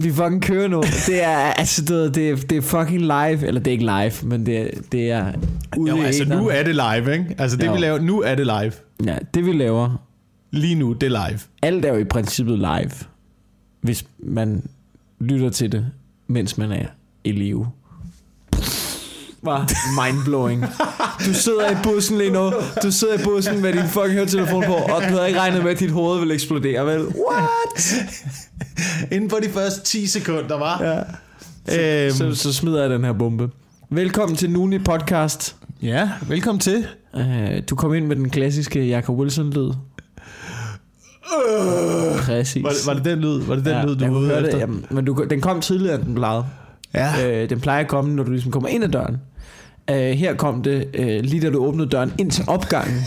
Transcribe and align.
Vi 0.00 0.12
fucking 0.12 0.42
kører 0.42 0.68
nu. 0.68 0.82
Det 1.06 1.22
er, 1.24 1.36
altså, 1.36 1.82
det, 1.84 2.30
er, 2.30 2.36
det 2.36 2.52
er 2.52 2.60
fucking 2.62 3.00
live. 3.00 3.46
Eller 3.46 3.60
det 3.60 3.66
er 3.66 3.72
ikke 3.72 3.84
live, 3.84 4.28
men 4.28 4.46
det, 4.46 4.70
det 4.92 5.10
er 5.10 5.32
ude 5.76 5.90
Jo, 5.90 6.02
altså 6.02 6.24
nu 6.24 6.48
er 6.48 6.62
det 6.62 6.74
live, 6.74 7.12
ikke? 7.12 7.34
Altså 7.38 7.56
det 7.56 7.66
Jo. 7.66 7.72
vi 7.72 7.78
laver, 7.78 7.98
nu 7.98 8.20
er 8.22 8.34
det 8.34 8.46
live. 8.46 8.72
Ja, 9.06 9.18
det 9.34 9.46
vi 9.46 9.52
laver. 9.52 9.96
Lige 10.50 10.74
nu, 10.74 10.92
det 10.92 11.12
er 11.12 11.28
live. 11.28 11.40
Alt 11.62 11.84
er 11.84 11.88
jo 11.88 11.98
i 11.98 12.04
princippet 12.04 12.58
live. 12.58 12.90
Hvis 13.80 14.06
man 14.18 14.68
lytter 15.20 15.50
til 15.50 15.72
det, 15.72 15.86
mens 16.26 16.58
man 16.58 16.72
er 16.72 16.86
i 17.24 17.32
live. 17.32 17.66
Var 19.44 19.66
mindblowing. 20.04 20.64
Du 21.26 21.34
sidder 21.34 21.70
i 21.70 21.74
bussen 21.82 22.18
lige 22.18 22.30
nu. 22.30 22.52
Du 22.82 22.92
sidder 22.92 23.14
i 23.14 23.24
bussen 23.24 23.62
med 23.62 23.72
din 23.72 23.82
fucking 23.88 24.12
høretelefon 24.14 24.64
på, 24.66 24.72
og 24.72 25.02
du 25.02 25.14
havde 25.14 25.28
ikke 25.28 25.40
regnet 25.40 25.62
med, 25.64 25.70
at 25.70 25.80
dit 25.80 25.90
hoved 25.90 26.18
ville 26.18 26.34
eksplodere, 26.34 26.86
vel? 26.86 27.00
What? 27.00 27.94
Inden 29.12 29.30
for 29.30 29.36
de 29.36 29.48
første 29.50 29.82
10 29.84 30.06
sekunder, 30.06 30.58
var. 30.58 30.82
Ja. 30.82 32.06
Øhm, 32.06 32.12
Så, 32.16 32.34
så 32.34 32.52
smider 32.52 32.80
jeg 32.80 32.90
den 32.90 33.04
her 33.04 33.12
bombe. 33.12 33.50
Velkommen 33.90 34.36
til 34.36 34.50
Nuni 34.50 34.78
Podcast. 34.78 35.56
ja, 35.82 36.10
velkommen 36.28 36.60
til. 36.60 36.86
Uh, 37.14 37.22
du 37.70 37.76
kom 37.76 37.94
ind 37.94 38.06
med 38.06 38.16
den 38.16 38.30
klassiske 38.30 38.88
Jacob 38.88 39.18
Wilson-lyd. 39.18 39.70
Præcis. 42.18 42.62
Var 42.64 42.70
det, 42.70 42.78
var 42.86 42.94
det 42.94 43.04
den 43.04 43.18
lyd, 43.18 43.40
var 43.40 43.54
det 43.54 43.64
den 43.64 43.72
ja, 43.72 43.84
lyd, 43.84 43.96
du 43.96 44.04
var 44.06 44.18
ude 44.18 44.26
høre 44.28 44.38
det, 44.40 44.46
efter? 44.46 44.58
jamen, 44.58 44.86
men 44.90 45.04
du, 45.04 45.26
den 45.30 45.40
kom 45.40 45.60
tidligere, 45.60 45.94
end 45.94 46.04
den 46.04 46.14
plejede. 46.14 46.44
Ja. 46.94 47.42
Øh, 47.42 47.50
den 47.50 47.60
plejer 47.60 47.80
at 47.80 47.88
komme, 47.88 48.14
når 48.14 48.22
du 48.24 48.30
ligesom 48.30 48.52
kommer 48.52 48.68
ind 48.68 48.84
ad 48.84 48.88
døren. 48.88 49.16
Øh, 49.90 49.96
her 50.10 50.34
kom 50.34 50.62
det, 50.62 50.88
øh, 50.94 51.20
lige 51.24 51.40
da 51.42 51.50
du 51.50 51.58
åbnede 51.64 51.88
døren 51.88 52.12
ind 52.18 52.30
til 52.30 52.44
opgangen. 52.46 53.00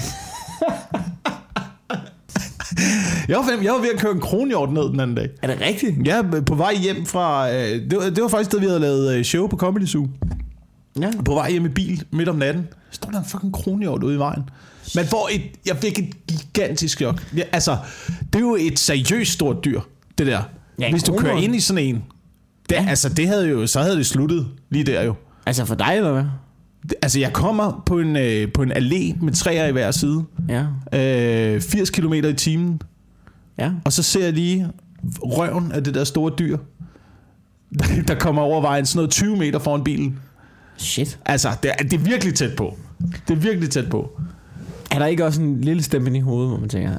Jeg 3.27 3.37
var, 3.37 3.43
fandme- 3.43 3.63
jeg 3.63 3.73
var 3.73 3.79
ved 3.79 3.89
at 3.93 3.99
køre 3.99 4.11
en 4.11 4.19
kronhjort 4.21 4.71
ned 4.73 4.83
den 4.83 4.99
anden 4.99 5.15
dag. 5.17 5.29
Er 5.41 5.47
det 5.47 5.61
rigtigt? 5.61 6.07
Ja, 6.07 6.21
på 6.45 6.55
vej 6.55 6.75
hjem 6.75 7.05
fra... 7.05 7.51
Øh, 7.53 7.89
det, 7.89 7.97
var, 7.97 8.03
det 8.09 8.23
var 8.23 8.27
faktisk 8.29 8.51
det, 8.51 8.61
vi 8.61 8.65
havde 8.65 8.79
lavet 8.79 9.13
øh, 9.15 9.23
show 9.23 9.47
på 9.47 9.57
Comedy 9.57 9.85
Zoo. 9.85 10.07
Ja. 11.01 11.11
På 11.25 11.33
vej 11.33 11.51
hjem 11.51 11.65
i 11.65 11.69
bil 11.69 12.03
midt 12.11 12.29
om 12.29 12.35
natten, 12.35 12.67
står 12.91 13.09
der 13.11 13.19
en 13.19 13.25
fucking 13.25 13.53
kronhjort 13.53 14.03
ude 14.03 14.15
i 14.15 14.19
vejen. 14.19 14.43
Man 14.95 15.05
får 15.05 15.29
et... 15.31 15.41
Jeg 15.65 15.77
fik 15.77 15.99
et 15.99 16.09
gigantisk 16.27 16.97
chok. 16.97 17.23
Ja, 17.37 17.43
altså, 17.51 17.77
det 18.33 18.35
er 18.35 18.39
jo 18.39 18.55
et 18.59 18.79
seriøst 18.79 19.31
stort 19.31 19.65
dyr, 19.65 19.81
det 20.17 20.27
der. 20.27 20.41
Ja, 20.79 20.85
en 20.85 20.93
Hvis 20.93 21.03
du 21.03 21.11
kører 21.11 21.21
kronhjort. 21.21 21.43
ind 21.43 21.55
i 21.55 21.59
sådan 21.59 21.83
en... 21.83 22.03
Det, 22.69 22.75
altså, 22.75 23.09
det 23.09 23.27
havde 23.27 23.47
jo, 23.49 23.67
så 23.67 23.81
havde 23.81 23.95
det 23.95 24.05
sluttet 24.05 24.47
lige 24.69 24.83
der 24.83 25.03
jo. 25.03 25.15
Altså 25.45 25.65
for 25.65 25.75
dig, 25.75 25.93
eller 25.97 26.11
hvad? 26.11 26.23
Altså, 27.01 27.19
jeg 27.19 27.33
kommer 27.33 27.83
på 27.85 27.99
en, 27.99 28.15
øh, 28.15 28.51
på 28.53 28.61
en 28.61 28.71
allé 28.71 29.23
med 29.25 29.33
træer 29.33 29.67
i 29.67 29.71
hver 29.71 29.91
side. 29.91 30.23
Ja. 30.49 30.65
Øh, 31.55 31.61
80 31.61 31.89
km 31.89 32.13
i 32.13 32.33
timen. 32.33 32.81
Ja. 33.57 33.71
Og 33.85 33.93
så 33.93 34.03
ser 34.03 34.23
jeg 34.23 34.33
lige 34.33 34.67
røven 35.21 35.71
af 35.71 35.83
det 35.83 35.93
der 35.93 36.03
store 36.03 36.31
dyr, 36.39 36.57
der 38.07 38.15
kommer 38.19 38.41
over 38.41 38.61
vejen 38.61 38.85
sådan 38.85 38.97
noget 38.97 39.11
20 39.11 39.37
meter 39.37 39.59
foran 39.59 39.83
bilen. 39.83 40.19
Shit. 40.77 41.19
Altså, 41.25 41.49
det 41.63 41.71
er, 41.79 41.83
det 41.83 41.93
er 41.93 41.97
virkelig 41.97 42.35
tæt 42.35 42.55
på. 42.55 42.77
Det 43.27 43.33
er 43.33 43.39
virkelig 43.39 43.69
tæt 43.69 43.89
på. 43.89 44.19
Er 44.91 44.99
der 44.99 45.05
ikke 45.05 45.25
også 45.25 45.41
en 45.41 45.61
lille 45.61 45.83
stemme 45.83 46.17
i 46.17 46.21
hovedet, 46.21 46.49
hvor 46.49 46.59
man 46.59 46.69
tænker... 46.69 46.97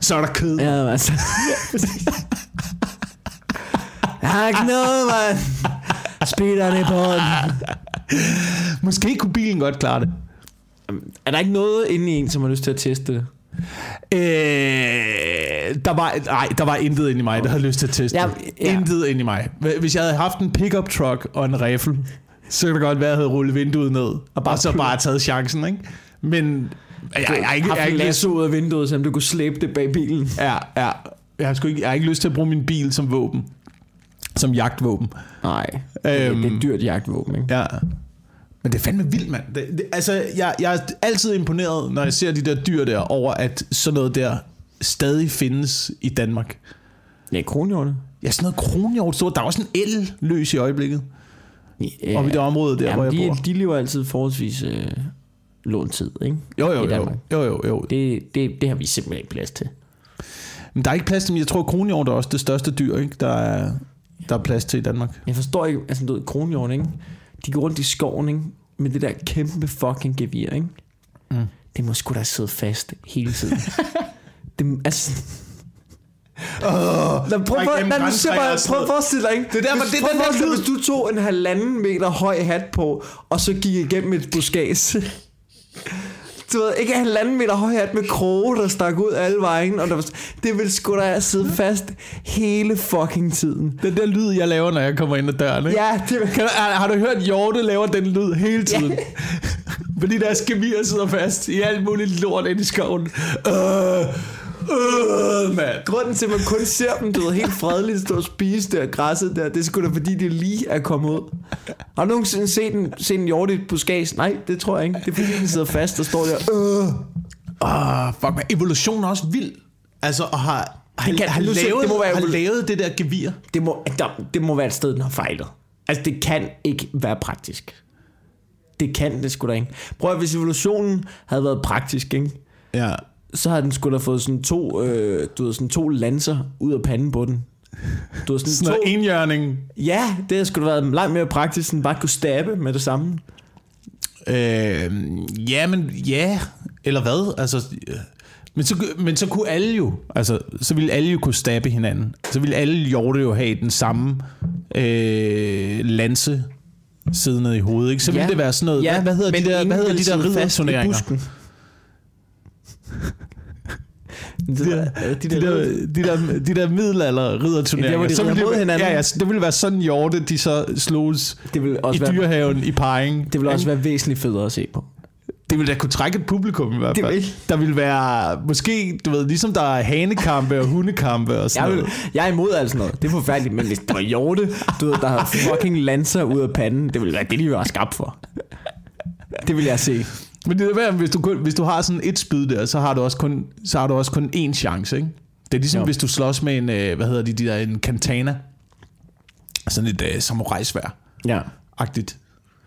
Så 0.00 0.14
er 0.16 0.20
der 0.20 0.32
kød. 0.32 0.58
Ja. 0.58 0.82
Ja, 0.82 0.90
altså... 0.90 1.12
Jeg 4.22 4.30
har 4.30 4.48
ikke 4.48 4.60
noget, 4.66 5.06
mand. 5.06 5.38
Speederen 6.24 6.80
i 6.80 6.84
båden. 6.88 7.20
Måske 8.82 9.16
kunne 9.16 9.32
bilen 9.32 9.60
godt 9.60 9.78
klare 9.78 10.00
det. 10.00 10.08
Er 11.26 11.30
der 11.30 11.38
ikke 11.38 11.52
noget 11.52 11.86
inde 11.88 12.12
i 12.12 12.14
en, 12.14 12.28
som 12.28 12.42
har 12.42 12.48
lyst 12.48 12.64
til 12.64 12.70
at 12.70 12.76
teste 12.76 13.12
det? 13.14 13.26
Øh, 14.14 14.20
der 15.84 15.94
var, 15.94 16.14
nej, 16.26 16.48
der 16.58 16.64
var 16.64 16.76
intet 16.76 17.10
ind 17.10 17.18
i 17.18 17.22
mig, 17.22 17.42
der 17.42 17.48
havde 17.48 17.62
lyst 17.62 17.78
til 17.78 17.86
at 17.86 17.92
teste 17.92 18.18
Ja, 18.18 18.26
ja. 18.60 18.72
Intet 18.72 19.06
ind 19.06 19.20
i 19.20 19.22
mig. 19.22 19.48
Hvis 19.80 19.94
jeg 19.94 20.02
havde 20.02 20.16
haft 20.16 20.38
en 20.38 20.50
pickup 20.50 20.88
truck 20.88 21.28
og 21.34 21.44
en 21.44 21.60
rifle, 21.60 21.96
så 22.48 22.66
kunne 22.66 22.74
det 22.74 22.82
godt 22.82 23.00
være, 23.00 23.08
at 23.08 23.10
jeg 23.10 23.16
havde 23.16 23.28
rullet 23.28 23.54
vinduet 23.54 23.92
ned. 23.92 24.14
Og, 24.34 24.44
bare 24.44 24.54
og 24.54 24.58
så 24.58 24.72
bare 24.72 24.96
taget 24.96 25.22
chancen, 25.22 25.64
ikke? 25.64 25.78
Men 26.20 26.72
jeg, 27.14 27.24
jeg, 27.28 27.44
jeg, 27.48 27.56
ikke, 27.56 27.74
jeg, 27.74 27.90
lyst, 27.92 28.04
lasso 28.04 28.28
ud 28.28 28.44
af 28.44 28.52
vinduet, 28.52 28.88
så 28.88 28.98
du 28.98 29.10
kunne 29.10 29.22
slæbe 29.22 29.60
det 29.60 29.74
bag 29.74 29.92
bilen. 29.92 30.28
ja, 30.38 30.54
ja, 30.76 30.90
jeg, 31.38 31.46
har 31.46 31.54
sgu 31.54 31.68
ikke, 31.68 31.80
jeg 31.80 31.88
har 31.88 31.94
ikke 31.94 32.06
lyst 32.06 32.20
til 32.20 32.28
at 32.28 32.34
bruge 32.34 32.48
min 32.48 32.66
bil 32.66 32.92
som 32.92 33.10
våben. 33.10 33.44
Som 34.40 34.54
jagtvåben. 34.54 35.12
Nej, 35.42 35.66
det, 36.04 36.30
Øhm. 36.30 36.42
det 36.42 36.52
er 36.52 36.56
et 36.56 36.62
dyrt 36.62 36.82
jagtvåben, 36.82 37.34
ikke? 37.34 37.54
Ja. 37.54 37.66
Men 38.62 38.72
det 38.72 38.78
er 38.78 38.82
fandme 38.82 39.10
vildt, 39.10 39.28
mand. 39.30 39.42
Det, 39.54 39.66
det, 39.72 39.82
altså, 39.92 40.12
jeg, 40.36 40.54
jeg 40.60 40.74
er 40.74 40.78
altid 41.02 41.34
imponeret, 41.34 41.92
når 41.92 42.02
jeg 42.02 42.12
ser 42.12 42.32
de 42.32 42.40
der 42.40 42.54
dyr 42.62 42.84
der, 42.84 42.98
over 42.98 43.34
at 43.34 43.64
sådan 43.72 43.94
noget 43.94 44.14
der 44.14 44.36
stadig 44.80 45.30
findes 45.30 45.90
i 46.00 46.08
Danmark. 46.08 46.58
Ja, 47.32 47.42
kronhjorte. 47.42 47.94
Ja, 48.22 48.30
sådan 48.30 48.44
noget 48.44 48.56
kronhjort, 48.56 49.16
så 49.16 49.32
der 49.34 49.40
er 49.40 49.44
også 49.44 49.62
en 49.62 49.68
el 49.74 50.12
løs 50.20 50.54
i 50.54 50.56
øjeblikket. 50.56 51.02
Ja, 51.80 52.18
Oppe 52.18 52.30
i 52.30 52.32
det 52.32 52.40
område 52.40 52.78
der, 52.78 52.94
hvor 52.94 53.04
jeg 53.04 53.12
de, 53.12 53.26
bor. 53.28 53.34
de 53.34 53.52
lever 53.52 53.76
altid 53.76 54.04
forholdsvis 54.04 54.62
øh, 54.62 54.86
lånt 55.64 55.92
tid, 55.92 56.10
ikke? 56.22 56.36
Jo, 56.58 56.72
jo, 56.72 56.88
jo. 56.90 57.08
Jo, 57.32 57.42
jo, 57.42 57.60
jo. 57.68 57.86
Det, 57.90 58.20
det, 58.34 58.50
det 58.60 58.68
har 58.68 58.76
vi 58.76 58.86
simpelthen 58.86 59.18
ikke 59.18 59.30
plads 59.30 59.50
til. 59.50 59.68
Men 60.74 60.84
der 60.84 60.90
er 60.90 60.94
ikke 60.94 61.06
plads 61.06 61.24
til, 61.24 61.32
men 61.32 61.38
jeg 61.38 61.46
tror, 61.46 61.62
kronhjort 61.62 62.08
er 62.08 62.12
også 62.12 62.28
det 62.32 62.40
største 62.40 62.70
dyr, 62.70 62.96
ikke? 62.96 63.16
Der 63.20 63.32
er, 63.32 63.72
der 64.28 64.38
er 64.38 64.42
plads 64.42 64.64
til 64.64 64.78
i 64.78 64.82
Danmark. 64.82 65.20
Jeg 65.26 65.34
forstår 65.34 65.66
ikke, 65.66 65.80
altså 65.88 66.06
du 66.06 66.12
ved, 66.12 66.22
kronhjorte, 66.26 66.72
ikke? 66.72 66.86
De 67.46 67.52
går 67.52 67.60
rundt 67.60 67.78
i 67.78 67.82
skoven, 67.82 68.28
ikke? 68.28 68.40
Med 68.78 68.90
det 68.90 69.02
der 69.02 69.12
kæmpe 69.26 69.68
fucking 69.68 70.16
gevir, 70.16 70.50
ikke? 70.50 70.66
Mm. 71.30 71.36
Det 71.76 71.84
må 71.84 71.94
sgu 71.94 72.14
da 72.14 72.22
sidde 72.22 72.48
fast 72.48 72.94
hele 73.06 73.32
tiden. 73.32 73.58
det, 74.58 74.80
altså... 74.84 75.22
Oh, 76.64 77.30
Lad, 77.30 77.46
prøv, 77.46 77.56
prøv, 77.64 77.88
lad, 77.88 77.98
lad, 77.98 78.12
se 78.12 78.28
bare, 78.28 78.58
prøv 78.68 78.82
at 78.82 78.88
forestille 78.88 79.22
dig, 79.22 79.32
ikke? 79.32 79.46
Det 79.52 79.56
er 79.56 79.62
derfor, 79.62 79.84
hvis, 79.84 79.90
det 79.90 79.98
er 79.98 80.02
prøv 80.02 80.32
den 80.32 80.42
der 80.42 80.56
hvis 80.56 80.66
du 80.66 80.82
tog 80.82 81.10
en 81.12 81.18
halvanden 81.18 81.82
meter 81.82 82.08
høj 82.08 82.42
hat 82.42 82.64
på, 82.72 83.04
og 83.30 83.40
så 83.40 83.52
gik 83.52 83.74
igennem 83.74 84.12
et 84.12 84.28
buskæs. 84.32 84.96
Du 86.52 86.58
ved, 86.58 86.72
ikke 86.78 86.92
en 86.92 86.98
halvanden 86.98 87.38
meter 87.38 87.54
høj 87.54 87.72
hat 87.72 87.94
med 87.94 88.08
kroge, 88.08 88.56
der 88.56 88.68
stak 88.68 88.98
ud 88.98 89.12
alle 89.12 89.40
vejen, 89.40 89.80
og 89.80 89.88
der 89.88 89.94
var, 89.94 90.04
det 90.42 90.58
ville 90.58 90.70
sgu 90.72 90.96
da 90.96 91.20
sidde 91.20 91.52
fast 91.52 91.84
hele 92.24 92.76
fucking 92.76 93.32
tiden. 93.32 93.80
Den 93.82 93.96
der 93.96 94.06
lyd, 94.06 94.30
jeg 94.32 94.48
laver, 94.48 94.70
når 94.70 94.80
jeg 94.80 94.96
kommer 94.96 95.16
ind 95.16 95.28
ad 95.28 95.34
døren, 95.34 95.66
ikke? 95.66 95.80
Ja, 95.82 96.00
det 96.08 96.30
Kan 96.34 96.48
har, 96.48 96.70
har 96.70 96.88
du 96.88 96.94
hørt, 96.94 97.22
Hjorte 97.22 97.62
laver 97.62 97.86
den 97.86 98.06
lyd 98.06 98.32
hele 98.32 98.64
tiden? 98.64 98.90
Ja. 98.92 98.96
Fordi 100.00 100.18
der 100.18 100.34
skemier 100.34 100.84
sidder 100.84 101.06
fast 101.06 101.48
i 101.48 101.60
alt 101.60 101.84
muligt 101.84 102.20
lort 102.20 102.46
ind 102.46 102.60
i 102.60 102.64
skoven. 102.64 103.08
Øh, 103.48 103.54
øh, 104.70 105.56
mand. 105.56 105.84
Grunden 105.86 106.14
til, 106.14 106.24
at 106.24 106.30
man 106.30 106.40
kun 106.46 106.64
ser 106.64 106.94
dem, 107.00 107.12
du 107.12 107.20
ved, 107.20 107.32
helt 107.32 107.52
fredeligt 107.52 108.00
stå 108.00 108.16
og 108.16 108.22
spise 108.22 108.70
der 108.70 108.86
græsset 108.86 109.36
der, 109.36 109.48
det 109.48 109.56
er 109.60 109.64
sgu 109.64 109.82
da 109.82 109.88
fordi, 109.88 110.14
de 110.14 110.28
lige 110.28 110.68
er 110.68 110.78
kommet 110.78 111.10
ud. 111.10 111.36
Har 111.96 112.04
du 112.04 112.08
nogensinde 112.08 112.48
set 112.48 112.74
en, 112.74 112.94
set 112.98 113.18
en 113.20 113.24
hjort 113.26 113.50
i 113.50 113.54
et 113.54 113.60
buskæs? 113.68 114.16
Nej, 114.16 114.36
det 114.46 114.60
tror 114.60 114.76
jeg 114.78 114.86
ikke. 114.86 115.00
Det 115.04 115.08
er 115.08 115.14
fordi, 115.14 115.38
den 115.38 115.48
sidder 115.48 115.66
fast 115.66 116.00
og 116.00 116.06
står 116.06 116.24
der. 116.24 116.36
Øh. 116.52 116.88
Ah, 117.60 118.14
fuck, 118.20 118.34
men 118.34 118.42
evolution 118.50 119.04
er 119.04 119.08
også 119.08 119.26
vild. 119.26 119.52
Altså, 120.02 120.24
at 120.32 120.38
have, 120.38 120.64
have, 120.98 121.16
kan- 121.16 121.28
have, 121.28 121.46
nu 121.46 121.54
siger- 121.54 121.68
lavet, 121.68 121.82
det 121.82 121.88
må 121.90 122.02
være 122.02 122.12
evol- 122.12 122.30
lavet 122.30 122.68
det 122.68 122.78
der 122.78 122.88
gevir. 122.96 123.30
Det 123.54 123.62
må, 123.62 123.84
der, 123.98 124.20
det 124.34 124.42
må 124.42 124.54
være 124.54 124.66
et 124.66 124.72
sted, 124.72 124.92
den 124.92 125.00
har 125.00 125.10
fejlet. 125.10 125.46
Altså, 125.88 126.02
det 126.04 126.22
kan 126.22 126.48
ikke 126.64 126.88
være 126.94 127.16
praktisk. 127.20 127.74
Det 128.80 128.94
kan 128.94 129.22
det 129.22 129.32
sgu 129.32 129.46
da 129.48 129.52
ikke. 129.52 129.66
Prøv 129.98 130.10
at 130.12 130.18
hvis 130.18 130.34
evolutionen 130.34 131.04
havde 131.26 131.44
været 131.44 131.60
praktisk, 131.62 132.14
ikke? 132.14 132.30
Ja. 132.74 132.94
Så 133.34 133.50
har 133.50 133.60
den 133.60 133.72
sgu 133.72 133.90
da 133.90 133.96
fået 133.96 134.22
sådan 134.22 134.42
to, 134.42 134.82
øh, 134.82 135.28
du 135.38 135.44
ved, 135.44 135.52
sådan 135.52 135.68
to 135.68 135.88
lanser 135.88 136.38
ud 136.60 136.72
af 136.72 136.82
panden 136.82 137.12
på 137.12 137.24
den. 137.24 137.44
Du 138.28 138.32
ved, 138.32 138.40
sådan, 138.40 138.52
Sådan 138.52 138.74
to, 138.74 138.82
enhjørning. 138.86 139.58
Ja, 139.76 140.16
det 140.28 140.36
har 140.38 140.44
sgu 140.44 140.60
da 140.60 140.66
været 140.66 140.92
langt 140.94 141.12
mere 141.14 141.26
praktisk, 141.26 141.72
end 141.72 141.82
bare 141.82 141.94
at 141.94 142.00
kunne 142.00 142.08
stabbe 142.08 142.56
med 142.56 142.72
det 142.72 142.82
samme. 142.82 143.18
Øh, 144.26 144.90
ja, 145.50 145.66
men 145.66 145.90
ja, 145.90 146.40
eller 146.84 147.02
hvad? 147.02 147.34
Altså, 147.38 147.56
øh, 147.88 147.94
men 148.54 148.64
så, 148.64 148.84
men 148.98 149.16
så 149.16 149.26
kunne 149.26 149.48
alle 149.48 149.76
jo, 149.76 149.92
altså, 150.14 150.38
så 150.60 150.74
ville 150.74 150.92
alle 150.92 151.10
jo 151.10 151.18
kunne 151.18 151.34
stabbe 151.34 151.70
hinanden. 151.70 152.14
Så 152.32 152.40
ville 152.40 152.56
alle 152.56 152.88
hjorte 152.88 153.20
jo 153.20 153.34
have 153.34 153.54
den 153.60 153.70
samme 153.70 154.16
øh, 154.74 155.80
lanse 155.84 156.44
siddende 157.12 157.56
i 157.56 157.60
hovedet, 157.60 157.90
ikke? 157.90 158.02
Så 158.04 158.12
ville 158.12 158.22
Ja. 158.24 158.28
det 158.30 158.38
være 158.38 158.52
sådan 158.52 158.66
noget, 158.66 158.82
Ja, 158.84 158.92
hvad, 158.92 159.02
hvad 159.02 159.16
hedder 159.16 159.30
de 159.30 159.36
men 159.38 159.50
der, 159.50 159.60
ingen 159.60 159.66
hvad 159.66 159.76
hedder 159.76 159.88
ville 159.92 160.04
de 160.04 160.10
der 160.10 160.16
sidde 160.16 160.28
i. 164.48 164.52
De 164.52 164.70
der, 164.70 164.84
de, 165.22 165.28
der, 165.28 165.40
de, 165.94 166.02
der, 166.02 166.38
de 166.46 166.54
der 166.54 166.68
middelalder 166.68 167.44
ridderturneringer. 167.44 167.98
Ja, 167.98 168.02
der, 168.02 168.08
de 168.08 168.16
så 168.16 168.24
ville 168.24 168.60
det. 168.60 168.68
Ja, 168.80 168.92
ja, 168.94 169.02
det 169.02 169.28
ville 169.28 169.42
være 169.42 169.52
sådan 169.52 169.78
hjorte, 169.78 170.20
de 170.20 170.38
så 170.38 170.64
sloges 170.76 171.36
Det 171.54 171.62
vil 171.64 171.72
i 171.72 171.76
også, 171.82 172.00
være, 172.00 172.12
dyrehaven 172.12 172.64
i 172.64 172.72
Pejing. 172.72 173.32
det 173.32 173.40
vil 173.40 173.48
også 173.48 173.66
være 173.66 173.84
væsentligt 173.84 174.20
federe 174.20 174.46
at 174.46 174.52
se 174.52 174.66
på. 174.72 174.84
Det 175.50 175.58
ville 175.58 175.72
da 175.72 175.78
kunne 175.78 175.90
trække 175.90 176.18
et 176.18 176.26
publikum 176.26 176.72
i 176.72 176.78
hvert 176.78 176.96
Det 176.96 177.04
fald. 177.04 177.14
vil. 177.14 177.24
Der 177.48 177.56
ville 177.56 177.76
være, 177.76 178.40
måske, 178.48 178.98
du 179.04 179.10
ved, 179.10 179.26
ligesom 179.26 179.52
der 179.52 179.74
er 179.74 179.82
hanekampe 179.82 180.60
og 180.60 180.66
hundekampe 180.66 181.40
og 181.40 181.50
sådan 181.50 181.68
Jeg, 181.68 181.76
vil, 181.76 181.82
noget. 181.84 182.10
jeg 182.14 182.24
er 182.28 182.32
imod 182.32 182.50
alt 182.52 182.70
sådan 182.70 182.78
noget. 182.78 183.02
Det 183.02 183.08
er 183.08 183.12
forfærdeligt, 183.12 183.54
men 183.54 183.66
hvis 183.66 183.78
det 183.78 183.94
var 183.94 184.00
hjorte, 184.00 184.48
du 184.80 184.86
ved, 184.86 184.94
der 185.00 185.08
har 185.08 185.30
fucking 185.32 185.78
lanser 185.82 186.22
ud 186.22 186.40
af 186.40 186.50
panden, 186.52 186.88
det 186.88 187.00
ville 187.00 187.14
være 187.14 187.24
det, 187.30 187.38
de 187.38 187.50
var 187.50 187.64
skabt 187.64 187.94
for. 187.94 188.16
Det 189.46 189.56
vil 189.56 189.64
jeg 189.64 189.80
se. 189.80 190.04
Men 190.46 190.58
det 190.58 190.70
er 190.70 190.74
værd, 190.74 190.94
hvis 190.94 191.10
du, 191.10 191.20
kun, 191.20 191.36
hvis 191.36 191.54
du 191.54 191.62
har 191.64 191.82
sådan 191.82 192.00
et 192.04 192.18
spyd 192.18 192.46
der, 192.46 192.66
så 192.66 192.80
har 192.80 192.94
du 192.94 193.00
også 193.00 193.16
kun, 193.16 193.46
så 193.64 193.78
har 193.78 193.86
du 193.86 193.94
også 193.94 194.10
kun 194.12 194.30
én 194.36 194.52
chance, 194.52 194.96
ikke? 194.96 195.08
Det 195.52 195.58
er 195.58 195.60
ligesom, 195.60 195.78
Jo. 195.78 195.84
hvis 195.84 195.96
du 195.96 196.08
slås 196.08 196.42
med 196.42 196.58
en, 196.58 196.68
øh, 196.68 196.96
hvad 196.96 197.06
hedder 197.06 197.22
de, 197.22 197.32
de 197.32 197.44
der, 197.44 197.56
en 197.56 197.78
kantana. 197.78 198.36
sådan 199.68 199.90
et 199.90 200.02
uh, 200.02 200.20
samurai-svær. 200.20 200.96
Ja. 201.26 201.40
agtigt. 201.78 202.16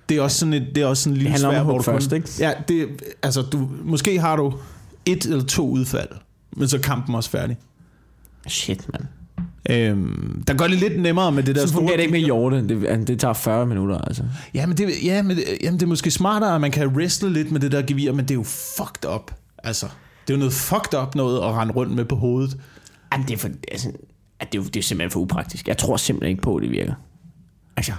Det 0.09 0.17
er 0.17 0.21
også 0.21 0.37
sådan 0.37 0.53
et, 0.53 0.67
det 0.75 0.83
er 0.83 0.87
også 0.87 1.03
sådan 1.03 1.17
en 1.17 1.21
lille 1.23 1.39
svær, 1.39 1.63
hvor 1.63 1.77
du 1.77 1.83
kun- 1.83 1.93
først, 1.93 2.11
ikke? 2.11 2.29
Ja, 2.39 2.51
det, 2.67 2.87
altså 3.23 3.41
du, 3.41 3.69
måske 3.83 4.19
har 4.19 4.35
du 4.35 4.53
et 5.05 5.25
eller 5.25 5.43
to 5.43 5.69
udfald, 5.69 6.09
men 6.57 6.67
så 6.67 6.77
er 6.77 6.81
kampen 6.81 7.15
også 7.15 7.29
færdig. 7.29 7.57
Shit, 8.47 8.89
mand. 8.93 9.03
Øhm, 9.69 10.43
der 10.47 10.53
gør 10.53 10.67
det 10.67 10.77
lidt 10.77 11.01
nemmere 11.01 11.31
med 11.31 11.43
det 11.43 11.55
der 11.55 11.65
Så 11.67 11.73
fungerer 11.73 11.87
store... 11.87 11.97
det 11.97 12.03
ikke 12.03 12.11
med 12.11 12.19
hjorte. 12.25 12.67
Det, 12.67 12.87
altså, 12.87 13.05
det 13.05 13.19
tager 13.19 13.33
40 13.33 13.65
minutter, 13.65 13.97
altså. 13.97 14.23
Ja, 14.53 14.65
men 14.65 14.77
det, 14.77 14.89
ja, 15.03 15.21
men, 15.21 15.37
det- 15.37 15.45
jamen, 15.63 15.79
det 15.79 15.85
er 15.85 15.89
måske 15.89 16.11
smartere, 16.11 16.55
at 16.55 16.61
man 16.61 16.71
kan 16.71 16.87
wrestle 16.87 17.33
lidt 17.33 17.51
med 17.51 17.59
det 17.59 17.71
der 17.71 17.81
gevir, 17.81 18.11
men 18.11 18.25
det 18.25 18.31
er 18.31 18.35
jo 18.35 18.43
fucked 18.77 19.09
up. 19.15 19.31
Altså, 19.63 19.85
det 20.27 20.33
er 20.33 20.37
jo 20.37 20.39
noget 20.39 20.53
fucked 20.53 20.99
up 21.01 21.15
noget 21.15 21.37
at 21.37 21.43
rende 21.43 21.73
rundt 21.73 21.95
med 21.95 22.05
på 22.05 22.15
hovedet. 22.15 22.57
Jamen, 23.13 23.27
det 23.27 23.33
er, 23.33 23.37
for, 23.37 23.49
altså, 23.71 23.91
det, 24.51 24.59
er, 24.59 24.63
det 24.63 24.75
er 24.75 24.81
simpelthen 24.83 25.11
for 25.11 25.19
upraktisk. 25.19 25.67
Jeg 25.67 25.77
tror 25.77 25.97
simpelthen 25.97 26.29
ikke 26.31 26.41
på, 26.41 26.55
at 26.55 26.63
det 26.63 26.71
virker. 26.71 26.93
Altså, 27.77 27.91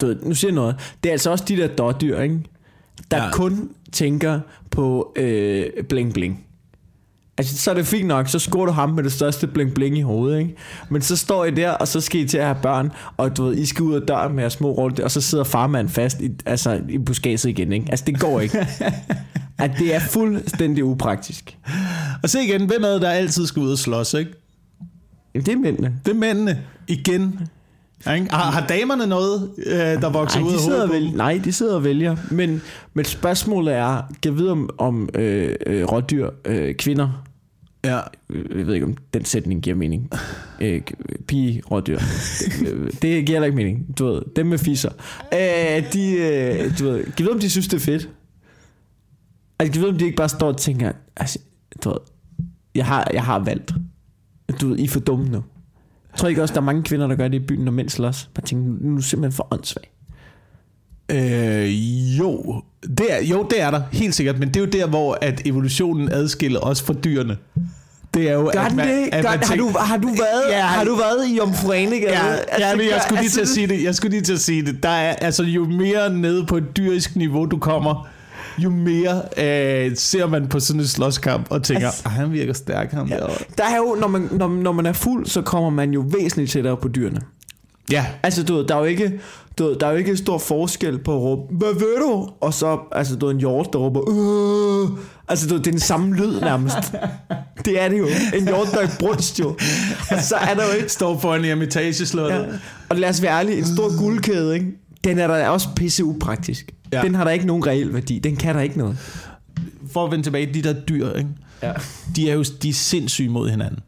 du 0.00 0.06
ved, 0.06 0.16
nu 0.22 0.34
siger 0.34 0.48
jeg 0.50 0.54
noget. 0.54 0.76
Det 1.02 1.08
er 1.08 1.12
altså 1.12 1.30
også 1.30 1.44
de 1.48 1.56
der 1.56 1.66
dårdyr, 1.66 2.18
ikke? 2.20 2.40
Der 3.10 3.24
ja. 3.24 3.30
kun 3.32 3.70
tænker 3.92 4.40
på 4.70 5.12
øh, 5.16 5.66
bling 5.88 6.12
bling. 6.14 6.46
Altså, 7.38 7.56
så 7.56 7.70
er 7.70 7.74
det 7.74 7.86
fint 7.86 8.06
nok, 8.06 8.28
så 8.28 8.38
scorer 8.38 8.66
du 8.66 8.72
ham 8.72 8.90
med 8.90 9.04
det 9.04 9.12
største 9.12 9.46
bling 9.46 9.74
bling 9.74 9.98
i 9.98 10.00
hovedet, 10.00 10.38
ikke? 10.38 10.54
Men 10.90 11.02
så 11.02 11.16
står 11.16 11.44
I 11.44 11.50
der, 11.50 11.70
og 11.70 11.88
så 11.88 12.00
skal 12.00 12.20
I 12.20 12.28
til 12.28 12.38
at 12.38 12.44
have 12.44 12.56
børn, 12.62 12.92
og 13.16 13.36
du 13.36 13.44
ved, 13.44 13.56
I 13.56 13.66
skal 13.66 13.82
ud 13.82 13.94
af 13.94 14.02
døren 14.02 14.34
med 14.34 14.42
jeres 14.42 14.52
små 14.52 14.72
rolle, 14.72 15.04
og 15.04 15.10
så 15.10 15.20
sidder 15.20 15.44
farmand 15.44 15.88
fast 15.88 16.20
i, 16.20 16.30
altså, 16.46 16.80
i 16.88 16.98
buskadset 16.98 17.48
igen, 17.48 17.72
ikke? 17.72 17.86
Altså, 17.90 18.04
det 18.04 18.20
går 18.20 18.40
ikke. 18.40 18.58
at 19.58 19.70
det 19.78 19.94
er 19.94 20.00
fuldstændig 20.00 20.84
upraktisk. 20.84 21.58
Og 22.22 22.30
se 22.30 22.42
igen, 22.42 22.66
hvem 22.66 22.82
er 22.82 22.88
det, 22.88 23.02
der 23.02 23.10
altid 23.10 23.46
skal 23.46 23.62
ud 23.62 23.72
og 23.72 23.78
slås, 23.78 24.14
ikke? 24.14 24.32
Jamen, 25.34 25.46
det 25.46 25.52
er 25.52 25.58
mændene. 25.58 25.94
Det 26.04 26.10
er 26.10 26.16
mændene. 26.16 26.62
Igen. 26.88 27.40
Ja, 28.06 28.12
ikke? 28.12 28.30
Har, 28.30 28.50
har 28.50 28.66
damerne 28.66 29.06
noget, 29.06 29.50
øh, 29.66 29.74
der 29.76 30.10
vokser 30.10 30.40
Nej, 30.40 30.48
ud 30.48 30.52
af 30.52 30.58
de 30.58 30.64
sidder 30.64 30.86
hovedet? 30.86 31.08
dem? 31.08 31.16
nej, 31.16 31.40
de 31.44 31.52
sidder 31.52 31.74
og 31.74 31.84
vælger. 31.84 32.16
Men, 32.30 32.62
men 32.94 33.04
spørgsmålet 33.04 33.74
er, 33.74 34.02
kan 34.22 34.36
vide 34.38 34.50
om, 34.50 34.70
om 34.78 35.08
øh, 35.14 35.54
øh, 35.66 35.84
rådyr, 35.84 36.30
øh, 36.44 36.74
kvinder, 36.74 37.24
Ja. 37.84 38.00
øh, 38.30 38.58
jeg 38.58 38.66
ved 38.66 38.74
ikke 38.74 38.86
om 38.86 38.96
den 39.14 39.24
sætning 39.24 39.62
giver 39.62 39.76
mening, 39.76 40.10
øh, 40.60 40.80
pige, 41.26 41.62
rådyr, 41.70 41.98
det, 42.60 43.02
det 43.02 43.26
giver 43.26 43.26
heller 43.26 43.44
ikke 43.46 43.56
mening, 43.56 43.98
du 43.98 44.06
ved, 44.06 44.22
dem 44.36 44.46
med 44.46 44.58
fisser, 44.58 44.90
øh, 45.34 45.92
de, 45.92 46.12
øh, 46.12 46.78
du 46.78 46.84
ved, 46.84 47.04
kan 47.04 47.12
jeg 47.18 47.24
vide 47.24 47.30
om 47.30 47.40
de 47.40 47.50
synes 47.50 47.68
det 47.68 47.76
er 47.76 47.80
fedt? 47.80 48.08
Altså, 49.58 49.72
kan 49.72 49.74
jeg 49.74 49.82
vide 49.82 49.92
om 49.92 49.98
de 49.98 50.04
ikke 50.04 50.16
bare 50.16 50.28
står 50.28 50.48
og 50.48 50.56
tænker, 50.56 50.92
altså, 51.16 51.38
du 51.84 51.88
ved, 51.88 51.98
jeg 52.74 52.86
har, 52.86 53.10
jeg 53.14 53.24
har 53.24 53.38
valgt, 53.38 53.72
du 54.60 54.68
ved, 54.68 54.78
I 54.78 54.84
er 54.84 54.88
for 54.88 55.00
dumme 55.00 55.28
nu. 55.28 55.42
Jeg 56.12 56.18
tror 56.18 56.28
ikke 56.28 56.42
også, 56.42 56.54
der 56.54 56.60
er 56.60 56.64
mange 56.64 56.82
kvinder, 56.82 57.06
der 57.06 57.14
gør 57.14 57.28
det 57.28 57.34
i 57.42 57.46
byen, 57.46 57.64
når 57.64 57.72
mænd 57.72 57.88
slås. 57.88 58.30
Bare 58.34 58.46
tænker, 58.46 58.72
nu 58.80 58.92
er 58.92 58.96
du 58.96 59.02
simpelthen 59.02 59.36
for 59.36 59.48
åndssvag. 59.50 59.90
Øh, 61.08 62.18
jo. 62.18 62.62
Det 62.98 63.06
er, 63.10 63.22
jo, 63.26 63.46
det 63.50 63.60
er 63.60 63.70
der, 63.70 63.82
helt 63.92 64.14
sikkert. 64.14 64.38
Men 64.38 64.48
det 64.48 64.56
er 64.56 64.60
jo 64.60 64.66
der, 64.66 64.86
hvor 64.86 65.18
at 65.20 65.42
evolutionen 65.44 66.08
adskiller 66.12 66.60
os 66.60 66.82
fra 66.82 66.94
dyrene. 66.94 67.36
Det 68.14 68.28
er 68.30 68.32
jo, 68.34 68.50
Gør 68.54 68.60
at 68.60 68.74
man, 68.74 68.88
det? 68.88 69.08
at 69.12 69.22
Gør, 69.24 69.30
man 69.30 69.38
har, 69.38 69.46
tænker- 69.46 69.64
du, 69.72 69.78
har, 69.78 69.96
du 69.96 70.08
været, 70.08 70.42
Ja, 70.50 70.60
har 70.60 70.84
du 70.84 70.94
været 70.94 71.28
i 71.28 71.36
Jomfruenegade? 71.36 72.12
Ja, 72.12 72.32
Altså, 72.34 72.68
ja 72.68 72.76
men 72.76 72.86
jeg 72.86 73.00
skulle 73.02 73.20
lige 73.20 73.26
altså, 73.26 73.34
til 73.34 73.40
at 73.42 73.48
sige 73.48 73.66
det. 73.66 73.82
Jeg 73.84 73.94
skulle 73.94 74.10
lige 74.10 74.22
til 74.22 74.32
at 74.32 74.40
sige 74.40 74.62
det. 74.66 74.82
Der 74.82 74.88
er, 74.88 75.12
altså, 75.14 75.42
jo 75.42 75.64
mere 75.64 76.14
nede 76.14 76.46
på 76.46 76.56
et 76.56 76.76
dyrisk 76.76 77.16
niveau 77.16 77.44
du 77.46 77.58
kommer, 77.58 78.08
jo 78.58 78.70
mere 78.70 79.22
øh, 79.38 79.96
ser 79.96 80.26
man 80.26 80.48
på 80.48 80.60
sådan 80.60 80.80
en 80.80 80.86
slåskamp 80.86 81.46
og 81.50 81.62
tænker, 81.62 81.86
Altså- 81.86 82.02
altså, 82.04 82.20
han 82.20 82.32
virker 82.32 82.52
stærk, 82.52 82.92
ham 82.92 83.06
ja. 83.08 83.16
derovre. 83.16 83.34
Der 83.58 83.64
er 83.64 83.76
jo, 83.76 83.96
når 84.00 84.08
man, 84.08 84.28
når, 84.32 84.48
når 84.48 84.72
man 84.72 84.86
er 84.86 84.92
fuld, 84.92 85.26
så 85.26 85.42
kommer 85.42 85.70
man 85.70 85.90
jo 85.90 86.04
væsentligt 86.18 86.50
tættere 86.50 86.76
på 86.76 86.88
dyrene. 86.88 87.20
Ja, 87.90 88.06
Altså, 88.22 88.42
du 88.42 88.54
ved, 88.54 88.64
der 88.66 88.74
er 88.74 88.78
jo 88.78 88.84
ikke, 88.84 89.20
du 89.58 89.64
ved, 89.64 89.76
der 89.76 89.86
er 89.86 89.90
jo 89.90 89.96
ikke 89.96 90.16
stor 90.16 90.38
forskel 90.38 90.98
på 90.98 91.14
at 91.16 91.20
råbe, 91.22 91.42
hvad 91.54 91.74
ved 91.74 91.98
du? 92.00 92.28
Og 92.40 92.54
så, 92.54 92.78
altså, 92.92 93.16
du 93.16 93.26
ved, 93.26 93.34
en 93.34 93.40
hjort, 93.40 93.68
der 93.72 93.78
råber, 93.78 94.00
øh. 94.08 94.98
Altså, 95.28 95.48
du 95.48 95.54
ved, 95.54 95.60
det 95.62 95.66
er 95.66 95.70
den 95.72 95.80
samme 95.80 96.16
lyd 96.16 96.40
nærmest. 96.40 96.76
det 97.64 97.82
er 97.82 97.88
det 97.88 97.98
jo. 97.98 98.06
En 98.34 98.44
hjort, 98.46 98.68
der 98.72 98.80
er 98.80 98.88
brunst 99.00 99.40
jo. 99.40 99.48
Og 100.10 100.22
så 100.22 100.34
er 100.36 100.54
der 100.54 100.62
jo 100.66 100.72
ikke... 100.76 100.88
står 100.88 101.18
foran 101.18 101.44
ermitageslottet. 101.44 102.38
Ja. 102.38 102.44
Og 102.88 102.96
lad 102.96 103.08
os 103.08 103.22
være 103.22 103.38
ærlige, 103.38 103.58
en 103.58 103.64
stor 103.66 103.98
guldkæde, 103.98 104.54
ikke? 104.54 104.66
Den 105.04 105.18
er 105.18 105.26
der 105.26 105.48
også 105.48 105.68
pisse 105.76 106.04
upraktisk. 106.04 106.72
Ja. 106.92 107.02
Den 107.02 107.14
har 107.14 107.24
der 107.24 107.30
ikke 107.30 107.46
nogen 107.46 107.66
reel 107.66 107.94
værdi. 107.94 108.18
Den 108.18 108.36
kan 108.36 108.54
der 108.54 108.60
ikke 108.60 108.78
noget. 108.78 108.98
For 109.92 110.04
at 110.04 110.10
vende 110.10 110.24
tilbage, 110.24 110.54
de 110.54 110.62
der 110.62 110.72
dyr, 110.72 111.12
ikke? 111.12 111.28
Ja. 111.62 111.72
de 112.16 112.30
er 112.30 112.34
jo 112.34 112.42
de 112.62 112.68
er 112.68 112.72
sindssyge 112.72 113.28
mod 113.28 113.48
hinanden 113.50 113.78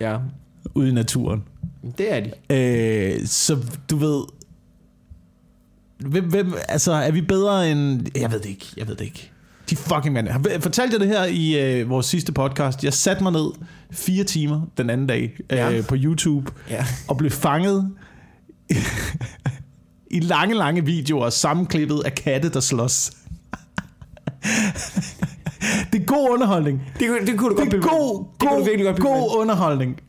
Ja, 0.00 0.16
ude 0.74 0.88
i 0.88 0.92
naturen. 0.92 1.42
det 1.98 2.14
er 2.14 2.20
de. 2.20 2.54
Øh, 2.56 3.26
så 3.26 3.58
du 3.90 3.96
ved... 3.96 4.22
Hvem, 5.98 6.24
hvem, 6.24 6.54
altså, 6.68 6.92
er 6.92 7.10
vi 7.10 7.20
bedre 7.20 7.70
end... 7.70 8.06
Jeg 8.20 8.32
ved 8.32 8.40
det 8.40 8.48
ikke, 8.48 8.66
jeg 8.76 8.88
ved 8.88 8.96
det 8.96 9.04
ikke. 9.04 9.30
De 9.70 9.76
fucking 9.76 10.12
mand. 10.14 10.28
Har 10.28 10.42
fortalt 10.60 10.92
jeg 10.92 11.00
det 11.00 11.08
her 11.08 11.24
i 11.24 11.80
øh, 11.80 11.88
vores 11.90 12.06
sidste 12.06 12.32
podcast. 12.32 12.84
Jeg 12.84 12.92
satte 12.92 13.22
mig 13.22 13.32
ned 13.32 13.46
fire 13.90 14.24
timer 14.24 14.60
den 14.78 14.90
anden 14.90 15.06
dag 15.06 15.36
øh, 15.50 15.56
Ja. 15.58 15.82
på 15.88 15.94
YouTube 15.98 16.52
Ja. 16.70 16.86
og 17.08 17.16
blev 17.16 17.30
fanget 17.30 17.90
i 20.10 20.20
lange, 20.20 20.54
lange 20.54 20.84
videoer 20.84 21.30
sammenklippet 21.30 22.02
af 22.04 22.14
katte, 22.14 22.48
der 22.48 22.60
slås. 22.60 23.10
det 25.92 26.00
er 26.00 26.04
god 26.04 26.30
underholdning. 26.30 26.82
Det, 26.98 27.26
det 27.26 27.38
kunne 27.38 27.50
du 27.50 27.56
godt 27.56 27.70
Det 27.70 27.76
er 27.76 27.88
god, 27.88 28.24
det 28.40 28.48
god, 28.48 28.84
godt 28.84 29.00
god 29.00 29.40
underholdning. 29.40 30.00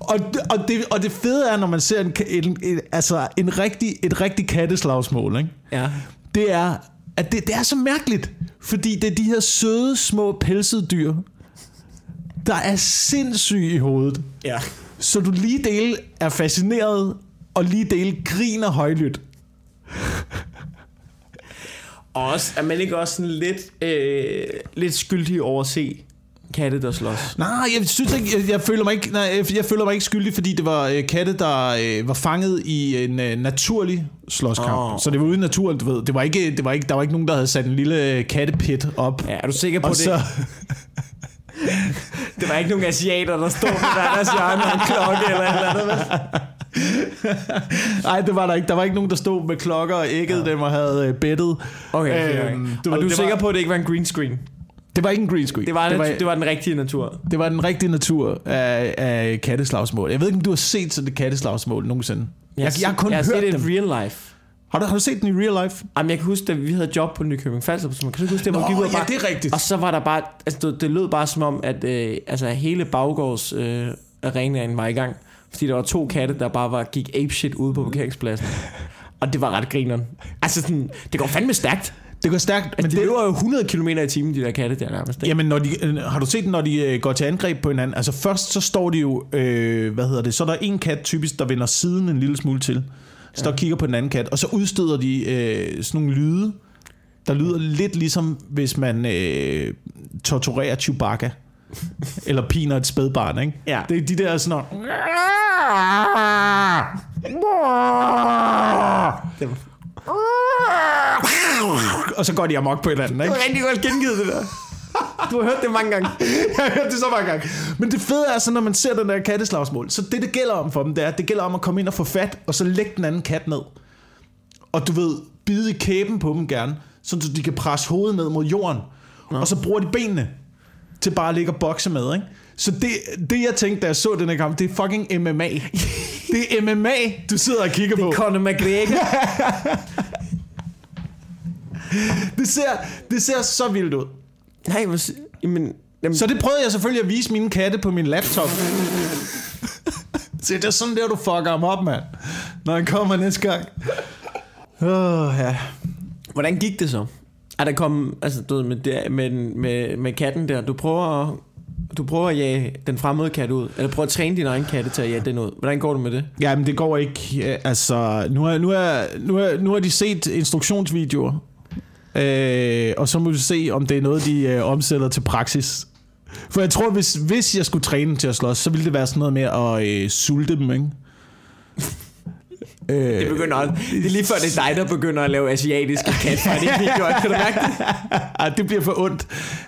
Og, 0.00 0.18
og, 0.50 0.68
det, 0.68 0.84
og 0.90 1.02
det 1.02 1.12
fede 1.12 1.48
er, 1.50 1.56
når 1.56 1.66
man 1.66 1.80
ser 1.80 2.00
en, 2.00 2.12
en, 2.26 2.56
en, 2.62 2.80
altså 2.92 3.28
en 3.36 3.58
rigtig, 3.58 3.96
et 4.02 4.20
rigtig 4.20 4.48
katteslagsmål, 4.48 5.36
ikke? 5.36 5.50
Ja. 5.72 5.90
det 6.34 6.52
er, 6.52 6.74
at 7.16 7.32
det, 7.32 7.46
det 7.46 7.54
er 7.54 7.62
så 7.62 7.76
mærkeligt, 7.76 8.30
fordi 8.60 8.96
det 8.96 9.10
er 9.10 9.14
de 9.14 9.22
her 9.22 9.40
søde, 9.40 9.96
små, 9.96 10.38
pelsede 10.40 10.86
dyr, 10.86 11.14
der 12.46 12.54
er 12.54 12.76
sindssyge 12.76 13.70
i 13.70 13.78
hovedet. 13.78 14.22
Ja. 14.44 14.58
Så 14.98 15.20
du 15.20 15.30
lige 15.30 15.64
del 15.64 15.98
er 16.20 16.28
fascineret, 16.28 17.16
og 17.54 17.64
lige 17.64 17.84
del 17.84 18.24
griner 18.24 18.70
højlydt. 18.70 19.20
Og 22.14 22.28
også, 22.28 22.52
er 22.56 22.62
man 22.62 22.80
ikke 22.80 22.98
også 22.98 23.14
sådan 23.14 23.30
lidt, 23.30 23.82
øh, 23.82 24.44
lidt 24.74 24.94
skyldig 24.94 25.42
over 25.42 25.60
at 25.60 25.66
se 25.66 26.02
katte, 26.54 26.82
der 26.82 26.90
slås? 26.90 27.38
Nej, 27.38 27.48
jeg 27.48 27.88
synes 27.88 28.14
ikke, 28.14 28.28
jeg, 28.38 28.50
jeg, 28.50 28.60
føler 28.60 28.84
mig 28.84 28.92
ikke, 28.92 29.12
nej, 29.12 29.22
jeg, 29.22 29.56
jeg 29.56 29.64
føler 29.64 29.84
mig 29.84 29.92
ikke 29.92 30.04
skyldig, 30.04 30.34
fordi 30.34 30.52
det 30.52 30.64
var 30.64 30.86
øh, 30.86 31.06
katte, 31.06 31.32
der 31.32 31.68
øh, 31.68 32.08
var 32.08 32.14
fanget 32.14 32.62
i 32.64 33.04
en 33.04 33.20
øh, 33.20 33.38
naturlig 33.38 34.06
slåskamp. 34.28 34.78
Oh. 34.78 34.98
Så 35.00 35.10
det 35.10 35.20
var 35.20 35.26
ude 35.26 35.36
i 35.36 35.40
naturen, 35.40 35.78
du 35.78 35.92
ved. 35.92 36.02
Det 36.02 36.14
var 36.14 36.22
ikke, 36.22 36.56
det 36.56 36.64
var 36.64 36.72
ikke, 36.72 36.86
der 36.88 36.94
var 36.94 37.02
ikke 37.02 37.12
nogen, 37.12 37.28
der 37.28 37.34
havde 37.34 37.46
sat 37.46 37.66
en 37.66 37.76
lille 37.76 38.12
øh, 38.12 38.26
kattepit 38.26 38.86
op. 38.96 39.28
Ja, 39.28 39.36
er 39.42 39.46
du 39.46 39.52
sikker 39.52 39.80
på 39.80 39.88
og 39.88 39.94
det? 39.94 40.04
så, 40.04 40.20
Det 42.40 42.48
var 42.48 42.58
ikke 42.58 42.70
nogen 42.70 42.84
asiater, 42.84 43.36
der 43.36 43.48
stod 43.48 43.70
på 43.70 43.86
deres 43.96 44.28
hjørne 44.28 44.64
og 44.64 44.72
en 44.74 44.80
klokke 44.86 45.22
eller 45.30 45.40
et 45.40 45.56
eller 45.56 45.70
andet. 45.70 46.40
nej, 48.04 48.20
det 48.20 48.34
var 48.34 48.46
der 48.46 48.54
ikke. 48.54 48.68
Der 48.68 48.74
var 48.74 48.82
ikke 48.84 48.94
nogen, 48.94 49.10
der 49.10 49.16
stod 49.16 49.46
med 49.46 49.56
klokker 49.56 49.94
og 49.94 50.06
æggede 50.10 50.44
ja. 50.44 50.50
dem 50.50 50.62
og 50.62 50.70
havde 50.70 51.06
øh, 51.08 51.14
bettet. 51.14 51.56
Okay, 51.92 52.50
Øhm, 52.52 52.68
du 52.84 52.90
og 52.90 52.96
ved, 52.96 53.02
du 53.02 53.08
er 53.08 53.14
sikker 53.14 53.32
var- 53.34 53.40
på, 53.40 53.48
at 53.48 53.52
det 53.54 53.58
ikke 53.58 53.70
var 53.70 53.76
en 53.76 53.84
green 53.84 54.04
screen? 54.04 54.38
Det 54.96 55.04
var 55.04 55.10
ikke 55.10 55.22
en 55.22 55.28
green 55.28 55.46
screen. 55.46 55.66
Det 55.66 55.74
var, 55.74 55.88
det 55.88 55.98
var, 55.98 56.04
det 56.04 56.26
var 56.26 56.34
den 56.34 56.44
rigtige 56.46 56.76
natur. 56.76 57.20
det 57.30 57.38
var 57.38 57.48
den 57.48 57.64
rigtige 57.64 57.90
natur 57.90 58.40
af, 58.44 58.94
af 58.98 59.40
katteslagsmål. 59.40 60.10
Jeg 60.10 60.20
ved 60.20 60.26
ikke, 60.26 60.36
om 60.36 60.42
du 60.42 60.50
har 60.50 60.56
set 60.56 60.92
sådan 60.94 61.08
et 61.08 61.14
katteslagsmål 61.14 61.86
nogensinde. 61.86 62.26
Jeg, 62.56 62.72
jeg, 62.80 62.88
har 62.88 62.96
kun 62.96 63.10
jeg 63.10 63.18
har 63.18 63.24
hørt 63.24 63.42
set 63.44 63.52
det 63.52 63.68
i 63.70 63.78
real 63.80 64.04
life. 64.04 64.34
Har 64.68 64.78
du, 64.78 64.84
har 64.84 64.94
du 64.94 65.00
set 65.00 65.22
den 65.22 65.28
i 65.28 65.46
real 65.46 65.64
life? 65.64 65.84
Jamen, 65.98 66.10
jeg 66.10 66.18
kan 66.18 66.26
huske, 66.26 66.52
at 66.52 66.62
vi 66.66 66.72
havde 66.72 66.90
job 66.96 67.14
på 67.16 67.24
Nykøbing 67.24 67.64
Falster, 67.64 67.90
så 67.90 68.06
man 68.06 68.12
kan 68.12 68.26
du 68.26 68.30
huske 68.32 68.44
det, 68.44 68.52
hvor 68.52 68.60
Nå, 68.60 68.68
vi 68.68 68.74
og 68.74 68.86
ja, 68.86 68.92
bare, 68.92 69.06
det 69.08 69.14
er 69.16 69.28
rigtigt. 69.28 69.54
Og 69.54 69.60
så 69.60 69.76
var 69.76 69.90
der 69.90 70.00
bare, 70.00 70.22
altså 70.46 70.70
det, 70.70 70.80
det 70.80 70.90
lød 70.90 71.08
bare 71.08 71.26
som 71.26 71.42
om, 71.42 71.60
at 71.62 71.84
øh, 71.84 72.16
altså, 72.26 72.48
hele 72.48 72.84
baggårds 72.84 73.52
øh, 73.52 73.86
arenaen 74.22 74.76
var 74.76 74.86
i 74.86 74.92
gang. 74.92 75.16
Fordi 75.52 75.66
der 75.66 75.74
var 75.74 75.82
to 75.82 76.06
katte, 76.06 76.38
der 76.38 76.48
bare 76.48 76.70
var, 76.70 76.84
gik 76.84 77.10
apeshit 77.14 77.54
ude 77.54 77.74
på 77.74 77.84
parkeringspladsen. 77.84 78.46
Og 79.20 79.32
det 79.32 79.40
var 79.40 79.50
ret 79.50 79.68
grineren. 79.68 80.02
Altså 80.42 80.62
sådan, 80.62 80.90
det 81.12 81.20
går 81.20 81.26
fandme 81.26 81.54
stærkt. 81.54 81.94
Det 82.22 82.30
går 82.30 82.38
stærkt, 82.38 82.66
Altså, 82.66 82.82
men 82.82 82.90
de 82.90 82.96
det, 82.96 83.04
løber 83.04 83.24
jo 83.24 83.30
100 83.30 83.64
km 83.64 83.88
i 83.88 84.06
timen, 84.08 84.34
de 84.34 84.40
der 84.40 84.50
katte 84.50 84.76
der 84.76 84.90
nærmest. 84.90 85.18
Ikke? 85.18 85.28
Jamen, 85.28 85.46
når 85.46 85.58
de, 85.58 85.84
øh, 85.84 85.96
har 85.96 86.18
du 86.18 86.26
set, 86.26 86.46
når 86.46 86.60
de 86.60 86.76
øh, 86.76 87.00
går 87.00 87.12
til 87.12 87.24
angreb 87.24 87.62
på 87.62 87.70
hinanden? 87.70 87.94
Altså 87.94 88.12
først 88.12 88.52
så 88.52 88.60
står 88.60 88.90
de 88.90 88.98
jo, 88.98 89.26
øh, 89.32 89.94
hvad 89.94 90.08
hedder 90.08 90.22
det, 90.22 90.34
så 90.34 90.44
er 90.44 90.46
der 90.46 90.54
en 90.54 90.78
kat 90.78 90.98
typisk, 91.04 91.38
der 91.38 91.44
vender 91.44 91.66
siden 91.66 92.08
en 92.08 92.20
lille 92.20 92.36
smule 92.36 92.60
til. 92.60 92.84
Står 93.34 93.50
og 93.50 93.56
kigger 93.56 93.76
på 93.76 93.86
den 93.86 93.94
anden 93.94 94.10
kat, 94.10 94.28
og 94.28 94.38
så 94.38 94.46
udstøder 94.52 94.96
de 94.96 95.30
øh, 95.30 95.82
sådan 95.82 96.00
nogle 96.00 96.16
lyde, 96.16 96.52
der 97.26 97.34
lyder 97.34 97.58
lidt 97.58 97.96
ligesom, 97.96 98.38
hvis 98.48 98.76
man 98.76 99.06
øh, 99.06 99.74
torturerer 100.24 100.76
Chewbacca. 100.76 101.30
Eller 102.26 102.48
piner 102.48 102.76
et 102.76 102.86
spædbarn, 102.86 103.38
ikke? 103.38 103.60
Ja. 103.66 103.82
Det 103.88 103.96
er 103.96 104.06
de 104.06 104.16
der 104.16 104.36
sådan 104.36 104.50
noget. 104.50 104.88
Det 109.38 109.48
var, 109.48 109.56
Og 112.16 112.26
så 112.26 112.34
går 112.34 112.46
de 112.46 112.58
amok 112.58 112.82
på 112.82 112.90
hinanden, 112.90 113.18
det 113.18 113.24
ikke? 113.24 113.36
var 113.36 113.40
rigtig 113.48 113.62
godt 113.62 113.80
gengivet, 113.80 114.18
det 114.18 114.26
der. 114.26 114.42
Du 115.30 115.42
har 115.42 115.44
hørt 115.44 115.62
det 115.62 115.70
mange 115.70 115.90
gange. 115.90 116.08
Jeg 116.58 116.64
har 116.64 116.70
hørt 116.70 116.92
det 116.92 116.98
så 117.00 117.06
mange 117.10 117.30
gange. 117.30 117.48
Men 117.78 117.90
det 117.90 118.00
fede 118.00 118.24
er 118.34 118.38
så, 118.38 118.50
når 118.50 118.60
man 118.60 118.74
ser 118.74 118.94
den 118.94 119.08
der 119.08 119.18
katteslagsmål, 119.18 119.90
så 119.90 120.02
det, 120.02 120.22
det 120.22 120.32
gælder 120.32 120.54
om 120.54 120.72
for 120.72 120.82
dem, 120.82 120.94
det 120.94 121.04
er, 121.04 121.08
at 121.08 121.18
det 121.18 121.26
gælder 121.26 121.42
om 121.42 121.54
at 121.54 121.60
komme 121.60 121.80
ind 121.80 121.88
og 121.88 121.94
få 121.94 122.04
fat, 122.04 122.38
og 122.46 122.54
så 122.54 122.64
lægge 122.64 122.92
den 122.96 123.04
anden 123.04 123.22
kat 123.22 123.48
ned. 123.48 123.60
Og 124.72 124.86
du 124.86 124.92
ved, 124.92 125.16
bide 125.44 125.70
i 125.70 125.72
kæben 125.72 126.18
på 126.18 126.28
dem 126.28 126.48
gerne, 126.48 126.76
så 127.02 127.30
de 127.36 127.42
kan 127.42 127.52
presse 127.52 127.88
hovedet 127.88 128.16
ned 128.16 128.28
mod 128.28 128.44
jorden. 128.44 128.78
Ja. 129.32 129.36
Og 129.36 129.48
så 129.48 129.62
bruger 129.62 129.80
de 129.80 129.86
benene 129.92 130.28
til 131.02 131.10
bare 131.10 131.28
at 131.28 131.34
ligge 131.34 131.52
og 131.52 131.56
bokse 131.56 131.90
med, 131.90 132.14
ikke? 132.14 132.26
Så 132.56 132.70
det, 132.70 132.90
det 133.30 133.40
jeg 133.42 133.54
tænkte, 133.56 133.80
da 133.80 133.86
jeg 133.86 133.96
så 133.96 134.16
den 134.18 134.28
her 134.28 134.36
kamp, 134.36 134.58
det 134.58 134.70
er 134.70 134.74
fucking 134.74 135.20
MMA. 135.20 135.48
det 136.32 136.58
er 136.58 136.74
MMA, 136.74 136.94
du 137.30 137.38
sidder 137.38 137.62
og 137.62 137.70
kigger 137.70 137.96
på. 137.96 138.12
Conor 138.16 138.38
McGregor. 138.38 138.98
Det 142.38 142.48
ser, 142.48 142.62
det 143.10 143.22
ser 143.22 143.42
så 143.42 143.68
vildt 143.68 143.94
ud. 143.94 144.04
Nej, 144.68 144.96
s- 144.96 145.10
Jamen, 145.42 145.72
jamen, 146.02 146.16
Så 146.16 146.26
det 146.26 146.38
prøvede 146.40 146.62
jeg 146.62 146.72
selvfølgelig 146.72 147.02
at 147.02 147.08
vise 147.08 147.32
mine 147.32 147.50
katte 147.50 147.78
på 147.78 147.90
min 147.90 148.06
laptop. 148.06 148.48
Se, 150.42 150.54
det 150.54 150.64
er 150.64 150.70
sådan 150.70 150.96
der, 150.96 151.08
du 151.08 151.16
fucker 151.16 151.50
ham 151.50 151.64
op, 151.64 151.84
mand. 151.84 152.02
Når 152.64 152.74
han 152.74 152.86
kommer 152.86 153.16
næste 153.16 153.40
gang. 153.40 153.64
Åh, 154.82 154.88
oh, 155.28 155.34
ja. 155.38 155.56
hvordan 156.32 156.56
gik 156.58 156.80
det 156.80 156.90
så? 156.90 157.06
Er 157.58 157.64
der 157.64 157.72
kommet, 157.72 158.14
altså 158.22 158.42
du 158.42 158.54
ved, 158.54 158.62
med, 158.62 158.76
der, 158.76 159.08
med, 159.08 159.30
med, 159.30 159.96
med 159.96 160.12
katten 160.12 160.48
der, 160.48 160.60
du 160.60 160.72
prøver 160.72 161.22
at, 161.22 161.34
du 161.96 162.04
prøver 162.04 162.28
at 162.28 162.38
jage 162.38 162.74
den 162.86 162.98
fremmede 162.98 163.30
kat 163.30 163.50
ud, 163.50 163.68
eller 163.76 163.90
prøver 163.90 164.06
at 164.06 164.10
træne 164.10 164.36
din 164.36 164.46
egen 164.46 164.64
katte 164.64 164.90
til 164.90 165.02
at 165.02 165.10
jage 165.10 165.22
den 165.24 165.38
ud. 165.38 165.50
Hvordan 165.58 165.78
går 165.78 165.92
det 165.92 166.02
med 166.02 166.10
det? 166.10 166.24
Ja, 166.40 166.56
men 166.56 166.66
det 166.66 166.76
går 166.76 166.96
ikke. 166.96 167.52
Øh, 167.52 167.58
altså, 167.64 168.26
nu 168.30 168.42
har, 168.42 168.58
nu 168.58 168.68
har, 168.68 169.06
nu 169.20 169.34
har, 169.36 169.58
nu 169.60 169.72
har 169.72 169.80
de 169.80 169.90
set 169.90 170.26
instruktionsvideoer. 170.26 171.42
Øh, 172.14 172.94
og 172.98 173.08
så 173.08 173.18
må 173.18 173.30
vi 173.30 173.38
se, 173.38 173.68
om 173.72 173.86
det 173.86 173.96
er 173.96 174.02
noget, 174.02 174.24
de 174.24 174.42
øh, 174.42 174.66
omsætter 174.66 175.08
til 175.08 175.20
praksis. 175.20 175.86
For 176.50 176.60
jeg 176.60 176.70
tror, 176.70 176.90
hvis, 176.90 177.14
hvis 177.14 177.56
jeg 177.56 177.66
skulle 177.66 177.82
træne 177.82 178.08
dem 178.08 178.16
til 178.16 178.28
at 178.28 178.36
slås, 178.36 178.58
så 178.58 178.70
ville 178.70 178.84
det 178.84 178.92
være 178.92 179.06
sådan 179.06 179.18
noget 179.18 179.32
med 179.32 179.42
at 179.42 179.86
øh, 179.86 180.10
sulte 180.10 180.56
dem, 180.56 180.70
ikke? 180.72 180.84
Øh, 182.88 182.96
Det 183.20 183.28
begynder 183.28 183.56
også, 183.56 183.72
det 183.90 184.06
er 184.06 184.10
lige 184.10 184.24
før 184.24 184.34
det 184.34 184.58
er 184.58 184.66
dig, 184.68 184.76
der 184.76 184.86
begynder 184.86 185.22
at 185.22 185.30
lave 185.30 185.50
asiatiske 185.50 186.10
katfighting-videoer. 186.22 187.20
Kan 187.20 187.30
du 187.30 187.36
mærke 187.36 187.58
det? 187.60 187.86
Ej, 188.40 188.48
det 188.48 188.66
bliver 188.66 188.82
for 188.82 188.98
ondt. 189.00 189.26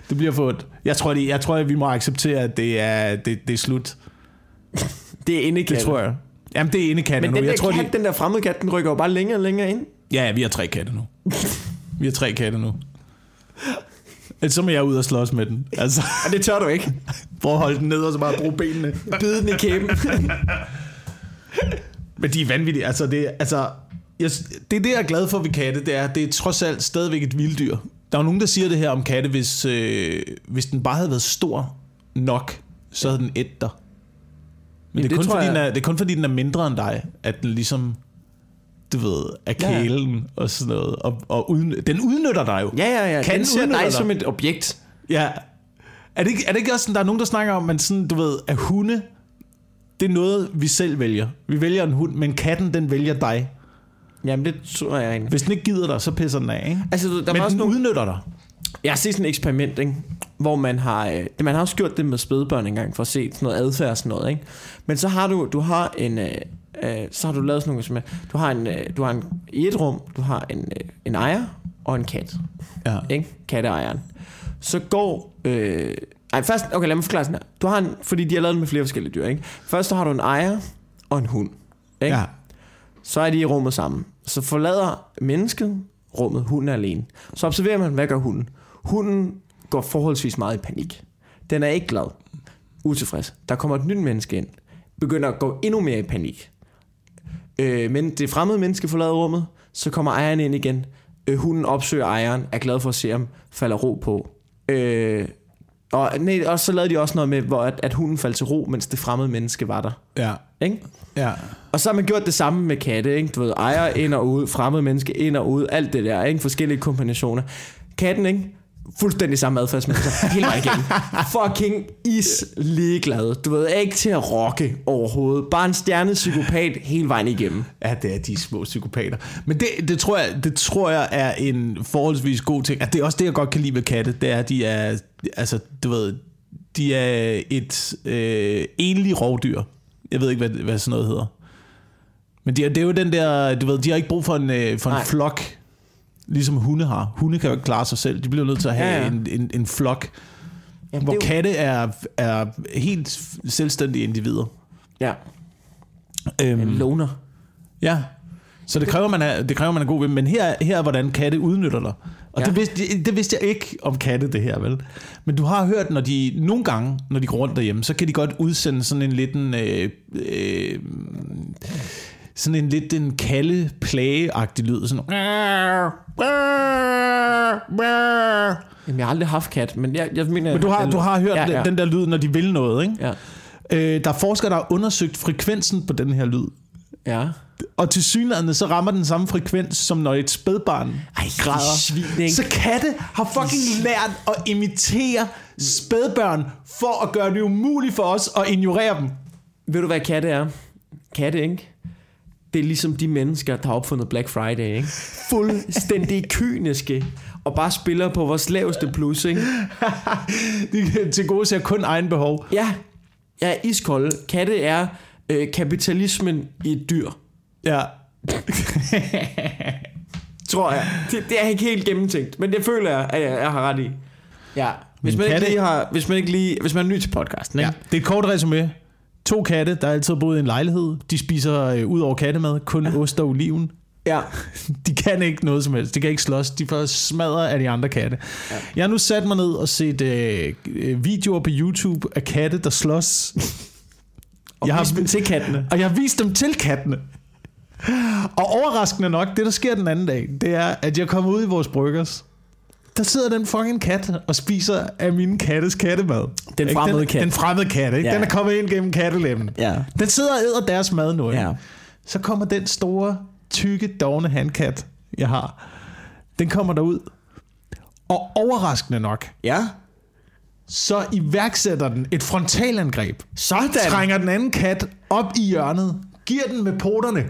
Det 0.08 0.16
bliver 0.16 0.32
for 0.32 0.48
ondt. 0.48 0.66
Jeg 0.84 0.96
tror, 0.96 1.14
det, 1.14 1.28
jeg 1.28 1.40
tror 1.40 1.56
at 1.56 1.68
vi 1.68 1.74
må 1.74 1.86
acceptere, 1.90 2.40
at 2.40 2.56
det 2.56 2.80
er, 2.80 3.16
det, 3.16 3.38
det 3.48 3.54
er 3.54 3.58
slut. 3.58 3.94
Det 5.26 5.36
er 5.36 5.40
indekatte. 5.40 5.74
Det 5.74 5.84
tror 5.84 5.98
jeg. 6.00 6.14
Jamen, 6.54 6.72
det 6.72 6.86
er 6.86 6.90
indekatte 6.90 7.20
Men 7.20 7.30
nu. 7.30 7.36
den 7.36 7.44
der 7.44 7.50
Jeg 7.50 7.58
tror, 7.58 7.70
kat, 7.70 7.86
de... 7.92 7.96
den 7.96 8.04
der 8.04 8.12
fremmede 8.12 8.42
kat, 8.42 8.62
den 8.62 8.70
rykker 8.70 8.90
jo 8.90 8.94
bare 8.94 9.10
længere 9.10 9.36
og 9.36 9.42
længere 9.42 9.70
ind. 9.70 9.86
Ja, 10.12 10.32
vi 10.32 10.42
har 10.42 10.48
tre 10.48 10.66
katte 10.66 10.92
nu. 10.94 11.00
Vi 12.00 12.06
har 12.06 12.12
tre 12.12 12.32
katte 12.32 12.58
nu. 12.58 12.74
Så 14.48 14.62
må 14.62 14.68
jeg 14.70 14.82
ud 14.82 14.96
og 14.96 15.04
slås 15.04 15.32
med 15.32 15.46
den. 15.46 15.66
Altså, 15.78 16.02
Og 16.26 16.32
det 16.32 16.42
tør 16.42 16.58
du 16.58 16.66
ikke. 16.66 16.92
prøv 17.42 17.52
at 17.52 17.58
holde 17.58 17.78
den 17.78 17.88
ned, 17.88 17.98
og 17.98 18.12
så 18.12 18.18
bare 18.18 18.34
bruge 18.38 18.52
benene. 18.52 18.94
Bide 19.20 19.40
den 19.40 19.48
i 19.48 19.52
kæben. 19.52 19.90
Men 22.18 22.30
de 22.30 22.42
er 22.42 22.46
vanvittige. 22.46 22.86
Altså, 22.86 23.06
det, 23.06 23.26
altså, 23.38 23.68
jeg, 24.20 24.30
det 24.70 24.76
er 24.76 24.80
det, 24.80 24.90
jeg 24.90 24.98
er 24.98 25.02
glad 25.02 25.28
for 25.28 25.38
ved 25.38 25.50
katte, 25.50 25.84
det 25.84 25.94
er, 25.94 26.06
det 26.06 26.22
er 26.24 26.32
trods 26.32 26.62
alt 26.62 26.82
stadigvæk 26.82 27.22
et 27.22 27.38
vilddyr. 27.38 27.76
Der 28.12 28.18
er 28.18 28.22
jo 28.22 28.24
nogen, 28.24 28.40
der 28.40 28.46
siger 28.46 28.68
det 28.68 28.78
her 28.78 28.90
om 28.90 29.02
katte, 29.02 29.28
hvis, 29.28 29.64
øh, 29.64 30.22
hvis 30.48 30.66
den 30.66 30.82
bare 30.82 30.94
havde 30.94 31.10
været 31.10 31.22
stor 31.22 31.76
nok, 32.14 32.60
så 32.90 33.08
havde 33.08 33.22
den 33.22 33.30
et 33.34 33.60
dig. 33.60 33.68
Men 34.92 35.02
Jamen, 35.04 35.10
det 35.10 35.16
er, 35.16 35.20
det 35.22 35.26
kun 35.26 35.32
fordi, 35.34 35.46
jeg- 35.46 35.54
den 35.54 35.62
er, 35.62 35.68
det 35.68 35.76
er 35.76 35.80
kun 35.84 35.98
fordi, 35.98 36.14
den 36.14 36.24
er 36.24 36.28
mindre 36.28 36.66
end 36.66 36.76
dig, 36.76 37.04
at 37.22 37.42
den 37.42 37.50
ligesom, 37.50 37.94
du 38.92 38.98
ved, 38.98 39.24
er 39.46 39.52
Ja, 39.62 39.70
ja. 39.72 39.82
kælen 39.82 40.26
og 40.36 40.50
sådan 40.50 40.74
noget. 40.74 40.96
Og, 40.96 41.20
og 41.28 41.50
udny- 41.50 41.80
den 41.80 42.00
udnytter 42.00 42.44
dig 42.44 42.60
jo. 42.62 42.72
Ja, 42.76 42.84
ja, 42.88 43.16
ja. 43.16 43.22
Katten 43.22 43.38
Den 43.40 43.46
ser 43.46 43.66
dig 43.66 43.78
dig. 43.84 43.92
som 43.92 44.10
et 44.10 44.26
objekt. 44.26 44.78
Ja. 45.10 45.28
Er 46.16 46.22
det, 46.24 46.30
ikke, 46.30 46.44
er 46.46 46.52
det 46.52 46.58
ikke 46.58 46.72
også 46.72 46.82
sådan, 46.84 46.94
der 46.94 47.00
er 47.00 47.04
nogen, 47.04 47.18
der 47.18 47.24
snakker 47.26 47.52
om, 47.52 47.70
at 47.70 47.82
sådan, 47.82 48.08
du 48.08 48.14
ved, 48.14 48.38
at 48.48 48.56
hunde, 48.56 49.02
det 50.00 50.10
er 50.10 50.14
noget, 50.14 50.50
vi 50.54 50.66
selv 50.68 50.98
vælger. 50.98 51.28
Vi 51.46 51.60
vælger 51.60 51.84
en 51.84 51.92
hund, 51.92 52.14
men 52.14 52.32
katten, 52.32 52.74
den 52.74 52.90
vælger 52.90 53.14
dig. 53.14 53.50
Jamen, 54.24 54.44
det 54.44 54.54
tror 54.74 54.98
jeg 54.98 55.10
egentlig. 55.10 55.30
Hvis 55.30 55.42
den 55.42 55.52
ikke 55.52 55.64
gider 55.64 55.86
dig, 55.86 56.00
så 56.00 56.10
pisser 56.10 56.38
den 56.38 56.50
af, 56.50 56.68
ikke? 56.68 56.82
Altså, 56.92 57.08
der 57.08 57.14
Men 57.32 57.36
var 57.38 57.40
også 57.44 57.48
den 57.50 57.58
nogle... 57.58 57.74
udnytter 57.76 58.04
dig. 58.04 58.18
Jeg 58.84 58.92
har 58.92 58.96
set 58.96 59.14
sådan 59.14 59.24
et 59.24 59.28
eksperiment, 59.28 59.78
ikke? 59.78 59.94
hvor 60.38 60.56
man 60.56 60.78
har, 60.78 61.08
øh, 61.08 61.26
man 61.42 61.54
har 61.54 61.60
også 61.60 61.76
gjort 61.76 61.96
det 61.96 62.06
med 62.06 62.18
spædbørn 62.18 62.66
engang, 62.66 62.96
for 62.96 63.00
at 63.00 63.06
se 63.06 63.30
sådan 63.32 63.46
noget 63.46 63.58
adfærd 63.58 63.90
og 63.90 63.98
sådan 63.98 64.08
noget, 64.10 64.30
ikke? 64.30 64.42
Men 64.86 64.96
så 64.96 65.08
har 65.08 65.26
du, 65.26 65.48
du 65.52 65.60
har 65.60 65.94
en, 65.98 66.18
øh, 66.18 66.28
øh, 66.82 66.96
så 67.10 67.26
har 67.26 67.34
du 67.34 67.40
lavet 67.40 67.62
sådan 67.62 67.70
nogle, 67.72 67.84
som 67.84 67.98
du 68.32 68.38
har 68.38 68.50
en, 68.50 68.66
øh, 68.66 68.86
du 68.96 69.02
har 69.02 69.10
en, 69.10 69.22
i 69.52 69.66
et 69.66 69.80
rum, 69.80 70.00
du 70.16 70.22
har 70.22 70.46
en, 70.50 70.58
øh, 70.58 70.88
en 71.04 71.14
ejer 71.14 71.44
og 71.84 71.96
en 71.96 72.04
kat, 72.04 72.34
Ja. 72.86 72.98
ikke? 73.10 73.26
Katteejeren. 73.48 74.00
Så 74.60 74.78
går, 74.78 75.36
øh, 75.44 75.94
ej, 76.34 76.42
først, 76.42 76.64
okay, 76.72 76.88
lad 76.88 76.96
mig 76.96 77.04
forklare 77.04 77.24
sådan 77.24 77.34
her. 77.34 77.48
Du 77.62 77.66
har 77.66 77.78
en, 77.78 77.88
fordi 78.02 78.24
de 78.24 78.34
har 78.34 78.42
lavet 78.42 78.54
den 78.54 78.60
med 78.60 78.68
flere 78.68 78.82
forskellige 78.82 79.12
dyr, 79.12 79.26
ikke? 79.26 79.42
Først 79.44 79.88
så 79.88 79.94
har 79.94 80.04
du 80.04 80.10
en 80.10 80.20
ejer 80.20 80.60
og 81.10 81.18
en 81.18 81.26
hund, 81.26 81.50
ikke? 82.02 82.16
ja. 82.16 82.24
Så 83.02 83.20
er 83.20 83.30
de 83.30 83.38
i 83.38 83.44
rummet 83.44 83.74
sammen. 83.74 84.06
Så 84.26 84.42
forlader 84.42 85.08
mennesket 85.20 85.82
rummet, 86.18 86.44
hunden 86.44 86.68
er 86.68 86.72
alene. 86.72 87.04
Så 87.34 87.46
observerer 87.46 87.78
man, 87.78 87.92
hvad 87.92 88.06
gør 88.06 88.16
hunden? 88.16 88.48
Hunden 88.72 89.34
går 89.70 89.80
forholdsvis 89.80 90.38
meget 90.38 90.54
i 90.54 90.58
panik. 90.58 91.02
Den 91.50 91.62
er 91.62 91.68
ikke 91.68 91.86
glad. 91.86 92.10
Utilfreds. 92.84 93.34
Der 93.48 93.54
kommer 93.54 93.76
et 93.76 93.84
nyt 93.84 93.98
menneske 93.98 94.36
ind. 94.36 94.46
Begynder 95.00 95.28
at 95.28 95.38
gå 95.38 95.58
endnu 95.62 95.80
mere 95.80 95.98
i 95.98 96.02
panik. 96.02 96.50
Øh, 97.60 97.90
men 97.90 98.10
det 98.10 98.30
fremmede 98.30 98.58
menneske 98.58 98.88
forlader 98.88 99.12
rummet. 99.12 99.46
Så 99.72 99.90
kommer 99.90 100.12
ejeren 100.12 100.40
ind 100.40 100.54
igen. 100.54 100.86
Øh, 101.26 101.36
hunden 101.36 101.64
opsøger 101.64 102.06
ejeren. 102.06 102.46
Er 102.52 102.58
glad 102.58 102.80
for 102.80 102.88
at 102.88 102.94
se 102.94 103.10
ham. 103.10 103.28
Falder 103.50 103.76
ro 103.76 103.94
på. 103.94 104.28
Øh, 104.68 105.28
og, 105.94 106.18
nej, 106.18 106.44
og 106.46 106.60
så 106.60 106.72
lavede 106.72 106.94
de 106.94 106.98
også 106.98 107.14
noget 107.14 107.28
med, 107.28 107.42
hvor 107.42 107.62
at, 107.62 107.80
at 107.82 107.94
hunden 107.94 108.18
faldt 108.18 108.36
til 108.36 108.46
ro, 108.46 108.66
mens 108.70 108.86
det 108.86 108.98
fremmede 108.98 109.28
menneske 109.28 109.68
var 109.68 109.80
der. 109.80 109.90
Ja. 110.18 110.32
Ikke? 110.60 110.82
Ja. 111.16 111.30
Og 111.72 111.80
så 111.80 111.88
har 111.88 111.94
man 111.94 112.04
gjort 112.04 112.26
det 112.26 112.34
samme 112.34 112.62
med 112.62 112.76
katte, 112.76 113.16
ikke? 113.16 113.28
Du 113.28 113.42
ved, 113.42 113.52
ejer 113.56 113.88
ind 113.94 114.14
og 114.14 114.28
ud, 114.28 114.46
fremmede 114.46 114.82
menneske 114.82 115.12
ind 115.12 115.36
og 115.36 115.50
ud, 115.50 115.66
alt 115.72 115.92
det 115.92 116.04
der, 116.04 116.24
ikke? 116.24 116.40
Forskellige 116.40 116.80
kombinationer. 116.80 117.42
Katten, 117.98 118.26
ikke? 118.26 118.54
Fuldstændig 119.00 119.38
samme 119.38 119.60
adfærdsmønster 119.60 120.28
hele 120.28 120.46
vejen 120.46 120.64
igennem. 120.64 120.84
Fucking 121.36 121.86
is 122.04 122.44
ligeglad. 122.56 123.34
Du 123.34 123.50
ved, 123.50 123.68
ikke 123.68 123.96
til 123.96 124.10
at 124.10 124.32
rocke 124.32 124.76
overhovedet. 124.86 125.44
Bare 125.50 125.66
en 125.66 125.74
stjernet 125.74 126.14
psykopat 126.14 126.72
hele 126.82 127.08
vejen 127.08 127.28
igennem. 127.28 127.64
Ja, 127.84 127.94
det 128.02 128.14
er 128.14 128.18
de 128.18 128.36
små 128.36 128.64
psykopater. 128.64 129.16
Men 129.44 129.60
det, 129.60 129.68
det, 129.88 129.98
tror 129.98 130.18
jeg, 130.18 130.44
det 130.44 130.54
tror 130.54 130.90
jeg 130.90 131.08
er 131.12 131.32
en 131.32 131.78
forholdsvis 131.82 132.40
god 132.40 132.62
ting. 132.62 132.82
At 132.82 132.92
det 132.92 133.00
er 133.00 133.04
også 133.04 133.16
det, 133.18 133.24
jeg 133.24 133.34
godt 133.34 133.50
kan 133.50 133.60
lide 133.60 133.74
ved 133.74 133.82
katte. 133.82 134.12
Det 134.20 134.30
er, 134.30 134.36
at 134.36 134.48
de 134.48 134.64
er, 134.64 134.98
altså, 135.36 135.58
du 135.82 135.90
ved, 135.90 136.14
de 136.76 136.94
er 136.94 137.42
et 137.50 137.94
øh, 138.04 138.64
enlig 138.78 139.20
rovdyr. 139.20 139.62
Jeg 140.10 140.20
ved 140.20 140.30
ikke, 140.30 140.46
hvad, 140.46 140.62
hvad 140.62 140.78
sådan 140.78 140.90
noget 140.90 141.06
hedder. 141.06 141.26
Men 142.44 142.56
de 142.56 142.64
er, 142.64 142.68
det 142.68 142.78
er 142.78 142.82
jo 142.82 142.92
den 142.92 143.12
der, 143.12 143.54
du 143.54 143.66
ved, 143.66 143.78
de 143.78 143.90
har 143.90 143.96
ikke 143.96 144.08
brug 144.08 144.24
for 144.24 144.36
en, 144.36 144.50
øh, 144.50 144.78
for 144.78 144.90
en 144.90 144.94
Nej. 144.94 145.04
flok, 145.04 145.40
ligesom 146.26 146.56
hunde 146.56 146.84
har. 146.86 147.12
Hunde 147.16 147.38
kan 147.38 147.48
jo 147.50 147.54
ikke 147.54 147.64
klare 147.64 147.84
sig 147.84 147.98
selv. 147.98 148.20
De 148.20 148.28
bliver 148.28 148.46
nødt 148.46 148.60
til 148.60 148.68
at 148.68 148.74
have 148.74 148.88
Ja, 148.94 149.00
ja. 149.02 149.06
En, 149.06 149.26
en, 149.30 149.50
en 149.54 149.66
flok, 149.66 150.08
Jamen, 150.92 151.04
hvor 151.04 151.12
det 151.14 151.22
er 151.22 151.26
jo- 151.26 151.34
katte 151.34 151.50
er, 151.56 151.88
er 152.16 152.46
helt 152.78 153.20
selvstændige 153.48 154.04
individer. 154.04 154.44
Ja, 155.00 155.12
Øhm, 156.42 156.60
en 156.60 156.68
loner. 156.68 157.08
Ja. 157.82 157.98
Så 158.66 158.78
det 158.78 158.88
kræver, 158.88 159.08
man 159.08 159.22
er, 159.22 159.42
det 159.42 159.56
kræver, 159.56 159.72
man 159.72 159.82
er 159.82 159.86
god 159.86 160.00
ved. 160.00 160.08
Men 160.08 160.26
her, 160.26 160.54
her 160.60 160.78
er, 160.78 160.82
hvordan 160.82 161.10
katte 161.10 161.40
udnytter 161.40 161.80
dig. 161.80 161.92
Og 162.32 162.40
Ja. 162.40 162.44
det, 162.46 162.56
vidste, 162.56 163.02
det 163.04 163.16
vidste 163.16 163.36
jeg 163.40 163.48
ikke 163.48 163.76
om 163.82 163.98
katte, 163.98 164.28
det 164.32 164.42
her, 164.42 164.58
vel? 164.58 164.82
Men 165.24 165.36
du 165.36 165.44
har 165.44 165.66
hørt, 165.66 165.90
når 165.90 166.00
de 166.00 166.32
nogle 166.38 166.64
gange, 166.64 166.98
når 167.10 167.20
de 167.20 167.26
går 167.26 167.36
rundt 167.36 167.56
derhjemme, 167.56 167.84
så 167.84 167.94
kan 167.94 168.08
de 168.08 168.12
godt 168.12 168.30
udsende 168.38 168.84
sådan 168.84 169.02
en 169.02 169.12
lidt 169.12 169.34
en... 169.36 169.54
Øh, 169.54 169.90
øh, 170.12 170.78
sådan 172.36 172.54
en 172.54 172.68
lidt 172.68 172.92
en 172.92 173.16
kalde, 173.16 173.70
plageagtig 173.80 174.64
lyd. 174.64 174.86
Sådan, 174.88 175.04
Jamen, 178.88 178.98
jeg 178.98 179.06
har 179.06 179.10
aldrig 179.10 179.28
haft 179.28 179.50
kat, 179.50 179.76
men 179.76 179.94
jeg, 179.96 180.10
jeg 180.14 180.26
mener... 180.26 180.52
men 180.52 180.62
du 180.62 180.68
har, 180.68 180.90
du 180.90 180.98
har 180.98 181.20
hørt 181.20 181.36
ja, 181.36 181.50
ja, 181.50 181.62
den 181.62 181.78
der 181.78 181.84
lyd, 181.84 182.06
når 182.06 182.16
de 182.16 182.32
vil 182.32 182.52
noget, 182.52 182.82
ikke? 182.82 182.96
Ja, 183.00 183.12
Øh, 183.72 184.04
der 184.04 184.10
er 184.10 184.14
forskere, 184.18 184.50
der 184.50 184.56
har 184.56 184.66
undersøgt 184.72 185.16
frekvensen 185.16 185.86
på 185.86 185.92
den 185.92 186.12
her 186.12 186.24
lyd. 186.24 186.44
ja. 187.06 187.28
Og 187.76 187.90
til 187.90 188.04
synligheden, 188.04 188.54
så 188.54 188.66
rammer 188.66 188.90
den 188.90 189.04
samme 189.04 189.26
frekvens, 189.26 189.76
som 189.76 189.98
når 189.98 190.14
et 190.14 190.30
spædbarn 190.30 190.94
Ej, 191.16 191.24
græder. 191.38 191.58
de 191.94 192.02
svin? 192.04 192.30
Så 192.32 192.44
katte 192.50 192.94
har 192.98 193.30
fucking 193.34 193.82
lært 193.84 194.10
at 194.26 194.34
imitere 194.46 195.28
spædbørn, 195.58 196.44
for 196.78 197.02
at 197.02 197.12
gøre 197.12 197.34
det 197.34 197.40
umuligt 197.40 197.94
for 197.94 198.02
os 198.02 198.30
at 198.36 198.44
ignorere 198.48 199.00
dem. 199.00 199.08
Ved 199.66 199.80
du, 199.80 199.86
hvad 199.86 200.00
katte 200.00 200.28
er? 200.28 200.46
Katte, 201.14 201.42
ikke? 201.42 201.70
Det 202.54 202.60
er 202.60 202.64
ligesom 202.64 202.96
de 202.96 203.08
mennesker, 203.08 203.56
der 203.56 203.68
har 203.68 203.74
opfundet 203.74 204.08
Black 204.08 204.28
Friday, 204.28 204.76
ikke? 204.76 204.88
Fuldstændig 205.30 206.24
kyniske, 206.34 207.04
og 207.44 207.54
bare 207.54 207.70
spiller 207.70 208.08
på 208.08 208.24
vores 208.26 208.50
laveste 208.50 208.90
plus, 208.92 209.24
ikke? 209.24 209.40
De 210.72 211.10
til 211.10 211.26
gode 211.26 211.46
ser 211.46 211.58
kun 211.58 211.84
egen 211.84 212.08
behov. 212.08 212.46
Ja, 212.52 212.74
jeg 213.40 213.50
er 213.50 213.56
iskold. 213.64 214.26
Katte 214.28 214.62
er 214.62 214.86
øh, 215.28 215.52
kapitalismen 215.52 216.48
i 216.64 216.72
et 216.72 216.90
dyr, 216.90 217.10
Ja. 217.64 217.80
tror 220.48 220.72
jeg. 220.72 220.86
Det, 221.10 221.24
det 221.28 221.42
er 221.42 221.48
ikke 221.48 221.64
helt 221.64 221.84
gennemtænkt, 221.84 222.38
men 222.40 222.52
det 222.52 222.64
føler 222.64 222.90
jeg, 222.90 223.10
at 223.10 223.22
jeg, 223.22 223.30
jeg 223.30 223.50
har 223.50 223.70
ret 223.70 223.78
i. 223.78 223.90
Ja. 224.56 224.70
Hvis 225.00 225.16
man, 225.16 225.26
ikke 225.26 225.48
lige 225.48 225.60
har, 225.60 225.88
hvis 225.92 226.08
man 226.08 226.16
ikke 226.18 226.30
lige, 226.30 226.58
hvis 226.60 226.74
man 226.74 226.86
er 226.86 226.88
ny 226.90 226.98
til 226.98 227.10
podcasten, 227.10 227.58
ikke? 227.58 227.66
Ja, 227.66 227.72
det 227.90 227.96
er 227.96 228.00
et 228.00 228.06
kort 228.06 228.24
resume. 228.24 228.72
To 229.26 229.42
katte, 229.42 229.74
der 229.80 229.88
altid 229.88 230.14
har 230.14 230.20
boet 230.20 230.36
i 230.36 230.40
en 230.40 230.46
lejlighed. 230.46 230.96
De 231.10 231.18
spiser 231.18 231.60
øh, 231.64 231.86
ud 231.86 232.00
over 232.00 232.14
kattemad 232.14 232.60
kun 232.60 232.86
ja. 232.86 232.96
ost 232.96 233.20
og 233.20 233.28
oliven. 233.28 233.70
Ja. 234.06 234.20
De 234.86 234.94
kan 234.94 235.22
ikke 235.22 235.44
noget 235.44 235.64
som 235.64 235.74
helst. 235.74 235.94
De 235.94 236.00
kan 236.00 236.10
ikke 236.10 236.22
slås. 236.22 236.50
De 236.50 236.66
får 236.66 236.86
smadret 236.86 237.48
af 237.48 237.58
de 237.58 237.70
andre 237.70 237.88
katte. 237.88 238.18
Ja. 238.50 238.56
Jeg 238.76 238.82
har 238.84 238.88
nu 238.88 238.98
sat 238.98 239.26
mig 239.26 239.36
ned 239.36 239.50
og 239.52 239.68
set 239.68 240.00
øh, 240.00 240.54
øh, 240.66 241.04
videoer 241.04 241.40
på 241.40 241.50
YouTube 241.52 242.08
af 242.16 242.24
katte, 242.24 242.58
der 242.58 242.70
slås. 242.70 243.34
Og 244.60 244.68
Jeg 244.68 244.76
har- 244.76 244.84
dem 244.96 245.06
til 245.06 245.24
kattene. 245.24 245.66
Og 245.70 245.78
jeg 245.78 245.88
har 245.88 245.96
vist 245.96 246.18
dem 246.18 246.34
til 246.34 246.54
kattene. 246.54 246.96
Og 248.36 248.44
overraskende 248.46 249.10
nok, 249.10 249.28
det 249.36 249.44
der 249.44 249.50
sker 249.50 249.74
den 249.74 249.88
anden 249.88 250.06
dag, 250.06 250.28
det 250.40 250.54
er, 250.54 250.74
at 250.82 250.98
jeg 250.98 251.08
kommer 251.08 251.30
ud 251.30 251.42
i 251.42 251.46
vores 251.46 251.68
bryggers. 251.68 252.24
Der 252.96 253.02
sidder 253.02 253.28
den 253.28 253.46
fucking 253.46 253.80
kat 253.80 254.12
og 254.26 254.36
spiser 254.36 254.86
af 254.98 255.12
min 255.12 255.38
kattes 255.38 255.74
kattemad. 255.74 256.24
Den 256.58 256.68
fremmede 256.72 256.98
den, 257.00 257.06
kat. 257.08 257.22
Den 257.22 257.32
fremmede 257.32 257.68
kat, 257.68 257.94
ikke? 257.94 258.08
Ja. 258.08 258.14
Den 258.14 258.22
er 258.24 258.28
kommet 258.28 258.52
ind 258.52 258.68
gennem 258.68 258.92
kattelemmen. 258.92 259.50
Ja. 259.58 259.74
Den 259.98 260.08
sidder 260.08 260.30
og 260.32 260.38
æder 260.40 260.66
deres 260.66 260.92
mad 260.92 261.14
nu. 261.14 261.30
Ikke? 261.30 261.42
Ja. 261.42 261.52
Så 262.06 262.18
kommer 262.18 262.44
den 262.44 262.66
store, 262.66 263.18
tykke, 263.50 263.96
dogne 264.00 264.28
handkat, 264.28 264.86
jeg 265.18 265.28
har. 265.28 265.68
Den 266.38 266.48
kommer 266.48 266.72
derud. 266.72 266.98
Og 268.08 268.30
overraskende 268.34 269.00
nok, 269.00 269.26
Ja. 269.44 269.68
så 270.68 271.04
iværksætter 271.12 271.88
den 271.88 272.06
et 272.10 272.22
frontalangreb. 272.22 273.22
Sådan. 273.36 273.70
Trænger 273.88 274.18
den 274.18 274.28
anden 274.28 274.50
kat 274.50 274.86
op 275.10 275.32
i 275.36 275.42
hjørnet. 275.42 276.00
Giver 276.26 276.42
den 276.50 276.64
med 276.64 276.78
poterne. 276.78 277.24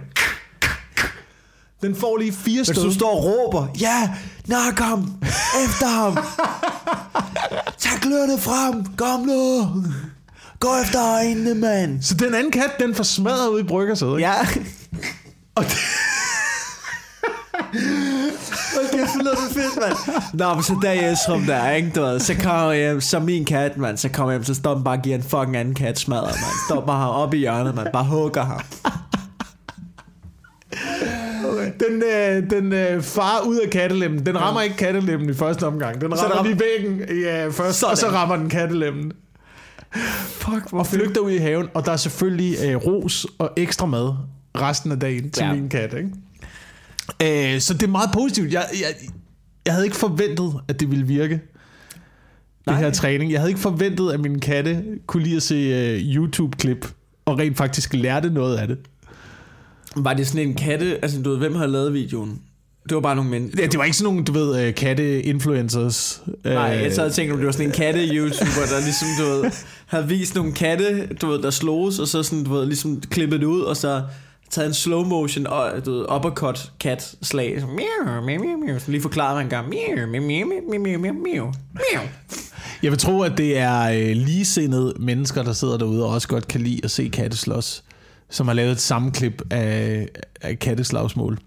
Den 1.84 1.96
får 1.96 2.16
lige 2.16 2.32
fire 2.32 2.64
stød. 2.64 2.84
du 2.84 2.94
står 2.94 3.10
og 3.16 3.24
råber, 3.24 3.66
ja, 3.80 4.10
nak 4.46 4.78
ham, 4.78 5.12
efter 5.64 5.86
ham. 5.86 6.18
Tag 7.82 7.92
glørne 8.02 8.38
frem, 8.38 8.84
kom 8.96 9.20
nu. 9.20 9.68
Gå 10.60 10.68
efter 10.82 11.14
øjnene, 11.14 11.54
mand. 11.54 12.02
Så 12.02 12.14
den 12.14 12.34
anden 12.34 12.52
kat, 12.52 12.70
den 12.80 12.94
får 12.94 13.04
smadret 13.04 13.48
ud 13.48 13.60
i 13.60 13.62
bryggersædet. 13.62 14.16
ikke? 14.16 14.28
Ja. 14.28 14.34
Og 15.56 15.64
det, 15.64 15.76
Okay, 18.76 18.98
det 18.98 19.08
lyder 19.20 19.34
det 19.34 19.54
fedt, 19.54 19.76
mand. 19.80 20.22
Nå, 20.34 20.54
men 20.54 20.62
så 20.62 20.78
der 20.82 20.90
er 20.90 21.12
Esrum 21.12 21.42
der, 21.42 21.70
ikke? 21.70 21.90
Du 21.94 22.00
ved, 22.00 22.20
så 22.20 22.34
kommer 22.34 22.72
jeg 22.72 22.88
hjem, 22.88 23.00
så 23.00 23.20
min 23.20 23.44
kat, 23.44 23.76
mand, 23.76 23.96
så 23.96 24.08
kommer 24.08 24.32
jeg 24.32 24.38
hjem, 24.38 24.44
så 24.44 24.54
står 24.54 24.74
den 24.74 24.84
bare 24.84 24.96
og 24.98 25.02
giver 25.02 25.16
en 25.16 25.22
fucking 25.22 25.56
anden 25.56 25.74
kat 25.74 25.98
smadret, 25.98 26.24
mand. 26.26 26.56
Står 26.68 26.86
bare 26.86 27.00
ham 27.00 27.10
op 27.10 27.34
i 27.34 27.38
hjørnet, 27.38 27.74
man, 27.74 27.86
bare 27.92 28.04
hugger 28.04 28.44
ham. 28.44 28.60
den, 31.80 32.02
øh, 32.02 32.50
den 32.50 32.72
øh, 32.72 33.02
far 33.02 33.40
ud 33.46 33.56
af 33.58 33.70
kattelemmen. 33.70 34.26
Den 34.26 34.40
rammer 34.40 34.60
ikke 34.60 34.76
kattelemmen 34.76 35.30
i 35.30 35.34
første 35.34 35.66
omgang. 35.66 36.00
Den 36.00 36.12
rammer 36.20 36.36
ram- 36.38 36.46
lige 36.46 36.60
væggen 36.60 37.18
ja, 37.22 37.48
først, 37.48 37.78
Sådan. 37.78 37.90
og 37.92 37.98
så 37.98 38.08
rammer 38.08 38.36
den 38.36 38.48
kattelemmen. 38.48 39.12
Fuck, 40.26 40.72
Og 40.72 40.86
flygter 40.86 41.20
ud 41.20 41.30
i 41.30 41.36
haven, 41.36 41.68
og 41.74 41.86
der 41.86 41.92
er 41.92 41.96
selvfølgelig 41.96 42.56
øh, 42.64 42.76
ros 42.76 43.26
og 43.38 43.50
ekstra 43.56 43.86
mad 43.86 44.10
resten 44.56 44.92
af 44.92 45.00
dagen 45.00 45.30
til 45.30 45.42
Ja. 45.42 45.48
ja. 45.48 45.54
min 45.54 45.68
kat. 45.68 45.94
Ikke? 45.94 47.54
Øh, 47.54 47.60
så 47.60 47.74
det 47.74 47.82
er 47.82 47.86
meget 47.88 48.10
positivt. 48.12 48.52
Jeg, 48.52 48.64
jeg, 48.72 48.88
jeg 49.66 49.72
havde 49.74 49.86
ikke 49.86 49.96
forventet, 49.96 50.52
at 50.68 50.80
det 50.80 50.90
ville 50.90 51.06
virke. 51.06 51.34
Det 51.34 52.72
Nej. 52.72 52.80
her 52.80 52.90
træning. 52.90 53.32
Jeg 53.32 53.40
havde 53.40 53.50
ikke 53.50 53.60
forventet, 53.60 54.12
at 54.12 54.20
min 54.20 54.40
katte 54.40 54.84
kunne 55.06 55.22
lide 55.22 55.36
at 55.36 55.42
se 55.42 55.54
øh, 55.54 56.00
YouTube-klip 56.16 56.86
og 57.24 57.38
rent 57.38 57.56
faktisk 57.56 57.94
lærte 57.94 58.30
noget 58.30 58.56
af 58.56 58.68
det. 58.68 58.78
Var 59.96 60.14
det 60.14 60.26
sådan 60.26 60.48
en 60.48 60.54
katte, 60.54 60.98
altså 61.02 61.22
du 61.22 61.30
ved, 61.30 61.38
hvem 61.38 61.54
har 61.54 61.66
lavet 61.66 61.92
videoen? 61.92 62.40
Det 62.88 62.94
var 62.94 63.00
bare 63.00 63.16
nogle 63.16 63.30
mennesker. 63.30 63.62
Ja, 63.62 63.66
det 63.66 63.78
var 63.78 63.84
ikke 63.84 63.96
sådan 63.96 64.12
nogle, 64.12 64.24
du 64.24 64.32
ved, 64.32 64.66
øh, 64.66 64.74
katte-influencers. 64.74 66.22
Nej, 66.44 66.62
jeg 66.62 66.92
sad 66.92 67.06
og 67.06 67.12
tænkte, 67.12 67.32
om 67.32 67.38
det 67.38 67.46
var 67.46 67.52
sådan 67.52 67.66
en 67.66 67.72
katte-youtuber, 67.72 68.66
der 68.70 68.80
ligesom, 68.80 69.08
du 69.18 69.24
ved, 69.24 69.50
havde 69.86 70.08
vist 70.08 70.34
nogle 70.34 70.52
katte, 70.52 71.06
du 71.06 71.26
ved, 71.26 71.42
der 71.42 71.50
sloges, 71.50 71.98
og 71.98 72.08
så 72.08 72.22
sådan, 72.22 72.44
du 72.44 72.52
ved, 72.52 72.66
ligesom 72.66 73.00
klippet 73.00 73.40
det 73.40 73.46
ud, 73.46 73.60
og 73.60 73.76
så 73.76 74.02
taget 74.50 74.68
en 74.68 74.74
slow 74.74 75.04
motion 75.04 75.46
og 75.46 75.70
du 75.86 75.92
ved, 75.92 76.04
uppercut 76.16 76.72
cat 76.80 77.14
slag. 77.22 77.60
Så, 77.60 77.66
miau, 77.66 78.20
miau, 78.20 78.44
miau, 78.44 78.58
miau. 78.58 78.78
Så 78.78 78.90
lige 78.90 79.02
forklaret 79.02 79.36
man 79.36 79.46
en 79.46 79.50
gang. 79.50 79.68
Miau, 79.68 80.06
miau, 80.06 80.22
miau, 80.22 80.46
miau, 80.78 80.98
miau, 80.98 81.14
miau. 81.14 81.52
Jeg 82.82 82.90
vil 82.90 82.98
tro, 82.98 83.22
at 83.22 83.32
det 83.38 83.58
er 83.58 83.82
øh, 83.82 84.16
ligesindede 84.16 84.94
mennesker, 84.98 85.42
der 85.42 85.52
sidder 85.52 85.78
derude 85.78 86.04
og 86.04 86.10
også 86.10 86.28
godt 86.28 86.48
kan 86.48 86.60
lide 86.60 86.80
at 86.84 86.90
se 86.90 87.08
katte 87.12 87.36
slås, 87.36 87.83
som 88.34 88.46
har 88.46 88.54
lavet 88.54 88.72
et 88.72 88.80
sammenklip 88.80 89.42
af, 89.50 90.08
af 90.40 90.58
katteslagsmål. 90.58 91.38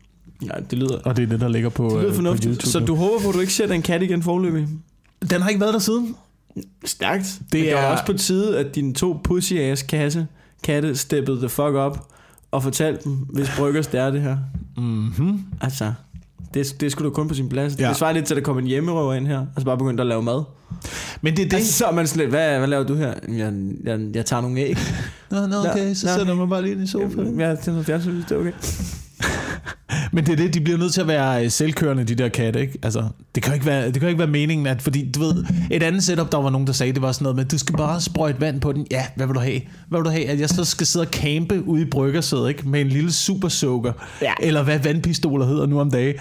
Ja, 0.45 0.60
det 0.69 0.78
lyder, 0.78 0.97
Og 1.06 1.17
det 1.17 1.23
er 1.23 1.28
det, 1.28 1.39
der 1.39 1.47
ligger 1.47 1.69
på, 1.69 1.84
det 1.89 1.95
øh, 1.95 2.00
lyder 2.02 2.10
på 2.10 2.15
fornuftigt. 2.15 2.45
YouTube. 2.45 2.67
Så 2.67 2.80
du 2.80 2.95
håber 2.95 3.19
på, 3.23 3.30
at 3.30 3.36
du 3.36 3.39
ikke 3.39 3.54
ser 3.54 3.67
den 3.67 3.82
kat 3.82 4.02
igen 4.04 4.23
forløbig? 4.23 4.67
Den 5.30 5.41
har 5.41 5.50
ikke 5.50 5.62
været 5.62 5.73
der 5.73 5.80
siden. 5.80 6.15
Stærkt. 6.86 7.23
Det, 7.39 7.52
Det 7.52 7.71
er 7.71 7.86
også 7.86 8.06
på 8.06 8.13
tide, 8.13 8.60
at 8.60 8.76
dine 8.76 8.93
to 8.93 9.19
pussy 9.23 9.54
ass 9.54 9.84
kasse, 9.84 10.28
katte 10.63 10.95
steppede 10.95 11.38
the 11.38 11.50
fuck 11.50 11.76
up 11.76 12.00
og 12.52 12.63
fortalte 12.63 13.04
dem, 13.04 13.13
hvis 13.13 13.50
Bryggers 13.58 13.88
det 13.88 14.00
er 14.00 14.10
det 14.12 14.21
her. 14.21 14.38
Mm-hmm. 14.78 15.43
Altså, 15.62 15.93
det, 16.53 16.75
det 16.81 16.91
skulle 16.91 17.10
da 17.10 17.13
kun 17.13 17.27
på 17.27 17.33
sin 17.33 17.49
plads. 17.49 17.79
Ja. 17.79 17.89
Det 17.89 17.97
svarer 17.97 18.13
lidt 18.13 18.25
til, 18.25 18.33
at 18.33 18.38
der 18.38 18.43
kommer 18.43 18.62
en 18.62 18.67
hjemmerøver 18.67 19.13
ind 19.13 19.27
her, 19.27 19.39
og 19.39 19.62
så 19.62 19.65
bare 19.65 19.77
begyndte 19.77 20.01
at 20.01 20.07
lave 20.07 20.23
mad. 20.23 20.43
Men 21.21 21.38
det 21.38 21.45
er 21.45 21.49
Det. 21.49 21.55
Altså, 21.55 21.73
så 21.73 21.86
er 21.86 21.91
man 21.91 22.07
sådan 22.07 22.19
lidt, 22.19 22.29
hvad, 22.29 22.57
hvad 22.57 22.67
laver 22.67 22.83
du 22.83 22.95
her? 22.95 23.13
Jeg, 23.27 23.53
jeg, 23.83 23.99
jeg 24.13 24.25
tager 24.25 24.41
nogle 24.41 24.60
æg. 24.60 24.77
Nå, 25.31 25.47
nå, 25.47 25.55
okay, 25.69 25.93
så 25.93 26.07
Nå. 26.07 26.13
sætter 26.17 26.36
man 26.36 26.49
bare 26.49 26.62
lige 26.62 26.71
ind 26.73 26.83
i 26.83 26.88
sofaen. 26.88 27.39
Ja, 27.39 27.51
det 27.51 27.67
er 27.67 27.71
noget 27.71 27.86
fjernsyn, 27.86 28.15
det 28.21 28.31
er 28.31 28.39
okay. 28.39 28.51
Men 30.12 30.26
det 30.26 30.32
er 30.32 30.36
det, 30.36 30.54
de 30.54 30.62
bliver 30.62 30.78
nødt 30.78 30.93
til 30.93 31.02
at 31.02 31.08
være 31.08 31.43
øh, 31.46 31.52
selvkørende, 31.52 32.04
de 32.04 32.15
der 32.15 32.30
katte, 32.30 32.62
ikke? 32.62 32.80
Altså, 32.84 33.04
det 33.36 33.43
kan 33.43 33.52
jo 33.52 33.54
ikke 33.54 33.65
være, 33.65 33.86
det 33.91 34.00
kan 34.00 34.10
ikke 34.10 34.20
være 34.20 34.28
meningen, 34.28 34.67
at, 34.67 34.82
fordi 34.82 35.12
du 35.12 35.20
ved, 35.20 35.46
et 35.72 35.84
andet 35.84 36.04
setup, 36.04 36.32
der 36.32 36.38
var 36.38 36.50
nogen, 36.50 36.67
der 36.67 36.74
sagde, 36.74 36.93
det 36.93 37.02
var 37.02 37.12
sådan 37.12 37.24
noget 37.24 37.36
med, 37.36 37.46
du 37.46 37.58
skal 37.58 37.78
bare 37.78 38.02
sprøjte 38.02 38.41
vand 38.41 38.62
på 38.62 38.72
den. 38.72 38.88
Ja, 38.91 39.06
hvad 39.15 39.26
vil 39.28 39.36
du 39.36 39.39
have? 39.39 39.62
Hvad 39.89 40.00
vil 40.00 40.06
du 40.06 40.10
have? 40.10 40.26
At 40.26 40.39
jeg 40.39 40.50
så 40.50 40.65
skal 40.65 40.88
sidde 40.88 41.06
og 41.06 41.10
campe 41.12 41.63
ude 41.67 41.82
i 41.82 41.86
bryggersædet, 41.86 42.50
ikke? 42.50 42.70
Med 42.70 42.82
en 42.82 42.88
lille 42.89 43.13
super 43.13 43.48
soaker. 43.48 43.93
Ja. 44.22 44.34
Eller 44.41 44.63
hvad 44.63 44.80
vandpistoler 44.80 45.46
hedder 45.46 45.65
nu 45.65 45.80
om 45.80 45.91
dagen. 45.91 46.15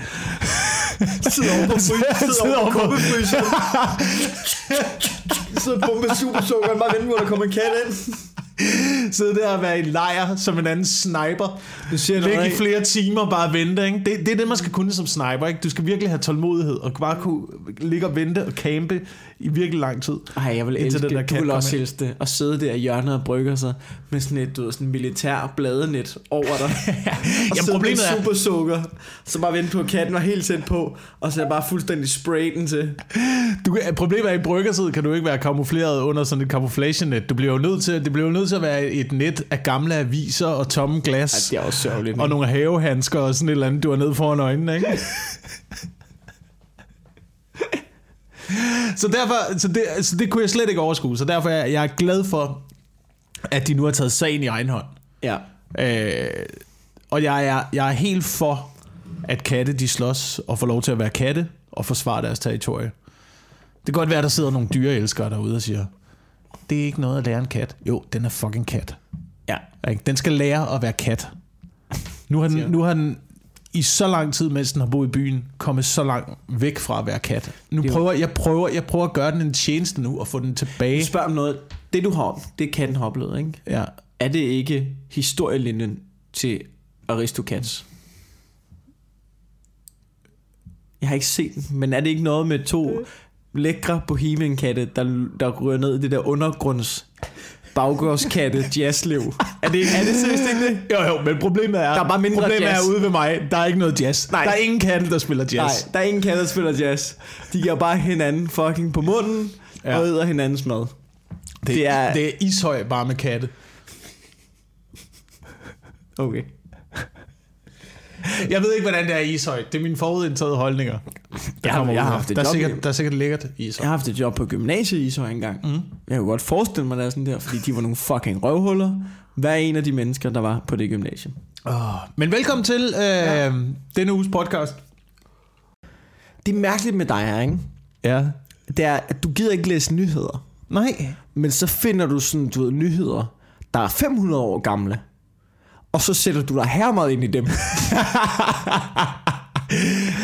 Sidder 1.31 1.59
over 1.59 1.66
på 1.68 1.79
Sidder 1.81 2.57
over 2.57 2.70
på- 2.72 2.79
kummefrysen. 2.79 3.38
Sidder 5.64 5.79
og 5.79 5.88
bombe 5.88 6.09
super 6.20 6.40
sukker, 6.42 6.68
og 6.68 6.79
bare 6.79 6.88
venter 6.94 7.07
på, 7.09 7.12
at 7.12 7.22
der 7.22 7.29
kommer 7.29 7.44
en 7.44 7.51
kat 7.53 7.62
ind. 7.87 8.14
Sidde 9.14 9.34
der 9.34 9.48
og 9.48 9.62
være 9.62 9.78
i 9.78 9.82
lejr 9.82 10.36
som 10.36 10.58
en 10.58 10.66
anden 10.66 10.84
sniper. 10.84 11.60
Du 11.90 11.98
siger 11.98 12.20
noget, 12.20 12.34
Ligge 12.34 12.42
i 12.42 12.46
ikke? 12.46 12.56
flere 12.56 12.80
timer 12.84 13.20
og 13.20 13.30
bare 13.30 13.52
vente. 13.52 13.86
Ikke? 13.86 13.98
Det, 13.98 14.26
det 14.26 14.28
er 14.28 14.36
det, 14.36 14.48
man 14.48 14.56
skal 14.56 14.72
kunne 14.72 14.92
som 14.92 15.06
sniper. 15.06 15.46
Ikke? 15.46 15.60
Du 15.62 15.70
skal 15.70 15.86
virkelig 15.86 16.08
have 16.08 16.18
tålmodighed 16.18 16.74
og 16.76 16.92
bare 16.92 17.16
kunne 17.20 17.42
ligge 17.80 18.06
og 18.06 18.16
vente 18.16 18.46
og 18.46 18.52
campe 18.52 19.00
i 19.40 19.49
virkelig 19.49 19.81
lang 19.81 20.03
tid. 20.03 20.14
Ej, 20.37 20.57
jeg 20.57 20.66
vil 20.66 20.77
elske 20.77 20.99
den 21.03 21.11
der 21.11 21.22
det. 21.22 21.31
Du 21.31 21.35
vil 21.35 21.51
også 21.51 21.77
elske 21.77 21.96
det. 22.05 22.14
Og 22.18 22.29
sidde 22.29 22.61
der 22.61 22.72
i 22.72 22.79
hjørnet 22.79 23.14
og 23.14 23.20
brygger 23.25 23.55
sig 23.55 23.75
med 24.11 24.20
sådan 24.20 24.38
et, 24.38 24.57
du 24.57 24.64
ved, 24.64 24.72
sådan 24.72 24.87
militær 24.88 25.53
bladenet 25.57 26.18
over 26.31 26.42
dig. 26.44 26.55
og 27.51 27.57
Jamen, 27.57 27.72
problemet 27.72 27.99
med 27.99 28.05
er- 28.18 28.22
super 28.22 28.35
sukker. 28.37 28.83
Så 29.25 29.40
bare 29.40 29.53
vente 29.53 29.70
på, 29.70 29.81
at 29.81 29.87
katten 29.87 30.14
var 30.14 30.20
helt 30.20 30.44
tæt 30.44 30.64
på. 30.64 30.96
Og 31.20 31.33
så 31.33 31.46
bare 31.51 31.62
fuldstændig 31.68 32.11
spray 32.11 32.55
den 32.59 32.66
til. 32.66 32.90
Du, 33.66 33.79
problemet 33.96 34.27
er, 34.27 34.31
at 34.35 34.40
i 34.40 34.42
bryggersid 34.42 34.92
kan 34.92 35.05
du 35.05 35.12
ikke 35.12 35.27
være 35.27 35.38
kamufleret 35.38 36.01
under 36.01 36.25
sådan 36.25 36.44
et 36.44 36.51
camouflage-net. 36.51 37.29
Du 37.29 37.35
bliver 37.35 37.53
jo 37.53 37.59
nødt 37.59 37.83
til, 37.85 38.05
det 38.05 38.12
bliver 38.12 38.27
jo 38.27 38.33
nødt 38.33 38.49
til 38.49 38.57
at 38.57 38.62
være 38.62 38.85
et 38.87 39.12
net 39.12 39.42
af 39.51 39.62
gamle 39.62 39.94
aviser 39.94 40.46
og 40.46 40.68
tomme 40.68 41.01
glas. 41.05 41.51
Ej, 41.53 41.59
det 41.59 41.62
er 41.64 41.66
også 41.66 41.81
sørgeligt. 41.83 42.20
og 42.20 42.29
nogle 42.29 42.46
havehandsker 42.46 43.18
og 43.20 43.35
sådan 43.35 43.49
et 43.49 43.53
eller 43.53 43.66
andet, 43.66 43.83
du 43.83 43.90
har 43.90 43.96
ned 43.96 44.14
foran 44.14 44.40
øjnene, 44.40 44.75
ikke? 44.77 44.87
så 48.96 49.09
derfor, 49.09 49.59
så 49.59 49.68
det, 49.68 49.85
så 50.02 50.16
det 50.16 50.30
kunne 50.30 50.42
jeg 50.42 50.50
slet 50.50 50.68
ikke 50.68 50.80
overskue, 50.80 51.18
så 51.18 51.24
derfor 51.24 51.48
er 51.48 51.64
jeg, 51.64 51.72
jeg 51.72 51.85
er 51.85 51.88
glad 51.96 52.24
for, 52.24 52.62
at 53.50 53.68
de 53.68 53.74
nu 53.74 53.85
har 53.85 53.90
taget 53.90 54.12
sagen 54.12 54.42
i 54.42 54.46
egen 54.46 54.68
hånd. 54.68 54.87
Ja. 55.22 55.37
Øh, 55.78 56.46
og 57.11 57.22
jeg 57.22 57.46
er, 57.46 57.62
jeg 57.72 57.88
er 57.88 57.92
helt 57.92 58.24
for, 58.24 58.70
at 59.24 59.44
katte 59.44 59.72
de 59.72 59.88
slås 59.88 60.40
og 60.46 60.59
får 60.59 60.66
lov 60.66 60.82
til 60.82 60.92
at 60.92 60.98
være 60.98 61.11
katte 61.11 61.48
og 61.72 61.85
forsvare 61.87 62.22
deres 62.22 62.38
territorie. 62.38 62.90
Det 63.87 63.94
kan 63.94 64.00
godt 64.00 64.09
være, 64.09 64.18
at 64.18 64.22
der 64.22 64.28
sidder 64.28 64.50
nogle 64.50 64.68
dyreelskere 64.74 65.30
derude 65.30 65.56
og 65.56 65.62
siger, 65.62 65.87
det 66.70 66.80
er 66.80 66.85
ikke 66.85 67.00
noget 67.00 67.18
at 67.18 67.26
lære 67.26 67.38
en 67.38 67.46
kat. 67.46 67.76
Jo, 67.87 68.04
den 68.12 68.24
er 68.24 68.28
fucking 68.28 68.66
kat. 68.66 68.96
Ja. 69.48 69.56
Den 70.06 70.16
skal 70.16 70.32
lære 70.32 70.74
at 70.74 70.82
være 70.82 70.92
kat. 70.92 71.28
Nu 72.28 72.40
har, 72.40 72.48
den, 72.48 72.70
nu 72.70 72.82
har 72.82 72.94
den 72.94 73.18
i 73.76 73.82
så 73.82 74.08
lang 74.08 74.34
tid, 74.34 74.48
mens 74.48 74.72
den 74.72 74.80
har 74.80 74.88
boet 74.88 75.06
i 75.08 75.10
byen, 75.10 75.44
kommet 75.58 75.84
så 75.84 76.04
langt 76.04 76.30
væk 76.48 76.78
fra 76.78 76.98
at 76.98 77.06
være 77.06 77.18
kat. 77.18 77.52
Nu 77.70 77.82
Det 77.82 77.88
jo- 77.88 77.92
prøver 77.92 78.12
jeg 78.12 78.30
prøver, 78.30 78.68
jeg 78.68 78.84
prøver 78.84 79.04
at 79.04 79.12
gøre 79.12 79.30
den 79.30 79.40
en 79.40 79.52
tjeneste 79.52 80.00
nu 80.00 80.20
og 80.20 80.28
få 80.28 80.38
den 80.40 80.54
tilbage. 80.54 81.04
Spørg 81.04 81.22
om 81.24 81.32
noget. 81.32 81.58
Det 81.92 82.04
du 82.04 82.10
har, 82.10 82.40
det 82.58 82.72
katten 82.72 82.96
har 82.96 83.04
oplevet, 83.06 83.38
ikke? 83.38 83.52
Ja. 83.66 83.84
Er 84.20 84.28
det 84.28 84.38
ikke 84.38 84.96
historielinjen 85.10 85.98
til 86.32 86.60
Aristocats? 87.08 87.86
Jeg 91.00 91.08
har 91.08 91.14
ikke 91.14 91.26
set 91.26 91.54
den, 91.54 91.78
men 91.78 91.92
er 91.92 92.00
det 92.00 92.10
ikke 92.10 92.22
noget 92.22 92.46
med 92.46 92.64
to 92.64 92.90
lækre 93.54 94.00
bohemian-katte, 94.08 94.84
der, 94.96 95.26
der 95.40 95.60
ryger 95.60 95.78
ned 95.78 95.98
i 95.98 96.02
det 96.02 96.10
der 96.10 96.18
undergrunds 96.18 97.06
baggårdskatte 97.76 98.64
jazzliv? 98.76 99.20
Er 99.62 99.68
det, 99.68 99.80
er 99.82 100.04
det 100.04 100.16
seriøst 100.20 100.42
ikke 100.52 100.66
det? 100.68 100.78
Jo, 100.92 101.02
jo, 101.02 101.20
men 101.24 101.38
problemet 101.40 101.80
er, 101.80 101.92
Der 101.94 102.04
er 102.04 102.08
bare 102.08 102.20
mindre 102.20 102.40
problemet 102.42 102.60
jazz. 102.66 102.86
er 102.86 102.90
ude 102.90 103.02
ved 103.02 103.10
mig, 103.10 103.40
der 103.50 103.56
er 103.56 103.66
ikke 103.66 103.78
noget 103.78 104.00
jazz. 104.00 104.30
Nej. 104.32 104.44
Der 104.44 104.50
er 104.50 104.54
ingen 104.56 104.80
katte, 104.80 105.10
der 105.10 105.18
spiller 105.18 105.44
jazz. 105.52 105.54
Nej, 105.84 105.92
der 105.92 105.98
er 105.98 106.02
ingen 106.02 106.22
katte, 106.22 106.40
der 106.42 106.48
spiller 106.48 106.72
jazz. 106.72 107.12
De 107.52 107.62
giver 107.62 107.74
bare 107.74 107.96
hinanden 107.98 108.48
fucking 108.48 108.92
på 108.92 109.00
munden. 109.00 109.50
Ja. 109.84 109.98
og 109.98 110.06
æder 110.06 110.24
hinandens 110.24 110.66
mad. 110.66 110.78
Det, 110.80 110.88
Det 111.66 111.86
er- 111.86 111.92
er, 111.92 112.12
det 112.12 112.26
er 112.28 112.32
ishøj 112.40 112.82
bare 112.82 113.04
med 113.06 113.14
katte. 113.14 113.48
Okay. 116.18 116.42
Jeg 118.50 118.60
ved 118.62 118.72
ikke, 118.72 118.82
hvordan 118.88 119.06
det 119.06 119.14
er 119.14 119.18
i 119.18 119.30
ishøj. 119.34 119.62
Det 119.72 119.78
er 119.78 119.82
mine 119.82 119.96
forudindtaget 119.96 120.56
holdninger. 120.56 120.98
der 121.32 121.38
Jeg 121.64 121.72
har- 121.72 121.90
jeg 121.92 122.02
har 122.04 122.10
haft 122.12 122.30
et 122.30 122.36
der 122.36 122.42
er, 122.42 122.46
job 122.46 122.52
sikkert, 122.52 122.82
der 122.82 122.88
er 122.88 122.92
sikkert 122.92 123.14
lækkert 123.14 123.46
i 123.56 123.66
ishøj. 123.68 123.82
Jeg 123.84 123.90
har 123.90 123.96
haft 123.96 124.08
et 124.08 124.20
job 124.20 124.34
på 124.34 124.46
gymnasiet 124.46 125.00
i 125.00 125.06
Ishøj 125.06 125.30
engang. 125.30 125.60
Mm. 125.64 125.70
Jeg 126.08 126.18
kunne 126.18 126.28
godt 126.28 126.42
forestille 126.42 126.86
mig, 126.86 126.94
at 126.94 126.98
det 126.98 127.06
er 127.06 127.10
sådan 127.10 127.26
der, 127.26 127.38
fordi 127.38 127.58
de 127.58 127.74
var 127.74 127.80
nogle 127.80 127.96
fucking 127.96 128.42
røvhuller. 128.42 128.92
Hver 129.34 129.54
en 129.54 129.76
af 129.76 129.84
de 129.84 129.92
mennesker, 129.92 130.30
der 130.30 130.40
var 130.40 130.62
på 130.68 130.76
det 130.76 130.90
gymnasium. 130.90 131.34
Oh. 131.64 131.72
Men 132.16 132.32
velkommen 132.32 132.64
til 132.64 132.94
øh, 132.96 133.02
ja. 133.02 133.52
denne 133.96 134.12
uges 134.12 134.28
podcast. 134.32 134.74
Det 136.46 136.54
er 136.54 136.58
mærkeligt 136.58 136.96
med 136.96 137.06
dig 137.06 137.26
her, 137.26 137.40
ikke? 137.40 137.58
Ja. 138.04 138.24
Det 138.76 138.84
er, 138.84 139.00
at 139.08 139.22
du 139.22 139.30
gider 139.30 139.52
ikke 139.52 139.68
læse 139.68 139.94
nyheder. 139.94 140.44
Nej. 140.68 141.06
Men 141.34 141.50
så 141.50 141.66
finder 141.66 142.06
du 142.06 142.20
sådan, 142.20 142.48
du 142.48 142.62
ved, 142.62 142.70
nyheder, 142.72 143.34
der 143.74 143.80
er 143.80 143.88
500 143.88 144.42
år 144.42 144.58
gamle. 144.58 144.98
Og 145.96 146.02
så 146.02 146.14
sætter 146.14 146.42
du 146.42 146.54
dig 146.54 146.66
her 146.66 146.92
meget 146.92 147.11
ind 147.11 147.24
i 147.24 147.26
dem. 147.26 147.44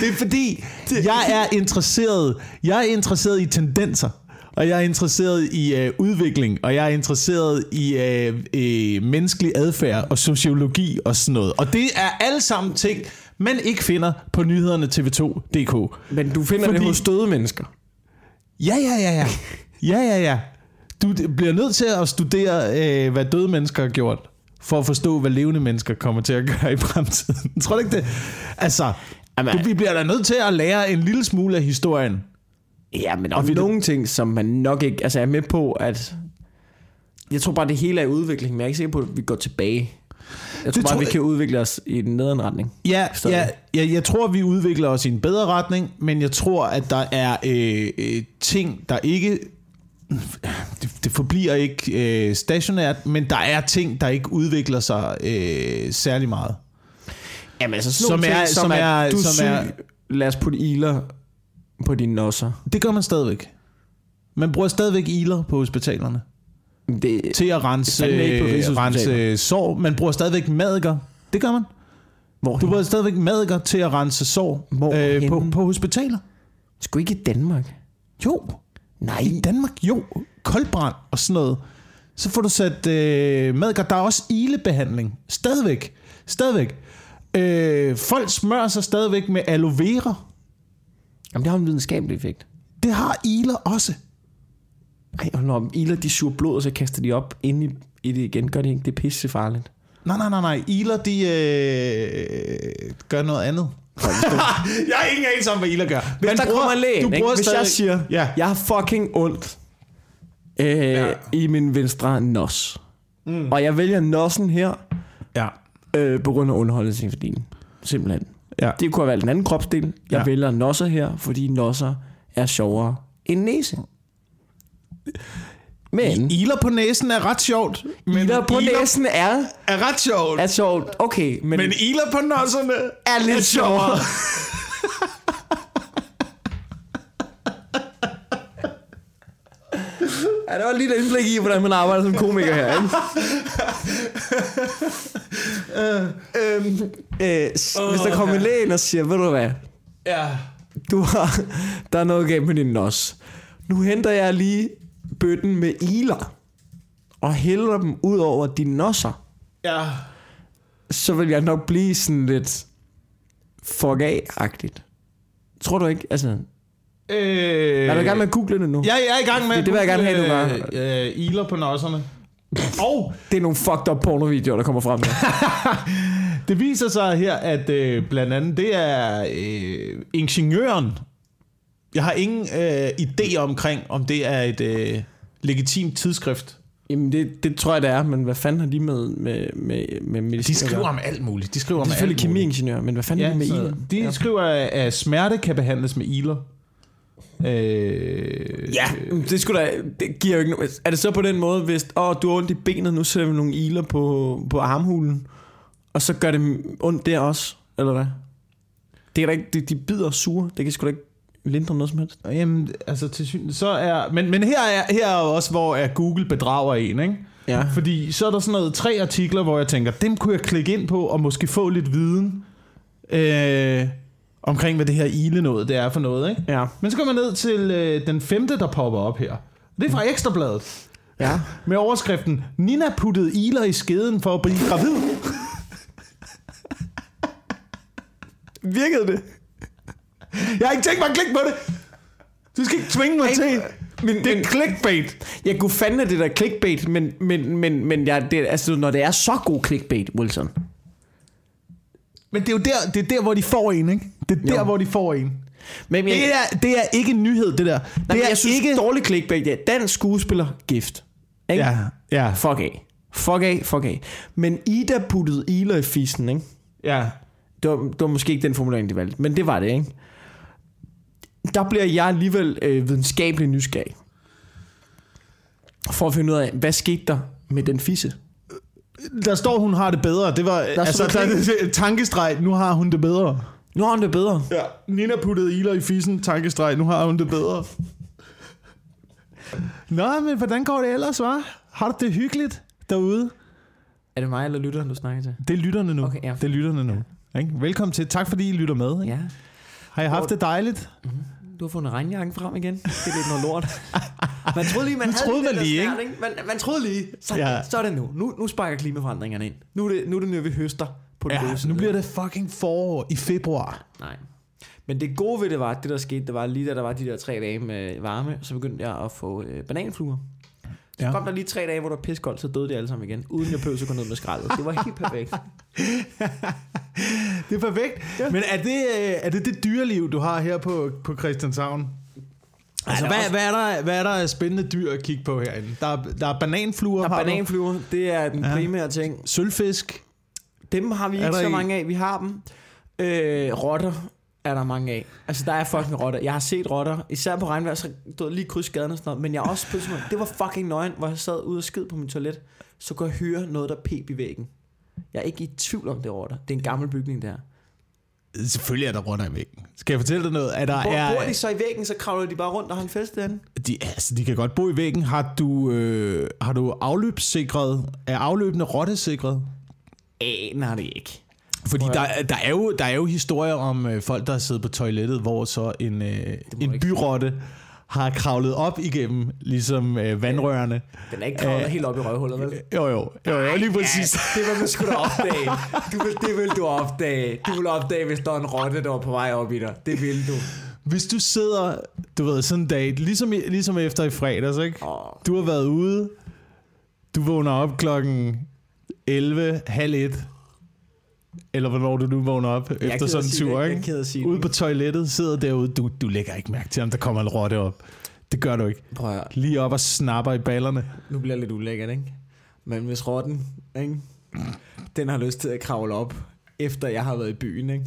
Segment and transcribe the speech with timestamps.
[0.01, 4.09] Det er fordi, jeg er interesseret, jeg er interesseret i tendenser.
[4.53, 9.53] Og jeg er interesseret i øh, udvikling, og jeg er interesseret i øh, øh, menneskelig
[9.57, 11.53] adfærd og sociologi og sådan noget.
[11.59, 13.03] Og det er alle sammen ting,
[13.39, 15.99] man ikke finder på nyhederne tv2.dk.
[16.11, 16.79] Men du finder Fordi...
[16.79, 17.65] Det hos døde mennesker.
[18.61, 19.27] Ja, ja, ja, ja.
[19.83, 20.39] Ja, ja, ja.
[21.03, 24.32] Du bliver nødt til at studere, øh, hvad døde mennesker har gjort,
[24.63, 27.51] for at forstå, hvad levende mennesker kommer til at gøre i fremtiden.
[27.63, 28.05] Tror du ikke det?
[28.59, 28.93] Altså,
[29.39, 32.25] Jamen, du, vi bliver da nødt til at lære en lille smule af historien.
[32.93, 35.03] Ja, men om nogle ting, som man nok ikke...
[35.03, 36.15] Altså, jeg er med på, at...
[37.31, 39.17] Jeg tror bare, det hele er i udvikling, men jeg er ikke sikker på, at
[39.17, 39.91] vi går tilbage.
[40.65, 42.73] Jeg tror Det bare, tror vi kan udvikle os i den nederen retning.
[42.85, 43.51] Ja, Stadig.
[43.75, 46.91] ja, ja, jeg tror, vi udvikler os i en bedre retning, men jeg tror, at
[46.91, 49.39] der er øh, øh, ting, der ikke...
[50.83, 55.93] Det, det forbliver ikke øh, stationært, men der er ting, der ikke udvikler sig øh,
[55.93, 56.55] særlig meget.
[57.61, 59.65] Jamen, altså Som er- som er- du som syg, er-
[60.11, 61.01] lad os putte iler
[61.87, 62.63] på dine nosser.
[62.73, 63.51] Det gør man stadigvæk.
[64.35, 66.21] Man bruger stadigvæk iler på hospitalerne
[67.03, 69.79] Det, til at rense, på øh, rense sår.
[69.79, 70.97] Man bruger stadigvæk madikker.
[71.33, 71.63] Det gør man.
[72.41, 76.19] hvor Du bruger stadigvæk madikker til at rense sår øh, på, på hospitaler.
[76.81, 77.75] Sgu ikke i Danmark.
[78.25, 78.43] Jo.
[79.03, 79.21] Nej.
[79.21, 80.05] I Danmark, jo.
[80.43, 81.59] Koldbrand og sådan noget.
[82.17, 83.83] Så får du sat øh, madikker.
[83.83, 85.19] Der er også ilebehandling.
[85.29, 85.95] Stadigvæk.
[86.27, 86.77] Stadigvæk.
[87.37, 90.15] Øh, folk smører sig stadigvæk med aloe vera.
[91.35, 92.47] Jamen, det har en videnskabelig effekt.
[92.83, 93.95] Det har iler også.
[95.19, 97.69] Ej, og når iler, de suger blod, og så kaster de op ind i,
[98.03, 98.83] i det igen, gør de ikke?
[98.85, 99.71] Det er pisse farligt.
[100.05, 100.65] Nej, nej, nej, nej.
[100.67, 103.69] Iler, de øh, gør noget andet.
[104.89, 106.01] jeg har ingen anelse om, hvad iler gør.
[106.19, 107.27] Hvis Man der bruger- kommer en læge, du ikke?
[107.37, 108.29] hvis stadig- jeg siger, Ja.
[108.37, 109.59] jeg har fucking ondt
[110.61, 111.13] øh, ja.
[111.33, 112.79] i min venstre nos,
[113.27, 113.53] mm.
[113.53, 114.75] og jeg vælger nossen her,
[115.37, 115.49] Ja.
[115.97, 117.47] øh, på grund af underholdningsværdien.
[117.83, 118.27] Simpelthen.
[118.63, 118.71] Ja.
[118.81, 119.83] Det kunne have valgt en anden kropsdel.
[120.11, 120.25] Jeg ja.
[120.25, 121.95] vælger nosser her, fordi nosser
[122.37, 123.77] er sjovere end næse.
[125.93, 127.85] Men Iler på næsen er ret sjovt.
[128.07, 130.41] Men iler på næsen er, er ret sjovt.
[130.41, 130.97] er sjovt.
[130.99, 132.73] Okay, men, men iler på nosserne
[133.07, 133.99] er lidt sjovere.
[140.49, 142.73] Ja, det var lige et indblik i, hvordan man arbejder som komiker her.
[142.73, 142.89] Ikke?
[146.57, 146.91] øhm,
[147.23, 149.51] øh, s- hvis der kommer en læge ind og siger, ved du hvad,
[150.07, 150.29] Ja.
[150.91, 151.41] du har,
[151.93, 153.17] der er noget galt med din nos.
[153.69, 154.69] Nu henter jeg lige
[155.23, 156.33] bøtten med iler
[157.21, 159.23] og hælder dem ud over dine nosser.
[159.65, 159.81] Ja.
[160.91, 162.67] Så vil jeg nok blive sådan lidt
[163.63, 164.83] fuck af-agtigt.
[165.61, 166.07] Tror du ikke?
[166.11, 166.37] Altså,
[167.09, 167.19] Øh,
[167.89, 168.83] er du i gang med at google det nu?
[168.87, 170.45] Ja, jeg er i gang med Det- det vil jeg gerne have, du gør.
[170.73, 172.05] Øh, øh, iler på nosserne.
[172.89, 175.05] Og Det er nogle fucked up pornovideoer, der kommer frem nu.
[176.49, 180.99] det viser sig her, at øh, blandt andet det er øh, ingeniøren.
[181.95, 185.03] Jeg har ingen øh, idé omkring, om det er et øh,
[185.43, 186.59] legitimt tidsskrift.
[186.91, 189.87] Jamen, det, det tror jeg, det er, men hvad fanden har de med, med, med,
[190.01, 191.55] med medicin De skriver om alt muligt.
[191.55, 193.73] De skriver om er selvfølgelig kemiingeniør, men hvad fanden Ja, er det med iler?
[193.91, 194.11] de ja.
[194.11, 196.37] skriver, at smerte kan behandles med iler.
[197.47, 198.85] Øh, Ja,
[199.31, 201.87] det, skulle da, det giver jo ikke no- Er det så på den måde, hvis
[201.97, 205.27] åh, du har ondt i benet, nu sætter vi nogle iler på, på armhulen,
[205.93, 208.07] og så gør det ondt der også, eller hvad?
[209.17, 211.03] Det er da ikke, de, de bider sure, det kan sgu da ikke
[211.45, 212.19] lindre noget som helst.
[212.25, 214.13] Jamen, altså til syn, så er...
[214.13, 217.17] Men, men her er, her er også, hvor er Google bedrager en, ikke?
[217.49, 217.65] Ja.
[217.75, 220.75] Fordi så er der sådan noget tre artikler, hvor jeg tænker, dem kunne jeg klikke
[220.75, 222.45] ind på og måske få lidt viden
[223.11, 223.89] øh,
[224.43, 226.43] omkring, hvad det her ile noget, det er for noget, ikke?
[226.49, 226.65] Ja.
[226.81, 229.37] Men så går man ned til øh, den femte, der popper op her.
[229.81, 230.89] Det er fra Ekstrabladet.
[231.21, 231.41] Ja.
[231.67, 234.97] Med overskriften, Nina puttede iler i skeden for at blive gravid.
[238.63, 239.23] Virkede det?
[240.61, 241.55] Jeg har ikke tænkt mig at klikke på det.
[242.57, 243.63] Du skal ikke tvinge mig til.
[244.03, 245.17] Men, Det er clickbait.
[245.45, 249.03] Jeg kunne fandme det der clickbait, men, men, men, men jeg, det, altså, når det
[249.03, 250.51] er så god clickbait, Wilson.
[252.31, 254.05] Men det er jo der, det er der hvor de får en, ikke?
[254.29, 254.65] Det er der, Jo.
[254.65, 255.33] hvor de får en.
[255.89, 257.79] Men jeg, Det er, det er ikke en nyhed, det der.
[257.79, 258.77] nej, det men er jeg synes, ikke...
[258.77, 261.05] dårlig clickbait, det er dansk skuespiller gift.
[261.51, 261.65] Ikke?
[261.65, 261.77] Ja,
[262.13, 262.85] ja, Fuck af.
[263.13, 264.01] Fuck af, fuck af.
[264.35, 266.41] Men Ida puttede Ila i fissen, ikke?
[266.85, 267.07] ja.
[267.63, 269.85] Det var, det var måske ikke den formulering, de valgte, men det var det, ikke?
[271.55, 273.97] Der bliver jeg alligevel øh, videnskabelig nysgerrig.
[275.91, 277.19] For at finde ud af, hvad skete der
[277.51, 278.13] med den fisse?
[279.25, 280.35] Der står, hun har det bedre.
[280.35, 283.41] Det var, der altså, står der, der- er tankestreg, nu har hun det bedre.
[283.75, 284.43] Nu har hun det bedre.
[284.51, 284.63] Ja.
[284.89, 287.65] Nina puttede Ila i fissen, tankestreg, nu har hun det bedre.
[289.89, 291.43] Nå, men hvordan går det ellers, var?
[291.71, 293.31] Har du det hyggeligt derude?
[294.17, 295.35] Er det mig eller lytteren, du snakker til?
[295.49, 296.05] Det er lytterne nu.
[296.05, 296.35] Okay, ja.
[296.35, 296.95] Det er lytterne nu.
[297.39, 297.51] Ikke?
[297.55, 298.07] Velkommen til.
[298.07, 299.03] Tak fordi I lytter med.
[299.03, 299.15] Ikke?
[299.15, 299.21] Ja.
[299.93, 300.91] Har I haft det dejligt?
[301.61, 302.75] Du har fundet regnjakken frem igen.
[302.75, 303.81] Det er lidt noget lort.
[304.57, 306.13] Man troede lige, man havde troede det man lige, snert, ikke?
[306.21, 307.07] Man, man troede lige.
[307.21, 307.63] Så, Ja.
[307.63, 308.11] så er det nu.
[308.15, 308.35] nu.
[308.39, 309.55] Nu sparker klimaforandringerne ind.
[309.75, 310.87] Nu er det, nu er det nu, vi høster
[311.21, 313.87] på den Ja, nu bliver det fucking forår i februar.
[314.01, 314.17] Nej.
[314.87, 316.81] Men det gode ved det var, at det der skete, det var lige da der
[316.83, 320.17] var de der tre dage med varme, så begyndte jeg at få øh, bananfluer.
[320.99, 321.13] Så Ja.
[321.13, 323.25] kom der lige tre dage, hvor der var piskoldt, så døde de alle sammen igen,
[323.29, 324.51] uden jeg behøvede at gå ned med skraldet.
[324.57, 325.31] Det var helt perfekt.
[327.51, 328.03] Det er perfekt.
[328.19, 328.31] Ja.
[328.31, 331.87] Men er det, øh, er det det dyreliv, du har her på, på Christianshavn?
[332.87, 335.77] Altså, hvad, også- hvad, er der, hvad er der spændende dyr at kigge på herinde?
[335.81, 338.53] Der er, der er bananfluer, Der er bananfluer, det er den Ja.
[338.55, 339.23] primære ting.
[339.29, 340.03] Sølvfisk.
[340.73, 341.89] Dem har vi Er ikke så mange af.
[341.89, 342.43] Vi har dem.
[342.99, 343.93] Øh, rotter
[344.45, 345.07] er der mange af.
[345.29, 346.21] Altså, der er fucking rotter.
[346.21, 349.11] Jeg har set rotter, især på regnvejr, så du ved, lige kryds gaden og sådan
[349.11, 349.23] noget.
[349.23, 351.97] Men jeg også sådan det var fucking nøgen, hvor jeg sad ude og skid på
[351.97, 352.41] min toilet.
[352.79, 354.49] Så kunne jeg høre noget, der pep i væggen.
[355.15, 356.37] Jeg er ikke i tvivl om, det er rotter.
[356.49, 357.35] Det er en gammel bygning der.
[358.47, 359.67] Selvfølgelig er der rotter i væggen.
[359.77, 360.61] Skal jeg fortælle dig noget?
[360.61, 362.77] Er der, Bor, er, bor de så i væggen, så kravler de bare rundt og
[362.77, 363.39] har en fest derinde?
[363.67, 365.03] de, altså, de kan godt bo i væggen.
[365.03, 367.91] Har du, øh, har du afløbssikret?
[368.07, 369.43] Er afløbende rottesikret?
[370.21, 371.22] Aner det ikke.
[371.67, 374.63] Fordi der, der, er jo, der er jo historier om øh, folk, der har siddet
[374.63, 376.09] på toilettet, hvor så en, øh,
[376.53, 377.33] du en ikke byrotte
[377.87, 380.81] har kravlet op igennem ligesom øh, vandrørene.
[381.11, 382.53] Den er ikke kravlet Øh, helt op i røvhullet, vel?
[382.75, 384.15] Jo, jo, jo, jo lige præcis.
[384.15, 385.51] Ja, det vil man sgu da opdage.
[385.93, 387.41] Du vil, det vil du opdage.
[387.47, 389.75] Du vil opdage, hvis der er en rotte, der var på vej op i dig.
[389.87, 390.33] Det vil du.
[390.85, 391.75] Hvis du sidder,
[392.19, 394.87] du ved, sådan en dag, ligesom, ligesom efter i fredags, ikke?
[394.87, 394.99] Åh.
[395.27, 396.09] Du har været ude,
[397.15, 398.41] du vågner op klokken
[399.07, 400.25] 11, halv et,
[401.55, 403.63] eller hvornår du nu vågner op er efter sådan en tur.
[403.63, 404.05] Jeg ikke?
[404.05, 407.21] sige Ude på toilettet, sidder derude, du, du lægger ikke mærke til, om der kommer
[407.21, 407.83] en rotte op.
[408.33, 408.83] Det gør du ikke.
[408.95, 409.37] Prøv at.
[409.37, 410.85] Lige op og snapper i ballerne.
[411.11, 412.03] Nu bliver det lidt ulækkert, ikke?
[412.65, 413.97] Men hvis rotten, ikke?
[414.97, 416.15] Den har lyst til at kravle op,
[416.59, 417.85] efter jeg har været i byen, ikke?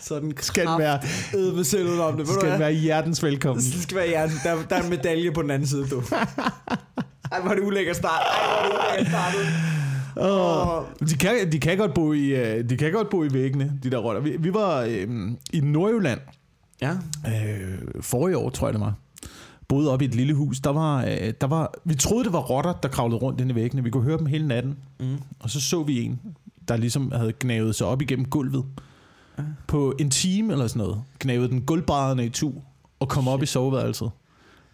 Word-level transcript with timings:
Så 0.00 0.20
den 0.20 0.32
Skal 0.40 0.66
den 0.66 0.78
være, 0.78 1.00
med 1.32 1.64
selv 1.64 2.00
om 2.00 2.16
det. 2.16 2.28
Skal 2.28 2.50
den 2.50 2.60
være 2.60 2.72
hjertens 2.72 3.22
velkommen. 3.22 3.64
Det 3.64 3.82
skal 3.82 3.96
være 3.96 4.08
hjernen. 4.08 4.36
Der, 4.44 4.56
der 4.70 4.76
er 4.76 4.82
en 4.82 4.90
medalje 4.90 5.32
på 5.32 5.42
den 5.42 5.50
anden 5.50 5.68
side, 5.68 5.88
du. 5.88 6.02
Ej, 7.32 7.40
hvor 7.40 7.50
er 7.50 7.54
det 7.54 7.62
ulækkert 7.62 7.96
start. 7.96 8.20
Ej, 8.20 8.66
hvor 8.66 8.76
er 8.76 8.98
det 8.98 9.00
ulækkert 9.00 9.08
startet. 9.08 9.83
Åh. 10.16 10.82
De 11.08 11.14
kan, 11.16 11.52
de, 11.52 11.60
kan 11.60 11.78
godt 11.78 11.94
bo 11.94 12.12
i, 12.12 12.26
øh, 12.26 12.68
de 12.70 12.76
kan 12.76 12.92
godt 12.92 13.10
bo 13.10 13.24
i 13.24 13.32
væggene, 13.32 13.78
de 13.82 13.90
der 13.90 13.98
rotter. 13.98 14.20
Vi, 14.22 14.36
vi 14.38 14.54
var 14.54 14.80
øh, 14.80 15.30
i 15.52 15.60
Nordjylland 15.60 16.20
Ja. 16.82 16.90
øh, 17.26 17.78
forrige 18.00 18.38
år, 18.38 18.50
tror 18.50 18.66
jeg 18.66 18.74
det 18.74 18.80
var. 18.80 18.94
Boede 19.68 19.92
op 19.92 20.02
i 20.02 20.04
et 20.04 20.14
lille 20.14 20.34
hus. 20.34 20.60
Der 20.60 20.70
var, 20.70 21.04
øh, 21.04 21.32
der 21.40 21.46
var, 21.46 21.74
vi 21.84 21.94
troede, 21.94 22.24
det 22.24 22.32
var 22.32 22.38
rotter, 22.40 22.72
der 22.72 22.88
kravlede 22.88 23.18
rundt 23.20 23.40
inde 23.40 23.52
i 23.52 23.54
væggene. 23.54 23.84
Vi 23.84 23.90
kunne 23.90 24.02
høre 24.02 24.18
dem 24.18 24.26
hele 24.26 24.48
natten. 24.48 24.76
Mm. 25.00 25.16
Og 25.40 25.50
så 25.50 25.60
så 25.60 25.82
vi 25.82 26.02
en, 26.02 26.20
der 26.68 26.76
ligesom 26.76 27.12
havde 27.12 27.32
gnavet 27.40 27.74
sig 27.74 27.86
op 27.86 28.02
igennem 28.02 28.24
gulvet. 28.24 28.64
På 29.66 29.94
en 29.98 30.10
time 30.10 30.52
eller 30.52 30.66
sådan 30.66 30.78
noget. 30.86 31.02
Gnavede 31.20 31.48
den 31.48 31.60
gulvbrædderne 31.62 32.26
i 32.26 32.28
tu 32.28 32.52
og 33.00 33.08
kom 33.08 33.28
op 33.28 33.42
i 33.42 33.46
soveværelset. 33.46 34.10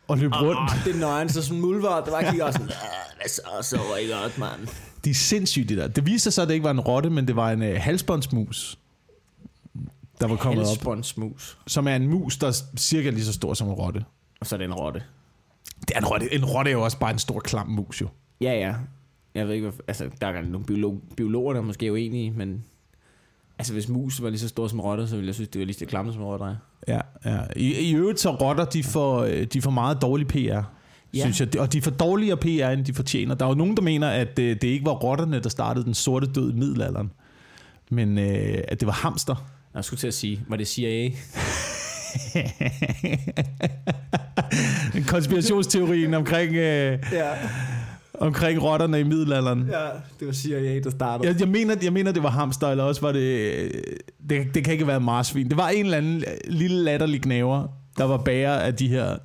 Og 0.08 0.18
løb 0.18 0.32
rundt. 0.32 0.58
Oh, 0.60 0.84
det 0.84 0.94
er 0.94 0.98
nøgen, 1.00 1.28
så 1.28 1.42
sådan 1.42 1.60
mulvar, 1.60 2.04
der 2.04 2.10
var 2.10 2.22
kigge 2.30 2.44
også 2.44 2.58
sådan, 2.58 2.72
"Ah, 2.82 3.16
hvad 3.16 3.62
så, 3.62 3.76
var 3.76 3.96
I 3.96 4.22
godt, 4.22 4.38
mand. 4.38 4.68
De 5.04 5.10
er 5.10 5.14
sindssyge, 5.14 5.64
de 5.64 5.76
der. 5.76 5.88
Det 5.88 6.06
viste 6.06 6.24
sig 6.24 6.32
så, 6.32 6.42
at 6.42 6.48
det 6.48 6.54
ikke 6.54 6.64
var 6.64 6.70
en 6.70 6.80
rotte, 6.80 7.10
men 7.10 7.26
det 7.28 7.36
var 7.36 7.50
en 7.52 7.62
øh, 7.62 7.80
halsbåndsmus, 7.80 8.78
der 10.20 10.26
var 10.26 10.36
kommet 10.36 10.62
op. 10.62 10.66
Halsbåndsmus. 10.66 11.58
Som 11.66 11.88
er 11.88 11.96
en 11.96 12.08
mus, 12.08 12.36
der 12.36 12.46
er 12.46 12.62
cirka 12.76 13.10
lige 13.10 13.24
så 13.24 13.32
stor 13.32 13.54
som 13.54 13.68
en 13.68 13.74
rotte. 13.74 14.04
Og 14.40 14.46
så 14.46 14.56
er 14.56 14.58
det 14.58 14.64
en 14.64 14.74
rotte. 14.74 15.02
Det 15.80 15.90
er 15.94 15.98
en 15.98 16.06
rotte. 16.06 16.34
En 16.34 16.44
rotte 16.44 16.70
er 16.70 16.72
jo 16.72 16.82
også 16.82 16.98
bare 16.98 17.10
en 17.10 17.18
stor 17.18 17.40
klam 17.40 17.68
mus, 17.68 18.00
jo. 18.00 18.08
Ja, 18.40 18.52
ja. 18.52 18.74
Jeg 19.34 19.46
ved 19.46 19.54
ikke, 19.54 19.68
hvad, 19.68 19.80
altså, 19.88 20.10
der 20.20 20.26
er 20.26 20.42
nogle 20.42 20.66
biolog, 20.66 21.00
biologer, 21.16 21.52
der 21.52 21.60
er 21.60 21.64
måske 21.64 21.92
uenige, 21.92 22.30
men 22.30 22.64
altså, 23.58 23.72
hvis 23.72 23.88
mus 23.88 24.22
var 24.22 24.30
lige 24.30 24.40
så 24.40 24.48
stor 24.48 24.68
som 24.68 24.80
rotter, 24.80 25.06
så 25.06 25.16
ville 25.16 25.26
jeg 25.26 25.34
synes, 25.34 25.48
det 25.48 25.58
var 25.58 25.66
lige 25.66 25.76
så 25.76 25.86
klamt 25.86 26.14
som 26.14 26.22
rotter. 26.22 26.46
er. 26.46 26.56
Ja, 26.88 27.00
ja. 27.24 27.40
I, 27.56 27.90
I 27.90 27.94
øvrigt 27.94 28.20
så 28.20 28.30
rotter, 28.30 28.64
de 28.64 28.84
får, 28.84 29.18
øh, 29.22 29.44
de 29.44 29.62
får 29.62 29.70
meget 29.70 30.02
dårlig 30.02 30.26
PR, 30.26 30.62
ja. 31.14 31.20
Synes 31.20 31.40
jeg. 31.40 31.60
Og 31.60 31.72
de 31.72 31.82
får 31.82 31.90
dårligere 31.90 32.36
PR, 32.36 32.66
end 32.68 32.84
de 32.84 32.94
fortjener. 32.94 33.34
Der 33.34 33.44
er 33.44 33.48
jo 33.48 33.54
nogen, 33.54 33.76
der 33.76 33.82
mener, 33.82 34.08
at 34.08 34.38
øh, 34.38 34.56
det 34.62 34.64
ikke 34.64 34.86
var 34.86 34.92
rotterne, 34.92 35.40
der 35.40 35.48
startede 35.48 35.84
den 35.84 35.94
sorte 35.94 36.26
død 36.26 36.52
i 36.52 36.54
middelalderen. 36.54 37.10
Men 37.90 38.18
øh, 38.18 38.58
at 38.68 38.80
det 38.80 38.86
var 38.86 38.92
hamster. 38.92 39.50
Jeg 39.74 39.84
skulle 39.84 40.00
til 40.00 40.06
at 40.06 40.14
sige, 40.14 40.40
var 40.48 40.56
det 40.56 40.68
CIA? 40.68 41.10
Konspirationsteorien 45.08 46.14
omkring, 46.14 46.54
øh, 46.54 46.98
Ja, 47.12 47.30
omkring 48.14 48.62
rotterne 48.62 49.00
i 49.00 49.02
middelalderen. 49.02 49.68
ja 49.72 49.84
det 50.20 50.26
var 50.26 50.32
CIA, 50.32 50.78
der 50.78 50.90
startede. 50.90 51.28
Jeg, 51.28 51.40
jeg, 51.40 51.48
mener, 51.48 51.76
jeg 51.82 51.92
mener, 51.92 52.12
det 52.12 52.22
var 52.22 52.30
hamster, 52.30 52.68
eller 52.68 52.84
også 52.84 53.00
var 53.00 53.12
det, 53.12 53.20
øh, 53.20 53.70
det... 54.30 54.54
Det 54.54 54.64
kan 54.64 54.72
ikke 54.72 54.86
være 54.86 55.00
marsvin. 55.00 55.48
Det 55.48 55.56
var 55.56 55.68
en 55.68 55.84
eller 55.84 55.98
anden 55.98 56.24
lille 56.48 56.84
latterlig 56.84 57.20
gnaver, 57.20 57.66
der 57.98 58.04
var 58.04 58.16
bærer 58.16 58.58
af 58.58 58.74
de 58.74 58.88
her 58.88 59.16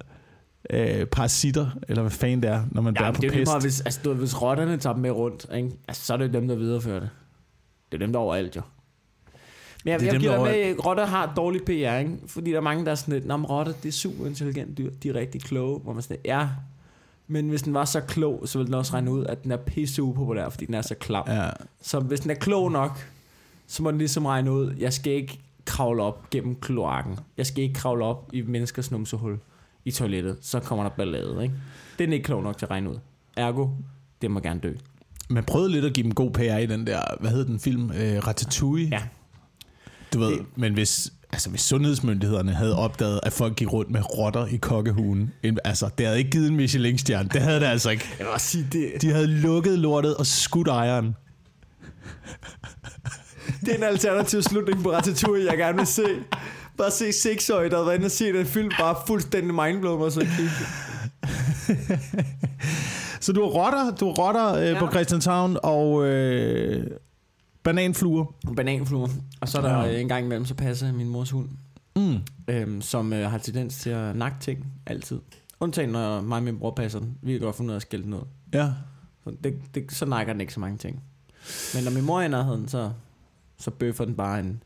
øh, 0.69 1.06
parasitter, 1.06 1.67
eller 1.88 2.01
hvad 2.01 2.12
fanden 2.12 2.43
det 2.43 2.49
er, 2.49 2.63
når 2.71 2.82
man 2.82 2.93
Ja, 2.93 3.01
bærer 3.01 3.12
på 3.12 3.21
det 3.21 3.28
er 3.28 3.32
pest. 3.34 3.49
meget, 3.51 3.63
hvis, 3.63 3.82
altså, 3.82 3.99
du, 4.04 4.13
hvis 4.13 4.41
rotterne 4.41 4.78
tager 4.78 4.93
dem 4.93 5.01
med 5.01 5.12
rundt, 5.12 5.45
ikke? 5.56 5.71
Altså, 5.88 6.06
så 6.06 6.13
er 6.13 6.17
det 6.17 6.28
jo 6.28 6.32
dem, 6.34 6.47
der 6.47 6.56
viderefører 6.56 6.99
det. 6.99 7.10
Det 7.91 7.97
er 8.01 8.06
dem, 8.06 8.13
der 8.13 8.19
er 8.19 8.23
overalt, 8.23 8.56
jo. 8.56 8.62
Men 9.84 9.91
jeg, 9.91 9.99
Det 9.99 10.06
er 10.08 10.12
jeg 10.12 10.13
dem, 10.13 10.21
giver 10.21 10.34
er 10.34 10.43
med, 10.43 10.51
at 10.51 10.86
rotter 10.86 11.06
har 11.06 11.34
dårlig 11.36 11.62
PR, 11.63 11.69
ikke? 11.97 12.12
Fordi 12.28 12.51
der 12.51 12.58
er 12.58 12.62
mange, 12.62 12.86
der 12.86 12.91
er 12.91 12.95
sådan 12.95 13.13
lidt, 13.13 13.25
Nå, 13.25 13.36
rotter, 13.36 13.73
det 13.84 13.88
er 13.89 13.93
super 13.93 14.25
intelligent 14.25 14.78
dyr, 14.78 14.89
de 15.04 15.10
er 15.10 15.15
rigtig 15.15 15.41
kloge. 15.41 15.80
Hvor 15.80 15.93
man 15.93 16.01
sådan, 16.04 16.17
ja, 16.25 16.47
men 17.28 17.49
hvis 17.49 17.62
den 17.62 17.73
var 17.73 17.86
så 17.86 18.01
klog, 18.01 18.41
så 18.45 18.58
ville 18.58 18.65
den 18.67 18.73
også 18.73 18.93
regne 18.93 19.12
ud, 19.12 19.25
at 19.25 19.43
den 19.43 19.51
er 19.51 19.58
pisse 19.58 20.04
upopulær, 20.04 20.49
fordi 20.49 20.65
den 20.65 20.73
er 20.73 20.82
så 20.82 20.95
klam. 20.95 21.23
Ja. 21.28 21.49
Så 21.82 21.99
hvis 21.99 22.19
den 22.19 22.32
er 22.32 22.36
klog 22.36 22.71
nok, 22.71 23.08
så 23.67 23.84
må 23.84 23.91
den 23.91 23.97
ligesom 23.97 24.25
regne 24.25 24.51
ud, 24.51 24.73
jeg 24.78 24.93
skal 24.93 25.13
ikke 25.13 25.39
kravle 25.65 26.04
op 26.04 26.30
gennem 26.30 26.56
kloakken. 26.56 27.19
Jeg 27.38 27.45
skal 27.45 27.63
ikke 27.63 27.75
kravle 27.75 28.06
op 28.06 28.30
i 28.34 28.41
menneskers 28.41 28.91
numsehul 28.91 29.38
i 29.86 29.91
toilettet. 29.91 30.38
Så 30.41 30.60
kommer 30.60 30.84
der 30.84 30.89
ballade, 30.91 31.43
ikke? 31.43 31.56
Det 31.98 32.04
er 32.04 32.08
den 32.08 32.13
ikke 32.13 32.24
klog 32.24 32.43
nok 32.43 32.58
til 32.58 32.65
at 32.65 32.69
regne 32.71 32.89
ud. 32.89 32.95
Ergo, 33.38 33.67
det 34.21 34.32
må 34.32 34.39
gerne 34.39 34.60
dø. 34.60 34.74
Man 35.30 35.43
prøvede 35.43 35.71
lidt 35.71 35.86
at 35.86 35.93
give 35.93 36.04
dem 36.04 36.13
god 36.13 36.32
PR 36.32 36.41
i 36.58 36.65
den 36.65 36.88
der, 36.88 37.02
hvad 37.19 37.32
hed 37.32 37.45
den 37.45 37.60
film? 37.60 37.91
Øh, 37.91 38.28
Ratatouille. 38.28 38.88
Ja. 38.91 39.02
Du 40.13 40.19
ved, 40.19 40.32
Det- 40.32 40.45
men 40.56 40.74
hvis... 40.74 41.13
altså 41.32 41.50
hvis 41.50 41.62
sundhedsmyndighederne 41.62 42.54
havde 42.54 42.76
opdaget, 42.78 43.19
at 43.24 43.34
folk 43.34 43.56
gik 43.56 43.74
rundt 43.74 43.91
med 43.91 44.17
rotter 44.17 44.45
i 44.45 44.56
kokkehugen, 44.56 45.34
en- 45.43 45.60
altså 45.63 45.89
det 45.98 46.06
havde 46.06 46.17
ikke 46.19 46.32
givet 46.32 46.48
en 46.48 46.56
Michelin-stjerne. 46.56 47.30
Det 47.34 47.41
havde 47.41 47.60
det 47.60 47.65
altså 47.65 47.89
ikke. 47.89 48.06
Jeg 48.19 48.28
vil 48.28 48.39
sige, 48.39 48.67
det, 48.71 48.91
De 49.02 49.10
havde 49.10 49.28
lukket 49.28 49.80
lortet 49.80 50.17
og 50.17 50.26
skudt 50.26 50.67
ejeren. 50.67 51.15
det 53.62 53.69
er 53.74 53.78
en 53.78 53.84
alternativ 53.84 54.41
slutning 54.41 54.84
på 54.84 54.91
Ratatouille, 54.91 55.50
jeg 55.50 55.58
gerne 55.58 55.78
vil 55.78 55.88
se. 55.88 56.04
Bare 56.77 56.91
se 56.91 57.11
seksårige, 57.13 57.69
der 57.69 57.77
har 57.77 57.83
været 57.83 57.95
inde 57.95 58.05
og 58.05 58.11
se 58.11 58.33
den 58.33 58.45
film, 58.45 58.71
bare 58.79 58.95
fuldstændig 59.07 59.53
mindblown 59.53 60.01
og 60.01 60.11
så 60.11 60.19
kigge. 60.19 60.51
Så 63.21 63.33
du 63.33 63.41
har 63.41 63.47
rotter, 63.49 63.95
du 63.95 64.05
har 64.05 64.13
rotter 64.13 64.53
øh, 64.55 64.67
ja. 64.67 64.79
på. 64.79 64.88
Christianshavn 64.91 65.57
og 65.63 66.05
øh, 66.07 66.88
bananfluer. 67.63 68.25
Bananfluer. 68.55 69.07
Og 69.41 69.49
så 69.49 69.57
er 69.57 69.61
der 69.61 69.77
Ja. 69.77 69.83
ja. 69.83 69.99
en 69.99 70.07
gang 70.07 70.25
imellem, 70.25 70.45
så 70.45 70.53
passer 70.55 70.91
min 70.93 71.09
mors 71.09 71.31
hund, 71.31 71.49
Mm. 71.97 72.17
øhm, 72.47 72.81
som 72.81 73.13
øh, 73.13 73.31
har 73.31 73.38
tendens 73.38 73.77
til 73.77 73.89
at 73.89 74.15
nakke 74.15 74.38
ting 74.41 74.65
altid. 74.85 75.19
Undtagen 75.59 75.89
når 75.89 76.21
mig 76.21 76.38
og 76.38 76.43
min 76.43 76.59
bror 76.59 76.71
passer 76.71 76.99
den. 76.99 77.17
Vi 77.21 77.31
kan 77.31 77.41
godt 77.41 77.55
finde 77.55 77.69
ud 77.69 77.73
af 77.73 77.75
at 77.75 77.81
skælde 77.81 78.03
den 78.05 78.13
ud. 78.13 78.19
Ja. 78.53 78.69
Så, 79.23 79.33
det, 79.43 79.55
det, 79.75 79.91
så 79.91 80.05
nakker 80.05 80.33
den 80.33 80.41
ikke 80.41 80.53
så 80.53 80.59
mange 80.59 80.77
ting. 80.77 81.03
Men 81.75 81.83
når 81.83 81.91
min 81.91 82.03
mor 82.05 82.19
er 82.21 82.25
i 82.25 82.27
nærheden, 82.27 82.67
så, 82.67 82.91
så 83.57 83.71
bøffer 83.71 84.05
den 84.05 84.15
bare 84.15 84.39
en... 84.39 84.63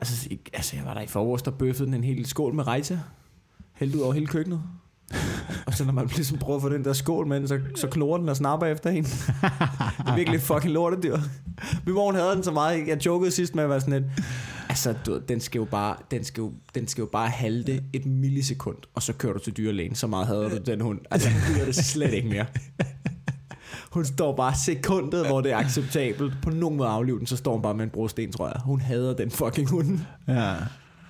Altså, 0.00 0.28
altså, 0.52 0.76
jeg 0.76 0.84
var 0.84 0.94
der 0.94 1.00
i 1.00 1.06
forgårs, 1.06 1.42
der 1.42 1.50
bøffede 1.50 1.86
den 1.86 1.94
en 1.94 2.04
hel 2.04 2.26
skål 2.26 2.54
med 2.54 2.66
rejse. 2.66 3.00
Hældt 3.72 3.94
ud 3.94 4.00
over 4.00 4.12
hele 4.12 4.26
køkkenet. 4.26 4.62
og 5.66 5.74
så 5.74 5.84
når 5.84 5.92
man 5.92 6.06
ligesom 6.06 6.38
prøver 6.38 6.56
at 6.56 6.62
få 6.62 6.68
den 6.68 6.84
der 6.84 6.92
skål 6.92 7.26
med 7.26 7.40
den, 7.40 7.48
så, 7.48 7.60
så 7.74 7.88
klorer 7.88 8.18
den 8.18 8.28
og 8.28 8.36
snapper 8.36 8.66
efter 8.66 8.90
en. 8.90 9.04
det 9.04 9.12
er 10.06 10.16
virkelig 10.16 10.40
fucking 10.40 10.72
lortedyr. 10.72 11.18
Min 11.86 11.94
mor 11.94 12.12
havde 12.12 12.34
den 12.34 12.42
så 12.42 12.50
meget. 12.50 12.88
Jeg 12.88 13.06
jokede 13.06 13.30
sidst 13.30 13.54
med 13.54 13.64
at 13.64 13.70
være 13.70 13.80
sådan 13.80 14.02
lidt... 14.02 14.12
Altså, 14.68 14.94
du, 15.06 15.20
den 15.28 15.40
skal 15.40 15.58
jo 15.58 15.64
bare, 15.64 15.96
den 16.10 16.24
skal 16.24 16.40
jo, 16.40 16.52
den 16.74 16.88
skal 16.88 17.02
jo 17.02 17.08
bare 17.12 17.28
halte 17.28 17.82
et 17.92 18.06
millisekund, 18.06 18.76
og 18.94 19.02
så 19.02 19.12
kører 19.12 19.32
du 19.32 19.38
til 19.38 19.56
dyrlægen. 19.56 19.94
Så 19.94 20.06
meget 20.06 20.26
hader 20.26 20.48
du 20.48 20.56
den 20.72 20.80
hund. 20.80 21.00
Altså, 21.10 21.28
den 21.28 21.54
gider 21.54 21.64
det 21.64 21.76
slet 21.76 22.12
ikke 22.12 22.28
mere. 22.28 22.46
Hun 23.90 24.04
står 24.04 24.36
bare 24.36 24.54
sekundet, 24.54 25.26
hvor 25.26 25.40
det 25.40 25.52
er 25.52 25.56
acceptabelt. 25.56 26.34
På 26.42 26.50
nogen 26.50 26.76
måde 26.76 26.88
aflive 26.88 27.18
den, 27.18 27.26
så 27.26 27.36
står 27.36 27.52
hun 27.52 27.62
bare 27.62 27.74
med 27.74 27.84
en 27.84 27.90
brosten, 27.90 28.32
tror 28.32 28.46
jeg. 28.46 28.56
Hun 28.64 28.80
hader 28.80 29.14
den 29.14 29.30
fucking 29.30 29.68
hund. 29.70 29.98
Ja. 30.28 30.54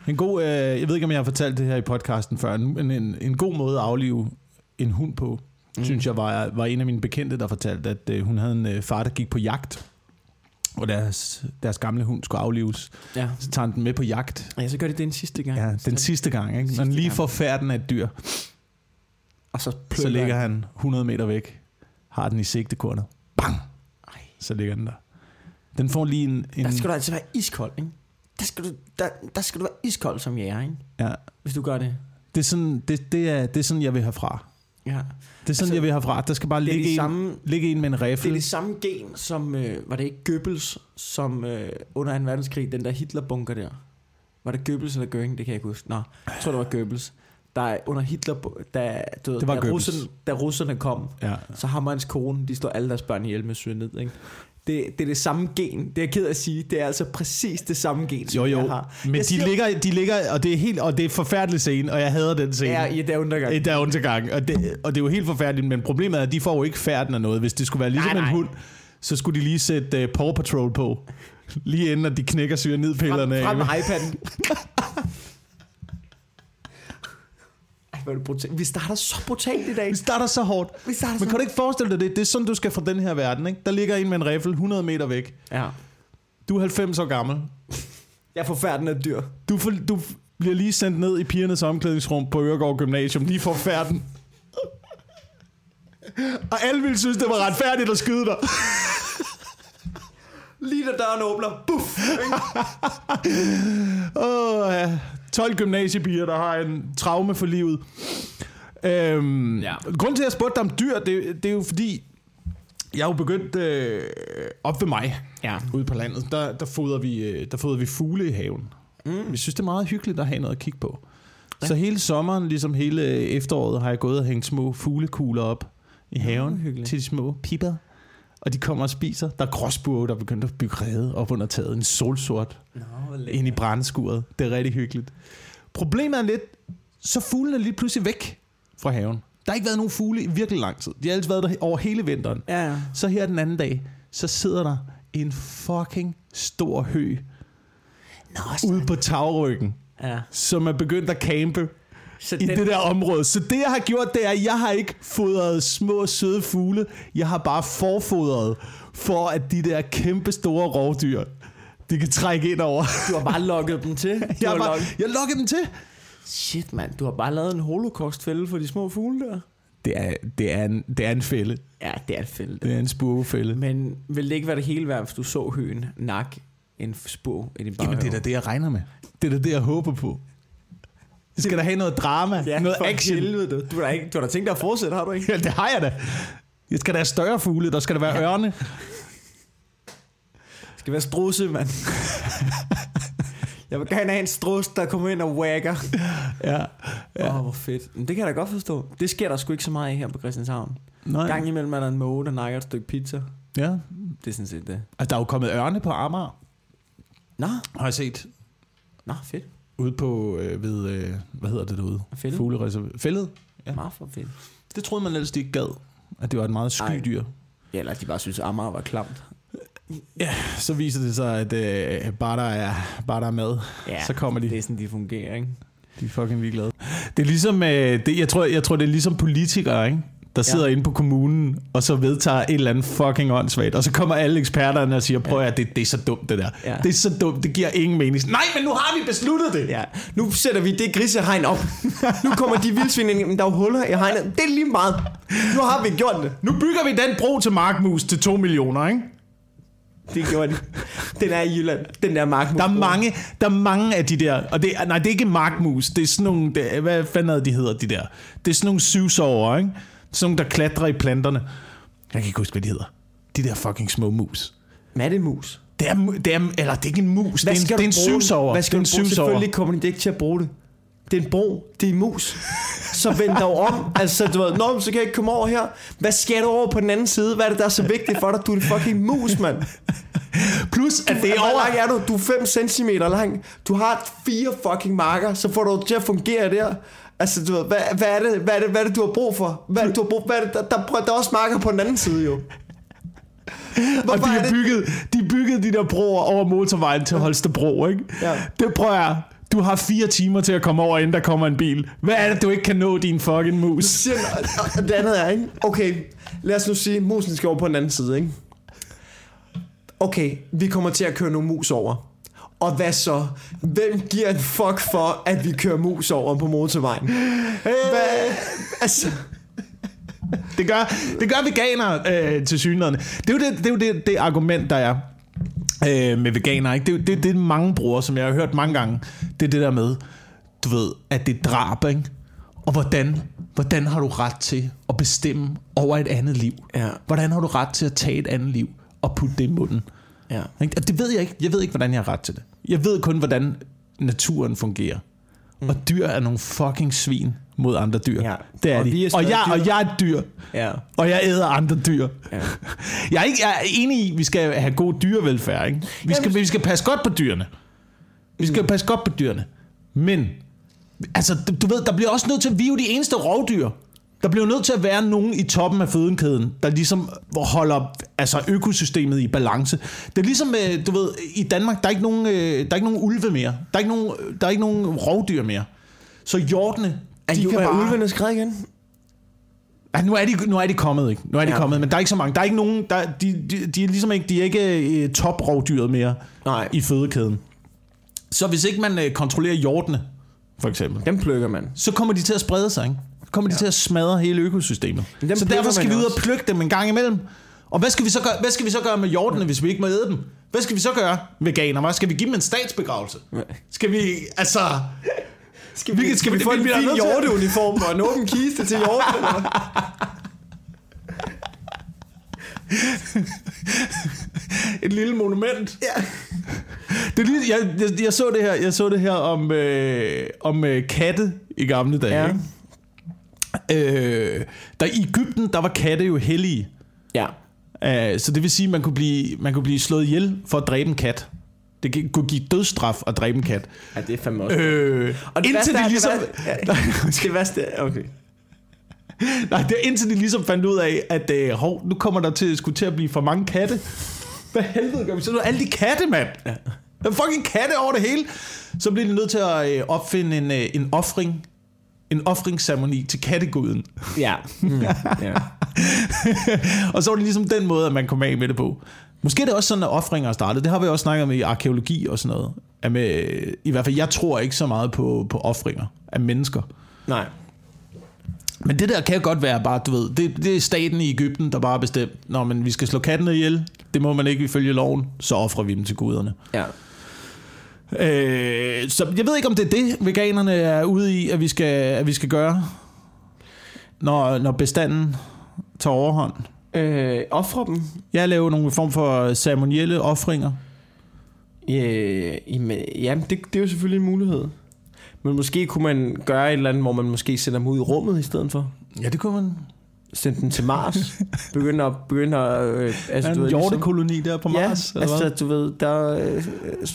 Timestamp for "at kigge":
120.56-120.78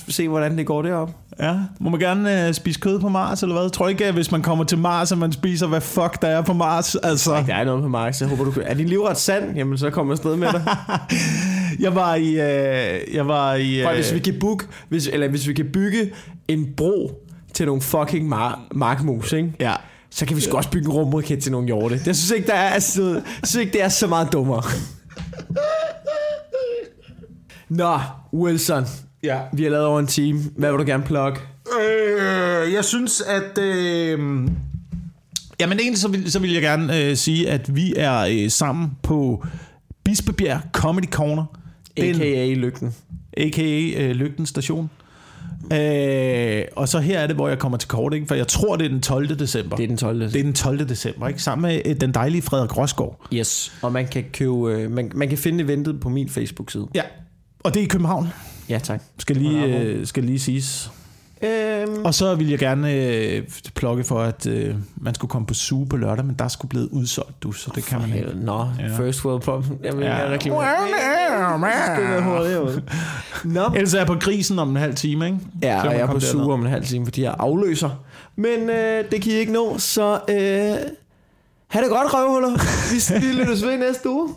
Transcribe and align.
se 0.10 0.28
hvordan 0.28 0.58
det 0.58 0.66
går 0.66 0.82
derop. 0.82 1.12
ja. 1.40 1.56
Må 1.80 1.90
man 1.90 2.00
gerne 2.00 2.48
øh, 2.48 2.54
spise 2.54 2.80
kød 2.80 3.00
på 3.00 3.10
Mars, 3.10 3.44
eller 3.44 3.60
hvad? 3.62 3.70
Tror 3.70 3.88
ikke, 3.90 4.06
at 4.06 4.14
hvis 4.14 4.32
man 4.32 4.42
kommer 4.42 4.64
til 4.66 4.78
Mars, 4.78 5.12
at 5.12 5.18
man 5.18 5.32
spiser, 5.32 5.68
hvad 5.68 5.82
fuck 5.82 6.22
der 6.22 6.28
er 6.28 6.42
på 6.42 6.54
Mars. 6.54 6.96
Altså. 6.96 7.44
Der 7.48 7.56
er 7.56 7.64
noget 7.64 7.82
på 7.82 7.88
Mars, 7.90 8.22
jeg 8.22 8.30
håber 8.30 8.44
du 8.44 8.52
kan. 8.52 8.64
Er 8.66 8.74
din 8.74 8.88
livret 8.88 9.18
sand? 9.18 9.56
Jamen 9.56 9.78
så 9.78 9.90
kommer 9.90 10.14
jeg 10.14 10.18
afsted 10.20 10.36
med 10.36 10.48
dig. 10.52 10.64
Jeg 11.80 11.96
var 11.96 12.16
i... 12.16 12.30
Øh, 12.30 13.16
jeg 13.16 13.28
var 13.28 13.56
i... 13.56 13.82
Prøv, 13.84 13.92
Øh, 13.92 13.96
hvis 13.96 14.14
vi 14.14 14.20
kan 14.20 14.36
book, 14.40 14.68
hvis, 14.90 15.08
eller 15.08 15.28
hvis 15.28 15.48
vi 15.48 15.54
kan 15.54 15.66
bygge 15.74 16.12
en 16.48 16.66
bro 16.78 17.26
til 17.54 17.66
nogle 17.66 17.82
fucking 17.82 18.34
mar- 18.34 18.68
markmus, 18.76 19.34
ikke? 19.34 19.54
Ja. 19.60 19.74
Så 20.10 20.26
kan 20.26 20.36
vi 20.36 20.42
sgu 20.42 20.58
også 20.58 20.70
bygge 20.70 20.86
en 20.86 20.92
rumraket 20.92 21.44
til 21.44 21.52
nogle 21.52 21.68
hjorte. 21.68 22.00
Jeg 22.06 22.16
synes 22.16 22.32
ikke, 22.32 22.48
der 22.48 22.54
er, 22.54 22.70
altså, 22.70 23.04
jeg 23.14 23.22
synes 23.44 23.56
ikke, 23.56 23.74
det 23.74 23.84
er 23.84 23.90
så 23.90 24.08
meget 24.08 24.32
dummere. 24.34 24.64
Nå, 27.70 28.00
Wilson. 28.34 28.84
Ja. 29.24 29.40
Vi 29.54 29.64
har 29.64 29.70
lavet 29.70 29.86
over 29.86 30.00
en 30.00 30.08
time. 30.08 30.40
Hvad 30.58 30.72
vil 30.72 30.80
du 30.80 30.86
gerne 30.86 31.04
plukke? 31.04 31.40
Øh, 31.82 32.74
jeg 32.74 32.86
synes, 32.86 33.22
at... 33.22 33.58
Øh, 33.58 34.20
jamen 35.60 35.80
egentlig 35.80 35.98
så 35.98 36.08
vil, 36.08 36.32
så 36.32 36.40
vil 36.40 36.54
jeg 36.54 36.62
gerne 36.62 37.02
øh, 37.04 37.18
sige, 37.18 37.50
at 37.50 37.76
vi 37.76 37.94
er 37.98 38.20
øh, 38.20 38.52
sammen 38.52 38.92
på 39.04 39.46
Bispebjerg 40.04 40.62
Comedy 40.74 41.10
Corner. 41.10 41.46
Den- 41.98 42.16
A.k.a. 42.16 42.54
Lygten. 42.54 42.96
a.k.a. 43.38 44.04
Øh, 44.04 44.12
Lygten 44.12 44.46
Station. 44.46 44.90
Øh, 45.74 46.64
og 46.76 46.88
så 46.90 47.00
her 47.00 47.20
er 47.20 47.28
det, 47.28 47.36
hvor 47.36 47.48
jeg 47.48 47.60
kommer 47.60 47.78
til 47.78 47.90
kort, 47.90 48.14
ikke? 48.14 48.28
for 48.28 48.36
jeg 48.36 48.48
tror, 48.48 48.76
det 48.76 48.86
er 48.86 48.90
den 48.90 49.02
12. 49.02 49.40
december. 49.40 49.76
Det 49.76 49.84
er 49.84 49.88
den 49.88 49.98
12. 49.98 50.20
det 50.20 50.36
er 50.36 50.44
den 50.44 50.54
12. 50.54 50.90
december, 50.90 51.28
ikke? 51.28 51.42
sammen 51.42 51.72
med 51.72 51.82
øh, 51.86 51.96
den 52.02 52.12
dejlige 52.14 52.42
Frederik 52.42 52.78
Rosgaard. 52.78 53.26
Yes. 53.34 53.74
Og 53.82 53.92
man 53.92 54.08
kan 54.08 54.26
købe, 54.34 54.72
øh, 54.72 54.92
man, 54.92 55.12
man 55.16 55.30
kan 55.30 55.38
finde 55.38 55.64
eventet 55.64 56.00
på 56.00 56.10
min 56.10 56.30
Facebook-side. 56.30 56.88
Ja, 56.96 57.02
og 57.64 57.74
det 57.74 57.80
er 57.80 57.84
i 57.84 57.88
København, 57.88 58.28
Ja, 58.70 58.80
tak. 58.84 59.02
skal 59.20 59.36
lige, 59.36 59.66
øh, 59.66 60.06
skal 60.08 60.24
lige 60.24 60.40
siges. 60.40 60.92
Øhm, 61.46 62.06
Og 62.06 62.14
så 62.14 62.36
vil 62.36 62.50
jeg 62.50 62.60
gerne 62.60 62.94
øh, 62.94 63.44
plukke 63.76 64.04
for, 64.04 64.20
at 64.20 64.48
øh, 64.48 64.76
man 64.98 65.16
skulle 65.16 65.30
komme 65.30 65.46
på 65.48 65.54
Suge 65.54 65.88
på 65.88 65.98
lørdag, 65.98 66.26
men 66.26 66.36
der 66.40 66.48
skulle 66.48 66.70
blevet 66.70 66.90
udsolgt, 66.92 67.44
du, 67.44 67.52
så 67.52 67.72
det 67.76 67.86
kan 67.86 68.00
man 68.02 68.14
ikke. 68.14 68.30
Nå, 68.36 68.66
Ja. 68.80 68.98
first 68.98 69.26
world 69.26 69.42
problem. 69.42 69.80
Jeg 69.84 69.98
vil 69.98 70.06
Ja. 70.06 70.18
ja. 70.26 70.30
reklamere. 70.32 70.66
Nå. 73.44 73.62
Ellers 73.76 73.94
er 73.94 73.98
jeg 73.98 74.08
på 74.08 74.16
grisen 74.20 74.60
om 74.60 74.70
en 74.70 74.76
halv 74.76 74.96
time, 74.96 75.26
ikke? 75.26 75.38
Ja, 75.62 75.80
Så 75.82 75.88
og 75.88 75.94
jeg 75.94 76.02
er 76.02 76.06
komme 76.06 76.20
på 76.20 76.26
suge 76.26 76.54
om 76.54 76.62
en 76.62 76.68
halv 76.72 76.86
time, 76.86 77.06
fordi 77.06 77.22
jeg 77.22 77.36
afløser. 77.40 77.90
Men 78.36 78.70
øh, 78.70 79.04
det 79.12 79.22
kan 79.22 79.32
I 79.32 79.36
ikke 79.36 79.52
nå, 79.54 79.78
så 79.78 80.14
øh, 80.14 80.36
ha' 81.68 81.82
det 81.82 81.90
godt, 81.90 82.14
røvhuller. 82.14 82.50
Vi, 83.22 83.28
vi 83.28 83.34
lyttes 83.34 83.66
ved 83.66 83.78
næste 83.78 84.10
uge. 84.10 84.30